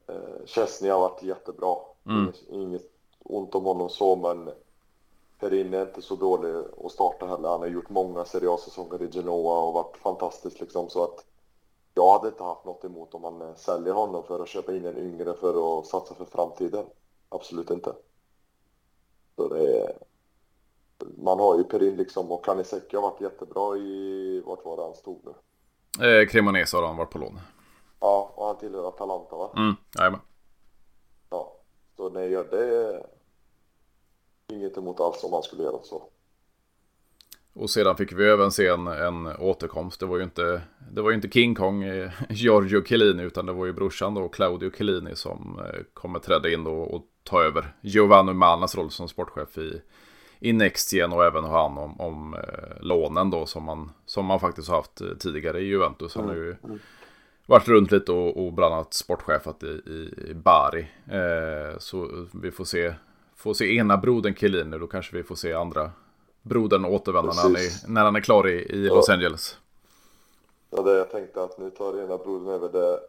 Eh, 0.07 0.45
Chesney 0.45 0.91
har 0.91 0.99
varit 0.99 1.24
jättebra. 1.24 1.76
Mm. 2.05 2.32
Inget 2.49 2.91
ont 3.20 3.55
om 3.55 3.63
honom 3.63 3.89
så, 3.89 4.15
men 4.15 4.49
Perin 5.39 5.74
är 5.74 5.82
inte 5.82 6.01
så 6.01 6.15
dålig 6.15 6.63
att 6.86 6.91
starta 6.91 7.26
heller. 7.28 7.49
Han 7.49 7.59
har 7.59 7.68
gjort 7.68 7.89
många 7.89 8.26
seriösa 8.26 8.82
i 8.99 9.11
Genoa 9.11 9.61
och 9.61 9.74
varit 9.74 9.97
fantastisk 9.97 10.59
liksom 10.59 10.89
så 10.89 11.03
att 11.03 11.26
jag 11.97 12.11
hade 12.11 12.27
inte 12.27 12.43
haft 12.43 12.65
något 12.65 12.83
emot 12.83 13.13
om 13.13 13.21
man 13.21 13.41
eh, 13.41 13.55
säljer 13.55 13.93
honom 13.93 14.23
för 14.23 14.39
att 14.39 14.47
köpa 14.47 14.75
in 14.75 14.85
en 14.85 14.97
yngre 14.97 15.33
för 15.33 15.79
att 15.79 15.85
satsa 15.85 16.15
för 16.15 16.25
framtiden. 16.25 16.85
Absolut 17.29 17.69
inte. 17.69 17.93
Så 19.35 19.47
det 19.47 19.79
är... 19.79 19.97
Man 21.17 21.39
har 21.39 21.57
ju 21.57 21.63
Perin 21.63 21.95
liksom 21.95 22.31
och 22.31 22.45
Kaniseki 22.45 22.95
har 22.95 23.03
varit 23.03 23.21
jättebra 23.21 23.77
i, 23.77 24.41
vart 24.45 24.65
var 24.65 24.77
det 24.77 24.83
han 24.83 24.95
stod 24.95 25.21
nu? 25.25 25.33
Eh, 26.07 26.27
Cremonese 26.27 26.77
har 26.77 26.87
han 26.87 26.97
varit 26.97 27.11
på 27.11 27.19
lån. 27.19 27.39
Ja, 27.99 28.31
och 28.35 28.45
han 28.45 28.57
tillhör 28.57 28.87
Atalanta 28.87 29.35
va? 29.35 29.49
Mm, 29.55 29.75
jajamän. 29.97 30.19
Ja, 31.29 31.53
så 31.97 32.09
nej, 32.09 32.29
det 32.29 32.75
är 32.75 33.05
inget 34.47 34.77
emot 34.77 34.99
alls 34.99 35.23
om 35.23 35.31
man 35.31 35.43
skulle 35.43 35.63
göra 35.63 35.83
så. 35.83 36.03
Och 37.59 37.69
sedan 37.69 37.95
fick 37.95 38.13
vi 38.13 38.29
även 38.29 38.51
se 38.51 38.67
en, 38.67 38.87
en 38.87 39.27
återkomst. 39.27 39.99
Det 39.99 40.05
var 40.05 40.17
ju 40.17 40.23
inte, 40.23 40.61
det 40.91 41.01
var 41.01 41.11
inte 41.11 41.29
King 41.29 41.55
Kong, 41.55 41.83
eh, 41.83 42.11
Giorgio 42.29 42.83
Chiellini, 42.83 43.23
utan 43.23 43.45
det 43.45 43.53
var 43.53 43.65
ju 43.65 43.73
brorsan 43.73 44.13
då, 44.13 44.29
Claudio 44.29 44.71
Chiellini, 44.71 45.15
som 45.15 45.59
eh, 45.59 45.81
kommer 45.93 46.19
träda 46.19 46.49
in 46.49 46.63
då 46.63 46.71
och 46.71 47.05
ta 47.23 47.43
över 47.43 47.73
Giovanni 47.81 48.33
Manas 48.33 48.75
roll 48.75 48.91
som 48.91 49.07
sportchef 49.07 49.57
i, 49.57 49.81
i 50.39 50.53
Nextgen 50.53 51.13
och 51.13 51.25
även 51.25 51.43
ha 51.43 51.61
hand 51.61 51.79
om, 51.79 52.01
om 52.01 52.33
eh, 52.33 52.81
lånen 52.81 53.29
då 53.29 53.45
som 53.45 53.63
man, 53.63 53.91
som 54.05 54.25
man 54.25 54.39
faktiskt 54.39 54.69
har 54.69 54.75
haft 54.75 55.01
eh, 55.01 55.07
tidigare 55.19 55.59
i 55.59 55.65
Juventus. 55.65 56.15
Han 56.15 56.27
har 56.27 56.35
ju 56.35 56.49
mm, 56.49 56.59
mm. 56.63 56.79
varit 57.45 57.67
runt 57.67 57.91
lite 57.91 58.11
och, 58.11 58.45
och 58.45 58.53
bland 58.53 58.73
annat 58.73 58.93
sportchefat 58.93 59.63
i, 59.63 59.67
i, 59.67 60.13
i 60.29 60.33
Bari. 60.33 60.87
Eh, 61.11 61.77
så 61.77 62.27
vi 62.41 62.51
får 62.51 62.65
se, 62.65 62.93
får 63.35 63.53
se 63.53 63.75
ena 63.75 63.97
brodern 63.97 64.35
Chiellini, 64.35 64.77
då 64.77 64.87
kanske 64.87 65.17
vi 65.17 65.23
får 65.23 65.35
se 65.35 65.53
andra 65.53 65.91
brodern 66.47 66.85
återvända 66.85 67.33
när 67.33 67.41
han, 67.41 67.55
är, 67.55 67.87
när 67.87 68.03
han 68.03 68.15
är 68.15 68.21
klar 68.21 68.47
i, 68.47 68.53
i 68.53 68.87
ja. 68.87 68.95
Los 68.95 69.09
Angeles. 69.09 69.57
Ja, 70.69 70.81
det 70.81 70.97
jag 70.97 71.11
tänkte 71.11 71.43
att 71.43 71.57
nu 71.57 71.69
tar 71.69 72.03
ena 72.03 72.17
brodern 72.17 72.47
över 72.47 72.69
det, 72.69 72.99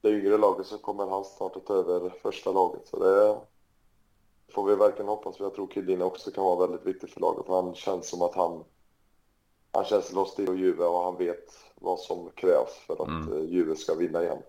det 0.00 0.10
yngre 0.10 0.38
laget 0.38 0.66
så 0.66 0.78
kommer 0.78 1.06
han 1.06 1.24
snart 1.24 1.56
att 1.56 1.66
ta 1.66 1.74
över 1.74 2.10
första 2.22 2.52
laget. 2.52 2.88
Så 2.88 3.04
det 3.04 3.36
får 4.54 4.66
vi 4.66 4.74
verkligen 4.74 5.08
hoppas. 5.08 5.40
Jag 5.40 5.54
tror 5.54 5.68
Kildin 5.68 6.02
också 6.02 6.30
kan 6.30 6.44
vara 6.44 6.66
väldigt 6.66 6.86
viktig 6.86 7.10
för 7.10 7.20
laget. 7.20 7.46
För 7.46 7.62
han 7.62 7.74
känns 7.74 8.08
som 8.08 8.22
att 8.22 8.34
han, 8.34 8.64
han 9.72 9.84
känns 9.84 10.12
lost 10.12 10.38
i 10.38 10.42
Juve 10.42 10.84
och 10.84 11.04
han 11.04 11.16
vet 11.16 11.52
vad 11.74 11.98
som 11.98 12.30
krävs 12.34 12.72
för 12.86 13.02
att 13.02 13.08
mm. 13.08 13.32
Eh, 13.32 13.44
Juve 13.44 13.76
ska 13.76 13.94
vinna 13.94 14.22
igen. 14.22 14.42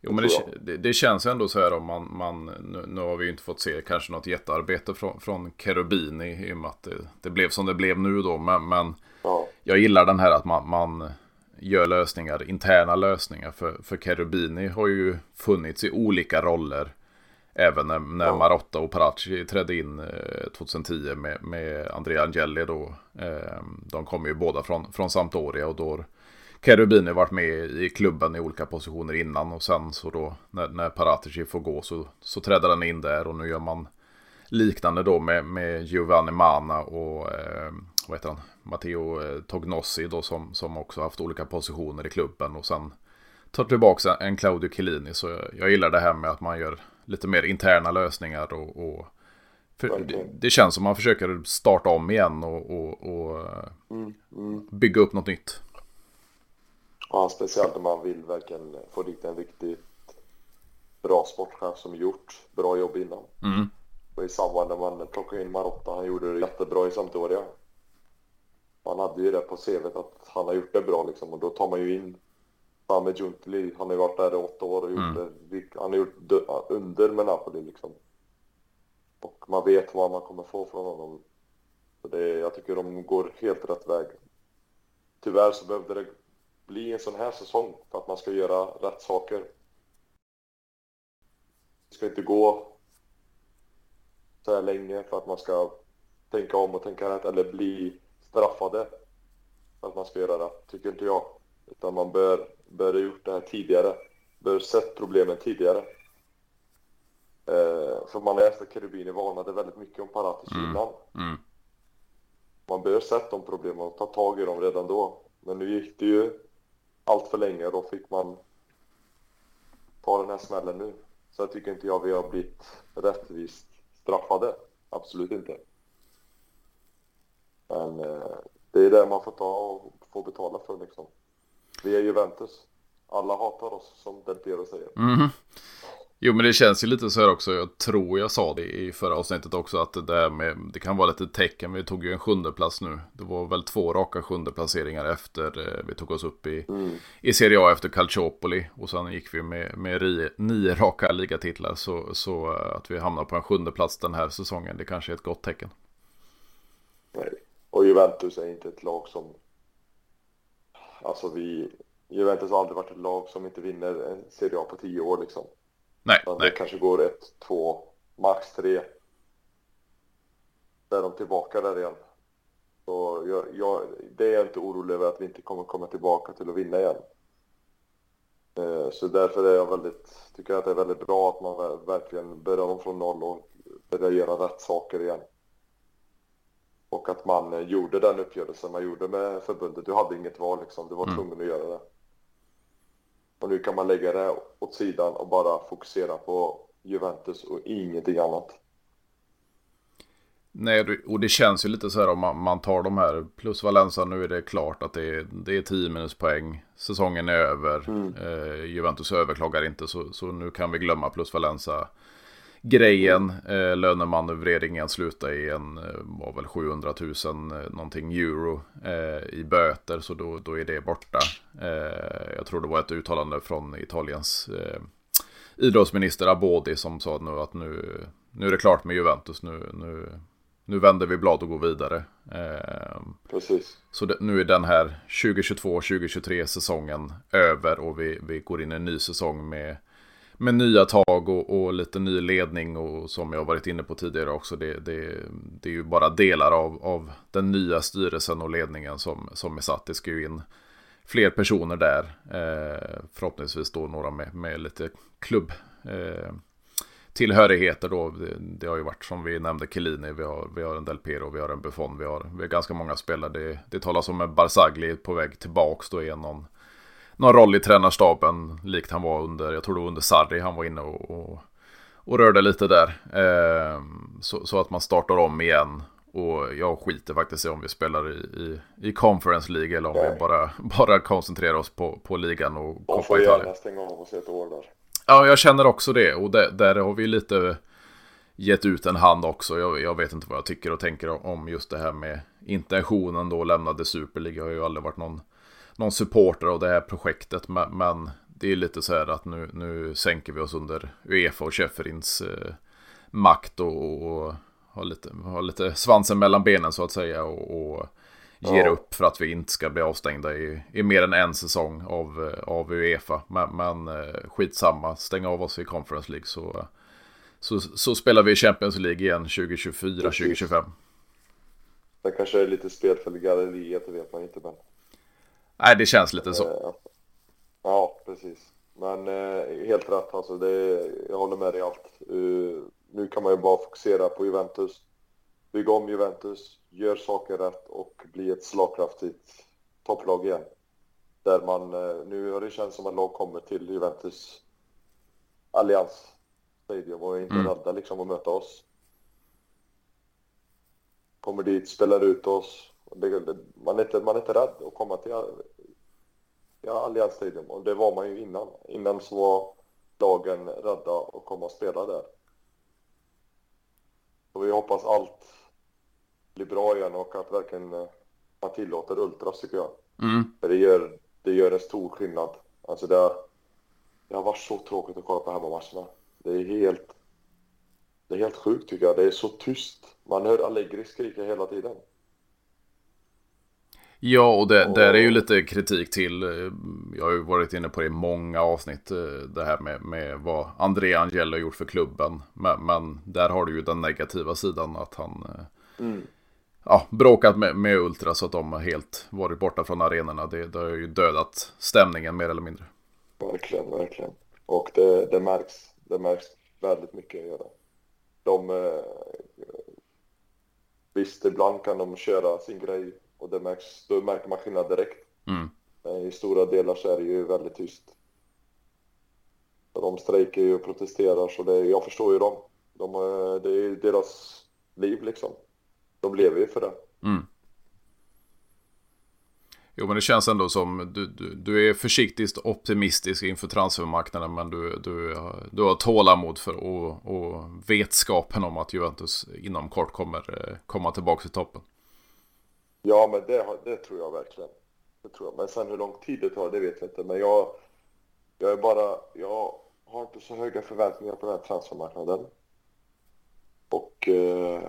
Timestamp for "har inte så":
449.84-450.36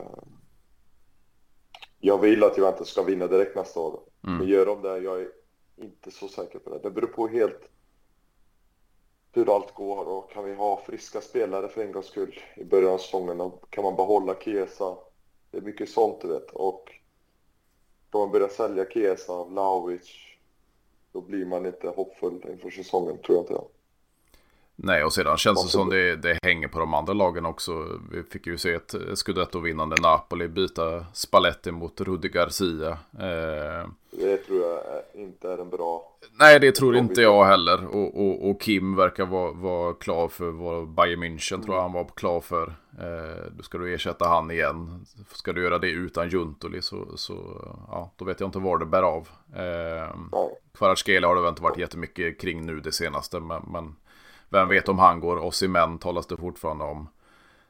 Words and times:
jag 2.00 2.18
vill 2.18 2.44
att 2.44 2.58
Juventus 2.58 2.88
ska 2.88 3.04
vinna 3.04 3.28
direkt 3.28 3.56
nästa 3.56 3.80
år. 3.80 4.00
Men 4.22 4.48
gör 4.48 4.66
de 4.66 4.82
det, 4.82 4.98
jag 4.98 5.22
är 5.22 5.32
inte 5.76 6.12
så 6.12 6.28
säker 6.28 6.60
på 6.60 6.70
det. 6.70 6.80
Det 6.80 6.92
beror 6.92 7.08
på 7.08 7.28
helt 7.28 7.70
hur 9.32 9.56
allt 9.56 9.74
går 9.74 10.06
och 10.06 10.32
kan 10.32 10.46
vi 10.46 10.54
ha 10.54 10.82
friska 10.86 11.22
spelare 11.22 11.68
för 11.68 11.82
en 11.82 11.92
gångs 11.92 12.06
skull 12.06 12.40
i 12.56 12.64
början 12.64 12.94
av 12.94 12.98
säsongen 12.98 13.42
och 13.42 13.70
kan 13.70 13.84
man 13.84 13.96
behålla 13.96 14.36
Chiesa? 14.40 14.98
Det 15.52 15.58
är 15.58 15.62
mycket 15.62 15.90
sånt 15.90 16.22
du 16.22 16.28
vet 16.28 16.52
och 16.52 16.92
man 18.18 18.32
börja 18.32 18.50
sälja 18.50 18.86
Chiesa, 18.86 19.44
Vlahovic, 19.44 20.10
då 21.12 21.22
blir 21.22 21.46
man 21.46 21.66
inte 21.66 21.88
hoppfull 21.88 22.46
inför 22.52 22.70
säsongen, 22.70 23.18
tror 23.18 23.38
jag 23.38 23.44
inte 23.44 23.54
jag. 23.54 23.68
Nej, 24.80 25.04
och 25.04 25.14
sedan 25.14 25.38
känns 25.38 25.64
det 25.64 25.70
som 25.70 25.90
det, 25.90 26.16
det 26.16 26.40
hänger 26.42 26.68
på 26.68 26.80
de 26.80 26.94
andra 26.94 27.14
lagen 27.14 27.46
också. 27.46 28.00
Vi 28.12 28.24
fick 28.24 28.48
ju 28.48 28.58
se 28.58 28.74
ett 28.74 28.96
scudetto-vinnande 29.16 29.96
Napoli 30.02 30.48
byta 30.48 31.06
Spalletti 31.14 31.72
mot 31.72 32.02
Rudi 32.02 32.30
Garcia. 32.30 32.98
Eh, 33.20 33.90
Är- 34.88 35.22
inte 35.22 35.52
är 35.52 35.58
en 35.58 35.70
bra... 35.70 36.18
Nej, 36.40 36.60
det 36.60 36.72
tror 36.72 36.96
inte 36.96 37.22
jag 37.22 37.46
heller. 37.46 37.88
Och, 37.88 38.22
och, 38.22 38.50
och 38.50 38.62
Kim 38.62 38.96
verkar 38.96 39.26
vara, 39.26 39.52
vara 39.52 39.94
klar 39.94 40.28
för 40.28 40.50
vad 40.52 40.88
Bayern 40.90 41.24
München 41.24 41.64
tror 41.64 41.76
jag 41.76 41.82
han 41.82 41.94
var 41.94 42.06
klar 42.16 42.42
för. 42.42 42.68
Eh, 43.00 43.62
ska 43.64 43.78
du 43.78 43.94
ersätta 43.94 44.28
han 44.28 44.52
igen. 44.52 45.06
Ska 45.32 45.54
du 45.54 45.64
göra 45.64 45.80
det 45.80 45.90
utan 45.90 46.30
Juntoli 46.30 46.82
så, 46.82 47.18
så 47.18 47.34
ja, 47.88 48.12
då 48.16 48.26
vet 48.26 48.40
jag 48.40 48.48
inte 48.48 48.60
var 48.60 48.78
det 48.78 48.86
bär 48.86 49.04
av. 49.04 49.30
Eh. 49.56 50.16
Kvaratskhelia 50.78 51.28
har 51.28 51.36
det 51.36 51.42
väl 51.42 51.50
inte 51.50 51.64
varit 51.64 51.78
jättemycket 51.78 52.42
kring 52.42 52.66
nu 52.66 52.80
det 52.80 52.92
senaste. 52.92 53.40
Men, 53.40 53.62
men 53.72 53.96
vem 54.50 54.68
vet 54.68 54.90
om 54.90 55.00
han 55.00 55.20
går. 55.20 55.38
Osimhen 55.46 55.98
talas 55.98 56.28
det 56.28 56.38
fortfarande 56.38 56.84
om. 56.84 57.10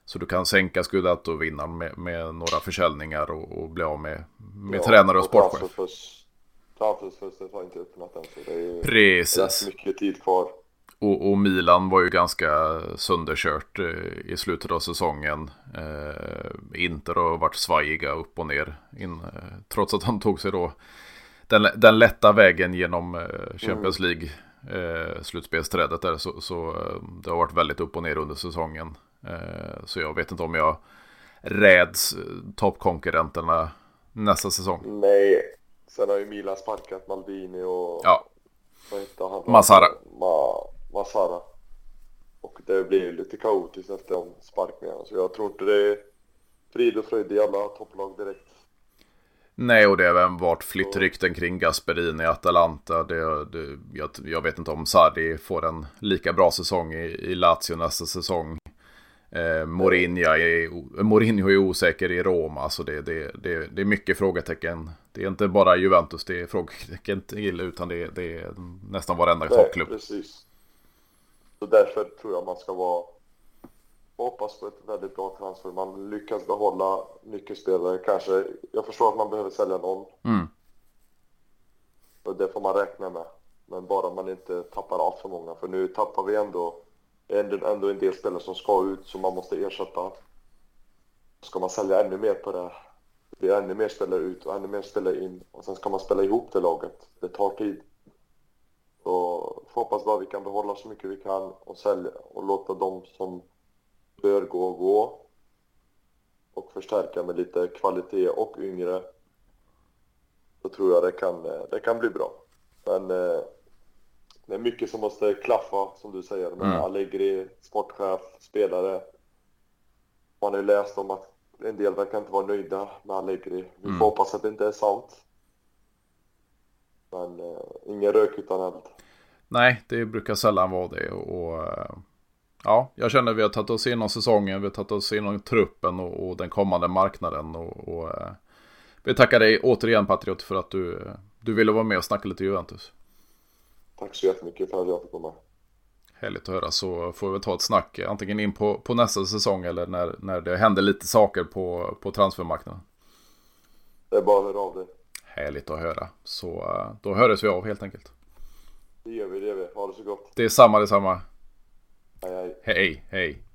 Så 0.06 0.20
du 0.20 0.26
kan 0.26 0.46
sänka 0.46 0.84
Scudetto-vinnaren 0.84 1.78
med, 1.78 1.98
med 1.98 2.36
några 2.36 2.60
försäljningar 2.60 3.32
och, 3.32 3.64
och 3.64 3.70
bli 3.70 3.84
av 3.84 4.00
med, 4.00 4.24
med 4.56 4.84
tränare 4.84 5.18
och 5.18 5.24
sportchef. 5.26 5.62
Transferfus- 6.78 7.20
Transferfönstret 7.20 7.54
har 7.54 7.64
inte 7.64 7.80
öppnat 7.80 8.16
än, 8.16 8.24
så 8.24 8.40
det 8.46 8.54
är 8.54 8.60
ju 8.60 8.82
Precis. 8.82 9.64
rätt 9.64 9.76
mycket 9.76 9.98
tid 9.98 10.24
kvar. 10.24 10.48
Och, 11.00 11.30
och 11.32 11.38
Milan 11.38 11.90
var 11.90 12.02
ju 12.02 12.10
ganska 12.10 12.82
sönderkört 12.96 13.80
eh, 13.80 13.86
i 14.32 14.38
slutet 14.38 14.72
av 14.72 14.80
säsongen. 14.80 15.52
Eh, 15.78 16.84
Inter 16.84 17.14
har 17.14 17.38
varit 17.38 17.56
svajiga 17.56 18.12
upp 18.12 18.40
och 18.40 18.48
ner. 18.48 18.76
In, 19.00 19.14
eh, 19.14 19.58
trots 19.68 19.94
att 19.94 20.06
de 20.06 20.20
tog 20.20 20.40
sig 20.42 20.52
då 20.52 20.72
den, 21.48 21.68
den 21.76 22.00
lätta 22.00 22.32
vägen 22.32 22.74
genom 22.74 23.16
eh, 23.16 23.58
Champions 23.58 24.00
League 24.00 24.30
eh, 24.72 25.22
slutspelsträdet 25.22 26.02
där. 26.02 26.18
Så, 26.18 26.42
så 26.42 26.70
eh, 26.70 27.04
det 27.24 27.30
har 27.30 27.38
varit 27.38 27.54
väldigt 27.58 27.80
upp 27.80 27.96
och 27.96 28.04
ner 28.04 28.18
under 28.18 28.36
säsongen. 28.36 28.98
Eh, 29.28 29.86
så 29.86 30.00
jag 30.00 30.16
vet 30.16 30.32
inte 30.32 30.44
om 30.44 30.56
jag 30.56 30.78
räds 31.42 32.16
toppkonkurrenterna 32.56 33.70
nästa 34.14 34.52
säsong. 34.52 35.00
Nej, 35.02 35.42
sen 35.98 36.10
har 36.10 36.18
ju 36.18 36.26
Milan 36.26 36.58
sparkat 36.58 37.08
Maldini 37.08 37.62
och... 37.64 38.02
Ja, 38.04 38.26
Vad 38.92 39.00
heter 39.00 39.30
han? 39.30 39.44
Masara. 39.52 39.88
Ma, 40.20 40.68
Masara. 40.94 41.42
Och 42.42 42.60
det 42.66 42.84
blir 42.84 43.02
ju 43.02 43.12
lite 43.12 43.38
kaotiskt 43.38 43.90
efter 43.90 44.14
de 44.14 44.28
sparkningarna. 44.42 45.06
Så 45.06 45.16
jag 45.16 45.34
tror 45.34 45.52
inte 45.52 45.66
det 45.66 45.92
är 45.92 45.98
frid 46.74 46.98
och 46.98 47.06
fröjd 47.06 47.32
i 47.32 47.40
alla 47.40 47.68
topplag 47.68 48.18
direkt. 48.18 48.48
Nej, 49.56 49.88
och 49.88 49.98
det 49.98 50.04
har 50.04 50.16
även 50.16 50.38
varit 50.38 50.64
flyttrykten 50.64 51.34
kring 51.34 51.60
Gasperini 51.60 52.24
i 52.24 52.28
Atalanta. 52.28 53.04
Det, 53.04 53.46
det, 53.46 53.80
jag, 53.94 54.10
jag 54.26 54.42
vet 54.42 54.58
inte 54.58 54.72
om 54.72 54.86
Sarri 54.86 55.38
får 55.38 55.66
en 55.66 55.86
lika 56.00 56.34
bra 56.34 56.52
säsong 56.52 56.94
i, 56.94 57.06
i 57.06 57.36
Lazio 57.36 57.76
nästa 57.76 58.06
säsong. 58.06 58.58
Eh, 59.32 59.66
Mourinho, 59.66 60.22
är, 60.22 61.04
Mourinho 61.04 61.50
är 61.50 61.58
osäker 61.58 62.12
i 62.12 62.24
Roma, 62.24 62.70
så 62.70 62.84
det, 62.84 63.02
det, 63.02 63.32
det, 63.44 63.68
det 63.68 63.82
är 63.82 63.86
mycket 63.86 64.18
frågetecken. 64.18 64.90
Det 65.12 65.24
är 65.24 65.28
inte 65.28 65.48
bara 65.48 65.76
Juventus 65.76 66.26
det 66.26 66.42
är 66.42 66.48
frågetecken 66.48 67.22
till, 67.22 67.62
utan 67.62 67.88
det, 67.88 68.08
det 68.08 68.38
är 68.38 68.54
nästan 68.92 69.18
varenda 69.18 69.48
toppklubb. 69.48 69.90
precis. 69.90 70.46
Så 71.60 71.66
därför 71.66 72.04
tror 72.04 72.34
jag 72.34 72.46
man 72.46 72.58
ska 72.58 72.74
vara 72.74 73.04
hoppas 74.18 74.60
på 74.60 74.68
ett 74.68 74.82
väldigt 74.86 75.16
bra 75.16 75.36
transfer. 75.38 75.72
Man 75.72 76.10
lyckas 76.10 76.48
behålla 76.48 77.04
nyckelspelare 77.24 77.98
kanske. 77.98 78.44
Jag 78.72 78.86
förstår 78.86 79.10
att 79.10 79.18
man 79.18 79.30
behöver 79.30 79.50
sälja 79.50 79.78
någon. 79.78 80.06
Mm. 80.24 80.48
Och 82.24 82.36
det 82.36 82.48
får 82.48 82.62
man 82.62 82.74
räkna 82.74 83.10
med. 83.10 83.26
Men 83.66 83.86
bara 83.86 84.14
man 84.14 84.30
inte 84.30 84.64
tappar 84.64 85.08
allt 85.08 85.20
för 85.20 85.30
många. 85.30 85.56
För 85.56 85.68
nu 85.68 85.88
tappar 85.88 86.24
vi 86.24 86.36
ändå, 86.36 86.82
ändå, 87.28 87.68
ändå 87.68 87.90
en 87.90 88.00
del 88.00 88.14
spelare 88.14 88.42
som 88.44 88.56
ska 88.56 88.84
ut 88.84 89.06
som 89.06 89.22
man 89.22 89.36
måste 89.36 89.56
ersätta. 89.56 90.12
Ska 91.42 91.60
man 91.60 91.70
sälja 91.70 92.06
ännu 92.06 92.18
mer 92.18 92.34
på 92.34 92.52
det. 92.52 92.72
Det 93.30 93.50
är 93.50 93.62
ännu 93.62 93.74
mer 93.74 93.90
spelare 93.90 94.22
ut 94.22 94.46
och 94.46 94.56
ännu 94.56 94.68
mer 94.68 94.82
spelare 94.82 95.24
in. 95.24 95.44
Och 95.52 95.66
sen 95.66 95.76
ska 95.76 95.90
man 95.90 96.00
spela 96.00 96.24
ihop 96.24 96.52
det 96.52 96.60
laget. 96.60 97.10
Det 97.20 97.30
tar 97.30 97.50
tid. 97.50 97.82
Så 99.04 99.64
får 99.68 99.82
hoppas 99.82 100.06
bara 100.06 100.18
vi 100.18 100.26
kan 100.26 100.44
behålla 100.44 100.76
så 100.76 100.88
mycket 100.88 101.10
vi 101.10 101.18
kan 101.18 101.54
och 101.60 101.78
sälja 101.78 102.12
och 102.34 102.44
låta 102.44 102.74
de 102.74 103.06
som 103.06 103.42
bör 104.22 104.42
gå 104.42 104.72
gå. 104.72 105.22
Och 106.54 106.72
förstärka 106.72 107.24
med 107.24 107.38
lite 107.38 107.68
kvalitet 107.68 108.30
och 108.30 108.56
yngre. 108.60 109.04
Då 110.62 110.70
tror 110.70 110.94
jag 110.94 111.04
det 111.04 111.12
kan, 111.12 111.44
det 111.72 111.80
kan 111.80 112.00
bli 112.00 112.10
bra. 112.10 112.34
Men 112.86 113.12
eh, 113.12 113.42
det 114.48 114.54
är 114.56 114.60
mycket 114.60 114.90
som 114.90 115.02
måste 115.02 115.34
klaffa 115.34 115.88
som 115.96 116.12
du 116.12 116.24
säger 116.24 116.50
med 116.50 116.68
Mm. 116.68 116.82
Allegri, 116.82 117.48
sportchef, 117.62 118.22
spelare. 118.40 119.02
Man 120.42 120.54
har 120.54 120.60
ju 120.60 120.66
läst 120.66 120.98
om 120.98 121.12
att 121.12 121.34
en 121.66 121.78
del 121.78 121.94
verkar 121.96 122.18
inte 122.18 122.32
vara 122.32 122.46
nöjda 122.46 122.90
med 123.04 123.16
Allegri. 123.16 123.66
Vi 123.82 123.88
Mm. 123.88 124.00
får 124.00 124.06
hoppas 124.06 124.34
att 124.36 124.42
det 124.42 124.48
inte 124.48 124.66
är 124.68 124.72
sant. 124.72 125.22
Men 127.12 127.40
eh, 127.40 127.60
ingen 127.86 128.14
rök 128.14 128.38
utan 128.38 128.62
eld. 128.62 128.82
Nej, 129.48 129.84
det 129.88 130.06
brukar 130.06 130.36
sällan 130.36 130.72
vara 130.72 130.88
det. 130.88 131.12
Och, 131.12 131.64
eh, 131.64 131.90
ja, 132.64 132.92
jag 132.96 133.12
känner 133.12 133.32
att 133.32 133.38
vi 133.38 133.42
har 133.42 133.50
tagit 133.50 133.70
oss 133.70 133.88
igenom 133.88 134.10
säsongen, 134.10 134.62
vi 134.62 134.68
har 134.68 134.74
tagit 134.74 134.92
oss 134.92 135.12
igenom 135.12 135.40
truppen 135.40 136.00
och, 136.00 136.28
och 136.30 136.38
den 136.38 136.50
kommande 136.50 136.88
marknaden. 136.88 137.56
Och, 137.56 137.88
och, 137.88 138.10
eh, 138.22 138.32
vi 139.04 139.16
tackar 139.16 139.40
dig 139.40 139.60
återigen 139.64 140.06
Patriot 140.06 140.42
för 140.42 140.56
att 140.56 140.72
du, 140.72 141.12
du 141.40 141.54
ville 141.54 141.72
vara 141.72 141.84
med 141.84 141.98
och 141.98 142.06
snacka 142.06 142.28
lite 142.28 142.44
Juventus. 142.44 142.92
Tack 144.00 144.16
så 144.16 144.26
jättemycket 144.26 144.70
för 144.70 144.82
att 144.82 144.88
jag 144.88 145.02
fick 145.02 145.12
komma. 145.12 145.34
Härligt 146.14 146.42
att 146.42 146.56
höra 146.56 146.72
så 146.72 147.12
får 147.12 147.32
vi 147.32 147.40
ta 147.40 147.56
ett 147.56 147.62
snack 147.62 148.00
eh, 148.00 148.12
antingen 148.12 148.40
in 148.40 148.54
på, 148.54 148.80
på 148.80 148.94
nästa 148.94 149.26
säsong 149.26 149.66
eller 149.66 149.88
när, 149.88 150.16
när 150.20 150.42
det 150.42 150.58
händer 150.58 150.82
lite 150.82 151.08
saker 151.08 151.44
på, 151.44 151.98
på 152.02 152.12
transfermarknaden. 152.12 152.82
Det 154.10 154.18
är 154.18 154.22
bara 154.22 154.38
att 154.38 154.56
höra 154.56 154.60
av 154.60 154.76
dig. 154.76 154.86
härligt 155.24 155.70
att 155.70 155.80
höra. 155.80 156.10
Så 156.24 156.48
uh, 156.48 156.96
då 157.02 157.14
hördes 157.14 157.44
vi 157.44 157.48
av 157.48 157.66
helt 157.66 157.84
enkelt. 157.84 158.12
Det 159.04 159.12
gör 159.12 159.28
vi, 159.28 159.40
det 159.40 159.48
gör 159.48 159.56
vi. 159.56 159.68
Ha 159.76 159.88
det 159.88 159.94
så 159.94 160.04
gott. 160.04 160.32
Det 160.36 160.44
är 160.44 160.50
samma, 160.50 160.78
det 160.78 160.84
är 160.84 160.88
samma. 160.88 161.22
Hej, 162.22 162.36
hej. 162.36 162.62
Hej, 162.64 163.04
hej. 163.10 163.47